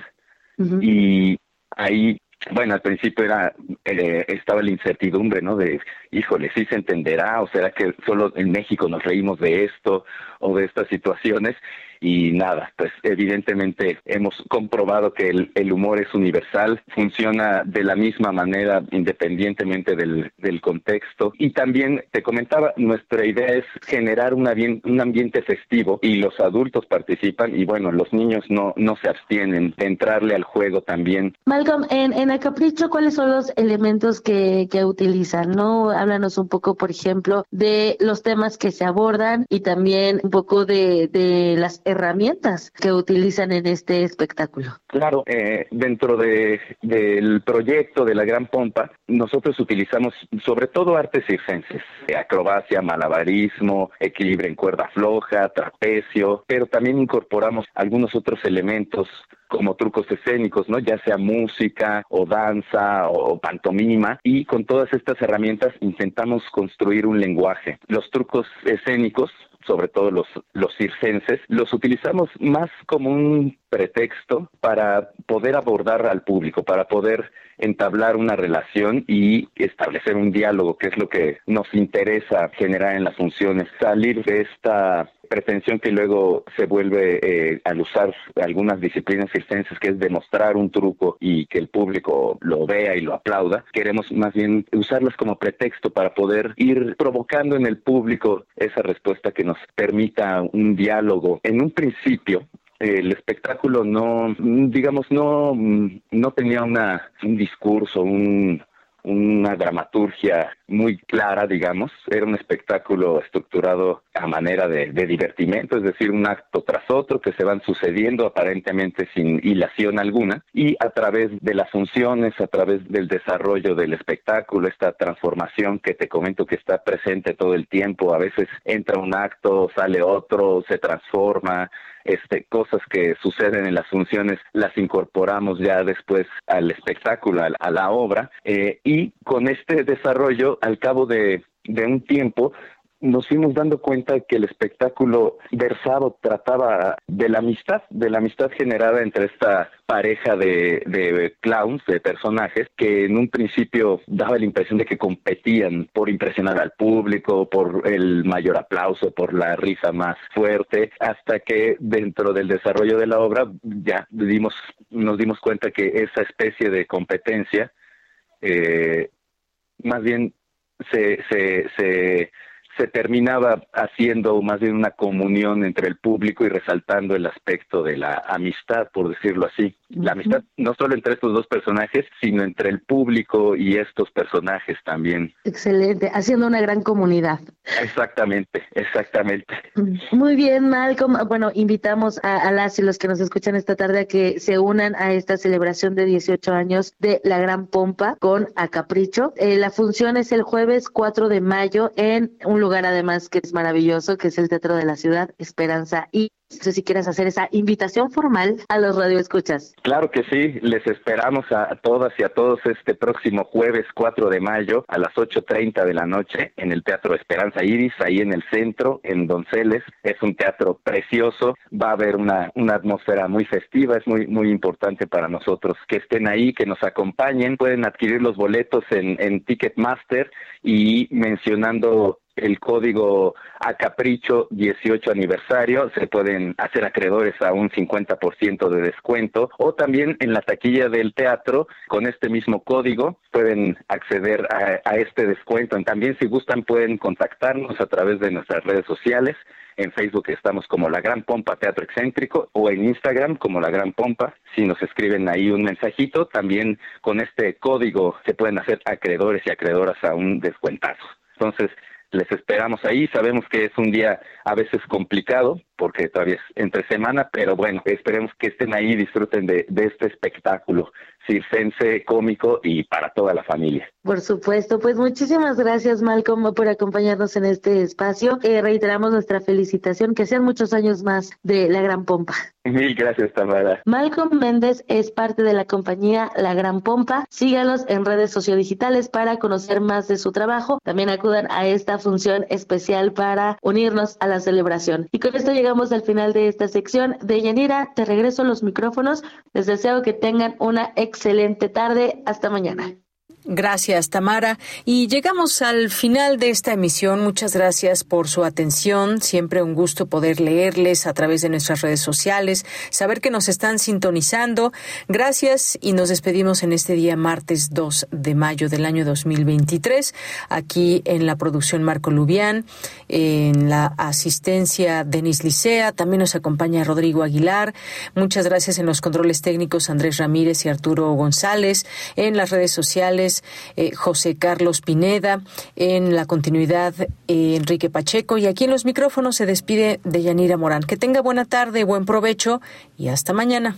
Y 0.81 1.37
ahí 1.75 2.17
bueno, 2.51 2.75
al 2.75 2.81
principio 2.81 3.25
era 3.25 3.53
eh, 3.83 4.25
estaba 4.27 4.61
la 4.61 4.71
incertidumbre, 4.71 5.41
¿no? 5.41 5.55
De, 5.55 5.79
híjole, 6.11 6.51
sí 6.55 6.65
se 6.65 6.75
entenderá, 6.75 7.41
o 7.41 7.47
será 7.47 7.71
que 7.71 7.93
solo 8.05 8.31
en 8.35 8.51
México 8.51 8.87
nos 8.87 9.03
reímos 9.03 9.39
de 9.39 9.65
esto 9.65 10.05
o 10.39 10.55
de 10.55 10.65
estas 10.65 10.87
situaciones 10.87 11.55
y 11.99 12.31
nada, 12.31 12.71
pues 12.75 12.91
evidentemente 13.03 13.99
hemos 14.05 14.35
comprobado 14.49 15.13
que 15.13 15.29
el, 15.29 15.71
humor 15.71 15.99
es 16.01 16.13
universal, 16.13 16.81
funciona 16.95 17.63
de 17.65 17.83
la 17.83 17.95
misma 17.95 18.31
manera 18.31 18.81
independientemente 18.91 19.95
del, 19.95 20.31
del 20.37 20.61
contexto 20.61 21.33
y 21.37 21.51
también 21.51 22.03
te 22.11 22.23
comentaba, 22.23 22.73
nuestra 22.77 23.25
idea 23.25 23.47
es 23.47 23.65
generar 23.85 24.33
un 24.33 24.47
ambiente 24.47 25.41
festivo 25.41 25.99
y 26.01 26.15
los 26.15 26.39
adultos 26.39 26.85
participan 26.85 27.55
y 27.55 27.65
bueno, 27.65 27.91
los 27.91 28.11
niños 28.13 28.45
no, 28.49 28.73
no 28.77 28.95
se 28.95 29.09
abstienen 29.09 29.73
de 29.77 29.85
entrarle 29.85 30.35
al 30.35 30.43
juego 30.43 30.81
también. 30.81 31.35
Malcolm, 31.45 31.85
en, 31.89 32.13
en 32.13 32.31
el 32.31 32.39
capricho, 32.39 32.89
¿cuáles 32.89 33.15
son 33.15 33.31
los 33.31 33.51
elementos 33.55 34.21
que, 34.21 34.67
que 34.71 34.85
utilizan? 34.85 35.51
¿No? 35.51 35.89
Háblanos 35.89 36.37
un 36.37 36.47
poco, 36.47 36.75
por 36.75 36.91
ejemplo, 36.91 37.45
de 37.51 37.97
los 37.99 38.23
temas 38.23 38.57
que 38.57 38.71
se 38.71 38.85
abordan 38.85 39.45
y 39.49 39.61
también 39.61 40.19
un 40.23 40.29
poco 40.29 40.65
de, 40.65 41.07
de 41.07 41.55
las 41.57 41.81
herramientas 41.87 42.71
que 42.71 42.91
utilizan 42.91 43.51
en 43.51 43.65
este 43.65 44.03
espectáculo. 44.03 44.71
Claro, 44.87 45.23
eh, 45.25 45.67
dentro 45.71 46.17
de, 46.17 46.59
del 46.81 47.41
proyecto 47.41 48.03
de 48.03 48.15
la 48.15 48.25
Gran 48.25 48.47
Pompa, 48.47 48.91
nosotros 49.07 49.59
utilizamos 49.59 50.13
sobre 50.43 50.67
todo 50.67 50.97
artes 50.97 51.23
circenses, 51.25 51.81
acrobacia, 52.17 52.81
malabarismo, 52.81 53.91
equilibrio 53.99 54.49
en 54.49 54.55
cuerda 54.55 54.89
floja, 54.93 55.49
trapecio, 55.49 56.43
pero 56.47 56.65
también 56.65 56.99
incorporamos 56.99 57.65
algunos 57.73 58.13
otros 58.15 58.39
elementos 58.43 59.07
como 59.47 59.75
trucos 59.75 60.05
escénicos, 60.11 60.67
¿no? 60.69 60.79
Ya 60.79 60.97
sea 61.05 61.17
música 61.17 62.03
o 62.09 62.25
danza 62.25 63.07
o 63.09 63.39
pantomima 63.39 64.19
y 64.23 64.45
con 64.45 64.65
todas 64.65 64.91
estas 64.93 65.21
herramientas 65.21 65.73
intentamos 65.79 66.43
construir 66.51 67.05
un 67.05 67.19
lenguaje. 67.19 67.79
Los 67.87 68.09
trucos 68.11 68.45
escénicos 68.65 69.31
sobre 69.67 69.89
todo 69.89 70.09
los, 70.09 70.27
los 70.53 70.75
circenses, 70.77 71.41
los 71.49 71.73
utilizamos 71.73 72.29
más 72.39 72.69
como 72.85 73.11
un 73.11 73.57
pretexto 73.69 74.49
para 74.61 75.11
poder 75.25 75.55
abordar 75.55 76.07
al 76.07 76.23
público, 76.23 76.63
para 76.63 76.87
poder 76.87 77.29
entablar 77.57 78.15
una 78.15 78.35
relación 78.35 79.03
y 79.07 79.49
establecer 79.55 80.15
un 80.15 80.31
diálogo, 80.31 80.77
que 80.77 80.87
es 80.87 80.97
lo 80.97 81.09
que 81.09 81.39
nos 81.45 81.71
interesa 81.73 82.49
generar 82.49 82.95
en 82.95 83.03
las 83.03 83.15
funciones, 83.15 83.67
salir 83.79 84.23
de 84.23 84.41
esta 84.41 85.11
pretensión 85.27 85.79
que 85.79 85.91
luego 85.91 86.43
se 86.55 86.65
vuelve 86.65 87.19
eh, 87.21 87.61
al 87.63 87.81
usar 87.81 88.13
algunas 88.35 88.79
disciplinas 88.79 89.31
circenses, 89.31 89.79
que 89.79 89.89
es 89.89 89.99
demostrar 89.99 90.57
un 90.57 90.71
truco 90.71 91.17
y 91.19 91.45
que 91.47 91.59
el 91.59 91.67
público 91.67 92.37
lo 92.41 92.65
vea 92.65 92.95
y 92.95 93.01
lo 93.01 93.13
aplauda. 93.13 93.65
Queremos 93.71 94.11
más 94.11 94.33
bien 94.33 94.65
usarlas 94.73 95.15
como 95.15 95.37
pretexto 95.37 95.89
para 95.91 96.13
poder 96.13 96.53
ir 96.57 96.95
provocando 96.97 97.55
en 97.55 97.65
el 97.65 97.77
público 97.77 98.45
esa 98.55 98.81
respuesta 98.81 99.31
que 99.31 99.43
nos 99.43 99.57
permita 99.75 100.41
un 100.41 100.75
diálogo. 100.75 101.39
En 101.43 101.61
un 101.61 101.71
principio, 101.71 102.47
el 102.79 103.11
espectáculo 103.11 103.83
no, 103.83 104.35
digamos, 104.37 105.07
no, 105.09 105.53
no 105.55 106.31
tenía 106.31 106.63
una, 106.63 107.11
un 107.23 107.35
discurso, 107.35 108.01
un, 108.01 108.61
una 109.07 109.55
dramaturgia 109.55 110.57
muy 110.67 110.97
clara, 110.97 111.47
digamos. 111.47 111.91
Era 112.07 112.25
un 112.25 112.35
espectáculo 112.35 113.21
estructurado 113.21 114.03
a 114.13 114.27
manera 114.27 114.67
de, 114.67 114.91
divertimento, 115.07 115.77
es 115.77 115.83
decir, 115.83 116.11
un 116.11 116.27
acto 116.27 116.61
tras 116.63 116.83
otro 116.89 117.21
que 117.21 117.31
se 117.33 117.45
van 117.45 117.61
sucediendo 117.61 118.25
aparentemente 118.25 119.07
sin 119.13 119.39
hilación 119.41 119.99
alguna 119.99 120.43
y 120.53 120.75
a 120.79 120.89
través 120.89 121.31
de 121.39 121.53
las 121.53 121.69
funciones, 121.71 122.33
a 122.41 122.47
través 122.47 122.87
del 122.89 123.07
desarrollo 123.07 123.75
del 123.75 123.93
espectáculo, 123.93 124.67
esta 124.67 124.91
transformación 124.91 125.79
que 125.79 125.93
te 125.93 126.09
comento 126.09 126.45
que 126.45 126.55
está 126.55 126.83
presente 126.83 127.33
todo 127.33 127.53
el 127.53 127.67
tiempo, 127.67 128.13
a 128.13 128.17
veces 128.17 128.49
entra 128.65 128.99
un 128.99 129.15
acto, 129.15 129.69
sale 129.73 130.01
otro, 130.01 130.63
se 130.67 130.77
transforma, 130.77 131.71
este, 132.07 132.45
cosas 132.49 132.81
que 132.89 133.15
suceden 133.21 133.67
en 133.67 133.75
las 133.75 133.87
funciones 133.87 134.39
las 134.53 134.75
incorporamos 134.77 135.59
ya 135.59 135.83
después 135.83 136.25
al 136.47 136.71
espectáculo, 136.71 137.43
a, 137.59 137.71
la 137.71 137.91
obra, 137.91 138.31
eh, 138.43 138.79
y 138.83 139.11
con 139.23 139.47
este 139.47 139.83
desarrollo, 139.83 140.57
al 140.61 140.79
cabo 140.79 141.05
de, 141.05 141.43
de 141.65 141.85
un 141.85 142.01
tiempo, 142.01 142.53
nos 142.99 143.27
fuimos 143.27 143.53
dando 143.53 143.79
cuenta 143.79 144.19
que 144.21 144.37
el 144.37 144.45
espectáculo 144.45 145.37
versado 145.51 146.17
trataba 146.19 146.97
de 147.07 147.29
la 147.29 147.39
amistad, 147.39 147.83
de 147.89 148.09
la 148.09 148.17
amistad 148.17 148.49
generada 148.51 149.01
entre 149.01 149.25
esta 149.25 149.69
pareja 149.85 150.35
de, 150.35 151.35
clowns, 151.39 151.83
de 151.85 151.99
personajes, 151.99 152.67
que 152.75 153.05
en 153.05 153.17
un 153.17 153.29
principio 153.29 154.01
daba 154.07 154.37
la 154.37 154.45
impresión 154.45 154.79
de 154.79 154.85
que 154.85 154.97
competían 154.97 155.87
por 155.93 156.09
impresionar 156.09 156.59
al 156.59 156.71
público, 156.71 157.47
por 157.49 157.87
el 157.87 158.25
mayor 158.25 158.57
aplauso, 158.57 159.11
por 159.11 159.33
la 159.33 159.55
risa 159.55 159.91
más 159.91 160.17
fuerte, 160.33 160.91
hasta 160.99 161.39
que 161.39 161.77
dentro 161.79 162.33
del 162.33 162.47
desarrollo 162.47 162.97
de 162.97 163.07
la 163.07 163.19
obra 163.19 163.45
ya 163.61 164.07
dimos, 164.09 164.55
nos 164.89 165.17
dimos 165.17 165.39
cuenta 165.39 165.71
que 165.71 165.87
esa 165.87 166.23
especie 166.23 166.69
de 166.69 166.87
competencia 166.87 167.71
eh, 168.41 169.11
más 169.83 170.01
bien 170.01 170.33
se, 170.91 171.23
se, 171.29 171.69
se 171.75 172.31
se 172.77 172.87
terminaba 172.87 173.63
haciendo 173.73 174.41
más 174.41 174.59
bien 174.59 174.75
una 174.75 174.91
comunión 174.91 175.63
entre 175.63 175.87
el 175.87 175.97
público 175.97 176.45
y 176.45 176.49
resaltando 176.49 177.15
el 177.15 177.25
aspecto 177.25 177.83
de 177.83 177.97
la 177.97 178.23
amistad, 178.27 178.89
por 178.93 179.09
decirlo 179.09 179.47
así. 179.47 179.75
La 179.89 180.11
amistad 180.11 180.43
no 180.57 180.73
solo 180.73 180.95
entre 180.95 181.13
estos 181.13 181.33
dos 181.33 181.47
personajes, 181.47 182.05
sino 182.21 182.43
entre 182.43 182.69
el 182.69 182.81
público 182.81 183.55
y 183.55 183.77
estos 183.77 184.11
personajes 184.11 184.77
también. 184.83 185.33
Excelente, 185.43 186.11
haciendo 186.13 186.45
una 186.47 186.61
gran 186.61 186.81
comunidad. 186.81 187.39
Exactamente, 187.81 188.63
exactamente. 188.71 189.53
Muy 190.11 190.35
bien, 190.35 190.69
Malcolm. 190.69 191.17
Bueno, 191.27 191.51
invitamos 191.53 192.19
a, 192.23 192.51
las 192.51 192.77
y 192.79 192.81
los 192.81 192.97
que 192.97 193.07
nos 193.07 193.19
escuchan 193.19 193.55
esta 193.55 193.75
tarde 193.75 194.01
a 194.01 194.05
que 194.05 194.39
se 194.39 194.59
unan 194.59 194.95
a 194.95 195.13
esta 195.13 195.37
celebración 195.37 195.95
de 195.95 196.05
18 196.05 196.53
años 196.53 196.93
de 196.99 197.21
La 197.23 197.39
Gran 197.39 197.67
Pompa 197.67 198.17
con 198.19 198.47
A 198.55 198.67
Capricho. 198.67 199.33
Eh, 199.37 199.57
la 199.57 199.69
función 199.69 200.17
es 200.17 200.31
el 200.31 200.43
jueves 200.43 200.89
4 200.89 201.29
de 201.29 201.41
mayo 201.41 201.91
en 201.95 202.37
un 202.45 202.59
lugar 202.59 202.66
además 202.85 203.29
que 203.29 203.39
es 203.43 203.53
maravilloso, 203.53 204.17
que 204.17 204.27
es 204.29 204.37
el 204.37 204.49
Teatro 204.49 204.75
de 204.75 204.85
la 204.85 204.95
Ciudad, 204.95 205.31
Esperanza 205.37 206.07
y 206.11 206.31
no 206.49 206.63
sé 206.63 206.71
si 206.71 206.83
quieres 206.83 207.09
hacer 207.09 207.27
esa 207.27 207.49
invitación 207.51 208.09
formal 208.09 208.55
a 208.69 208.79
los 208.79 208.95
radioescuchas. 208.95 209.75
Claro 209.81 210.09
que 210.09 210.23
sí, 210.23 210.59
les 210.61 210.85
esperamos 210.87 211.45
a 211.51 211.75
todas 211.75 212.13
y 212.17 212.23
a 212.23 212.29
todos 212.29 212.59
este 212.65 212.95
próximo 212.95 213.43
jueves 213.43 213.85
4 213.93 214.29
de 214.29 214.39
mayo 214.39 214.85
a 214.87 214.97
las 214.97 215.13
8.30 215.13 215.83
de 215.83 215.93
la 215.93 216.05
noche 216.05 216.53
en 216.55 216.71
el 216.71 216.83
Teatro 216.85 217.15
Esperanza 217.15 217.65
Iris, 217.65 217.91
ahí 217.99 218.19
en 218.19 218.31
el 218.31 218.43
centro, 218.49 219.01
en 219.03 219.27
Donceles. 219.27 219.83
Es 220.03 220.21
un 220.21 220.35
teatro 220.35 220.79
precioso, 220.81 221.55
va 221.69 221.89
a 221.89 221.93
haber 221.93 222.15
una, 222.15 222.49
una 222.55 222.75
atmósfera 222.75 223.27
muy 223.27 223.43
festiva, 223.43 223.97
es 223.97 224.07
muy, 224.07 224.25
muy 224.27 224.49
importante 224.49 225.05
para 225.05 225.27
nosotros 225.27 225.75
que 225.89 225.97
estén 225.97 226.29
ahí, 226.29 226.53
que 226.53 226.65
nos 226.65 226.81
acompañen. 226.81 227.57
Pueden 227.57 227.85
adquirir 227.85 228.21
los 228.21 228.37
boletos 228.37 228.85
en 228.89 229.43
Ticketmaster 229.43 230.31
y 230.63 231.09
mencionando 231.11 232.19
el 232.37 232.59
código 232.59 233.35
a 233.59 233.73
capricho 233.73 234.47
18 234.51 235.11
aniversario, 235.11 235.91
se 235.95 236.07
pueden 236.07 236.55
hacer 236.57 236.85
acreedores 236.85 237.33
a 237.41 237.53
un 237.53 237.69
50% 237.69 238.69
de 238.69 238.81
descuento 238.81 239.49
o 239.57 239.73
también 239.73 240.17
en 240.19 240.33
la 240.33 240.41
taquilla 240.41 240.89
del 240.89 241.13
teatro 241.13 241.67
con 241.87 242.07
este 242.07 242.29
mismo 242.29 242.63
código 242.63 243.19
pueden 243.31 243.77
acceder 243.87 244.47
a, 244.51 244.95
este 244.97 245.27
descuento. 245.27 245.77
También 245.83 246.17
si 246.19 246.27
gustan 246.27 246.63
pueden 246.63 246.97
contactarnos 246.97 247.79
a 247.79 247.85
través 247.85 248.19
de 248.19 248.31
nuestras 248.31 248.63
redes 248.63 248.85
sociales. 248.85 249.35
En 249.75 249.91
Facebook 249.91 250.25
estamos 250.29 250.65
como 250.67 250.89
La 250.89 251.01
Gran 251.01 251.21
Pompa 251.21 251.55
Teatro 251.55 251.83
Excéntrico 251.83 252.49
o 252.53 252.69
en 252.71 252.85
Instagram 252.85 253.35
como 253.35 253.61
La 253.61 253.69
Gran 253.69 253.93
Pompa. 253.93 254.33
Si 254.55 254.65
nos 254.65 254.81
escriben 254.81 255.29
ahí 255.29 255.51
un 255.51 255.63
mensajito, 255.63 256.25
también 256.25 256.79
con 257.01 257.19
este 257.19 257.57
código 257.57 258.15
se 258.25 258.33
pueden 258.33 258.57
hacer 258.57 258.81
acreedores 258.85 259.43
y 259.45 259.51
acreedoras 259.51 260.03
a 260.03 260.15
un 260.15 260.39
descuentazo. 260.39 261.03
Entonces, 261.33 261.69
les 262.11 262.31
esperamos 262.31 262.83
ahí. 262.85 263.07
Sabemos 263.07 263.45
que 263.49 263.65
es 263.65 263.77
un 263.77 263.91
día 263.91 264.19
a 264.45 264.55
veces 264.55 264.81
complicado 264.87 265.61
porque 265.77 266.09
todavía 266.09 266.35
es 266.35 266.41
entre 266.55 266.87
semana, 266.87 267.29
pero 267.31 267.55
bueno, 267.55 267.81
esperemos 267.85 268.31
que 268.39 268.47
estén 268.47 268.73
ahí 268.73 268.91
y 268.91 268.95
disfruten 268.95 269.45
de, 269.45 269.65
de 269.69 269.85
este 269.85 270.07
espectáculo 270.07 270.91
circense, 271.27 272.03
cómico 272.05 272.59
y 272.63 272.83
para 272.85 273.11
toda 273.13 273.33
la 273.33 273.43
familia. 273.43 273.87
Por 274.01 274.21
supuesto, 274.21 274.79
pues 274.79 274.95
muchísimas 274.95 275.57
gracias 275.57 276.01
Malcolm 276.01 276.53
por 276.53 276.67
acompañarnos 276.69 277.35
en 277.35 277.45
este 277.45 277.81
espacio. 277.81 278.39
Eh, 278.41 278.61
reiteramos 278.61 279.11
nuestra 279.11 279.41
felicitación, 279.41 280.15
que 280.15 280.25
sean 280.25 280.43
muchos 280.43 280.73
años 280.73 281.03
más 281.03 281.31
de 281.43 281.67
La 281.69 281.81
Gran 281.81 282.05
Pompa. 282.05 282.33
Mil 282.63 282.95
gracias, 282.95 283.33
Tamara. 283.33 283.81
Malcolm 283.85 284.39
Méndez 284.39 284.83
es 284.87 285.11
parte 285.11 285.43
de 285.43 285.53
la 285.53 285.65
compañía 285.65 286.31
La 286.35 286.53
Gran 286.53 286.81
Pompa. 286.81 287.25
Sígalos 287.29 287.85
en 287.87 288.05
redes 288.05 288.31
sociodigitales 288.31 289.09
para 289.09 289.37
conocer 289.37 289.81
más 289.81 290.07
de 290.07 290.17
su 290.17 290.31
trabajo. 290.31 290.79
También 290.83 291.09
acudan 291.09 291.47
a 291.49 291.65
esta 291.65 291.97
función 291.97 292.45
especial 292.49 293.13
para 293.13 293.57
unirnos 293.61 294.17
a 294.19 294.27
la 294.27 294.39
celebración. 294.39 295.07
Y 295.11 295.19
con 295.19 295.35
esto 295.35 295.51
llegamos 295.51 295.66
al 295.67 296.01
final 296.01 296.33
de 296.33 296.47
esta 296.47 296.67
sección. 296.67 297.17
De 297.21 297.41
Yanira, 297.41 297.91
te 297.95 298.05
regreso 298.05 298.43
los 298.43 298.63
micrófonos. 298.63 299.23
Les 299.53 299.65
deseo 299.65 300.01
que 300.01 300.13
tengan 300.13 300.55
una 300.59 300.93
excelente 300.95 301.67
tarde. 301.67 302.23
Hasta 302.25 302.49
mañana. 302.49 302.97
Gracias, 303.49 304.09
Tamara. 304.09 304.59
Y 304.83 305.07
llegamos 305.07 305.61
al 305.61 305.89
final 305.89 306.37
de 306.37 306.49
esta 306.49 306.73
emisión. 306.73 307.21
Muchas 307.23 307.55
gracias 307.55 308.03
por 308.03 308.27
su 308.27 308.43
atención. 308.43 309.21
Siempre 309.21 309.63
un 309.63 309.73
gusto 309.73 310.07
poder 310.07 310.41
leerles 310.41 311.07
a 311.07 311.13
través 311.13 311.43
de 311.43 311.49
nuestras 311.49 311.79
redes 311.79 312.01
sociales, 312.01 312.65
saber 312.89 313.21
que 313.21 313.31
nos 313.31 313.47
están 313.47 313.79
sintonizando. 313.79 314.73
Gracias 315.07 315.77
y 315.79 315.93
nos 315.93 316.09
despedimos 316.09 316.61
en 316.61 316.73
este 316.73 316.91
día 316.91 317.15
martes 317.15 317.69
2 317.69 318.07
de 318.11 318.35
mayo 318.35 318.67
del 318.67 318.83
año 318.83 319.05
2023. 319.05 320.13
Aquí 320.49 321.01
en 321.05 321.25
la 321.25 321.37
producción 321.37 321.83
Marco 321.83 322.11
Lubián, 322.11 322.65
en 323.07 323.69
la 323.69 323.93
asistencia 323.97 325.05
Denis 325.05 325.45
Licea, 325.45 325.93
también 325.93 326.19
nos 326.19 326.35
acompaña 326.35 326.83
Rodrigo 326.83 327.23
Aguilar. 327.23 327.73
Muchas 328.13 328.45
gracias 328.45 328.77
en 328.77 328.85
los 328.85 328.99
controles 328.99 329.41
técnicos 329.41 329.89
Andrés 329.89 330.17
Ramírez 330.17 330.65
y 330.65 330.69
Arturo 330.69 331.13
González, 331.13 331.85
en 332.17 332.35
las 332.35 332.49
redes 332.49 332.71
sociales 332.71 333.36
eh, 333.75 333.93
José 333.95 334.35
Carlos 334.35 334.81
Pineda, 334.81 335.41
en 335.75 336.15
la 336.15 336.25
continuidad 336.25 336.93
eh, 336.99 337.55
Enrique 337.55 337.89
Pacheco 337.89 338.37
y 338.37 338.45
aquí 338.45 338.65
en 338.65 338.71
los 338.71 338.85
micrófonos 338.85 339.35
se 339.35 339.45
despide 339.45 339.99
de 340.03 340.23
Yanira 340.23 340.57
Morán. 340.57 340.83
Que 340.83 340.97
tenga 340.97 341.21
buena 341.21 341.45
tarde, 341.45 341.83
buen 341.83 342.05
provecho 342.05 342.61
y 342.97 343.09
hasta 343.09 343.33
mañana. 343.33 343.77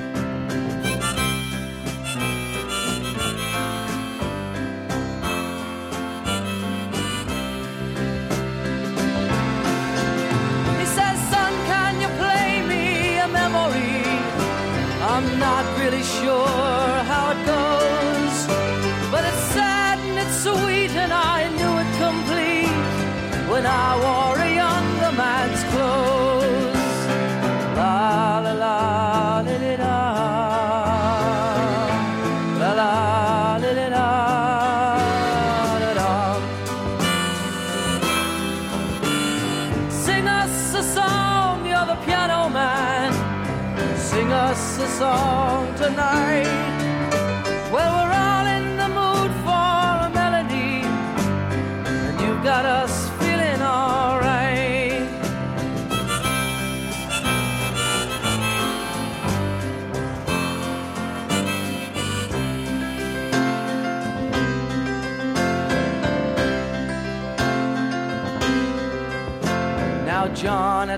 I'm 15.21 15.37
not 15.37 15.65
really 15.79 16.01
sure 16.01 16.47
how 17.11 17.25
it 17.33 17.41
goes, 17.45 18.37
but 19.11 19.23
it's 19.23 19.45
sad 19.53 19.99
and 19.99 20.17
it's 20.17 20.37
sweet, 20.43 20.91
and 21.03 21.13
I 21.13 21.47
knew 21.57 21.73
it 21.83 21.89
complete 22.05 23.49
when 23.51 23.65
I 23.67 23.89
wore 24.03 24.37
a 24.37 24.40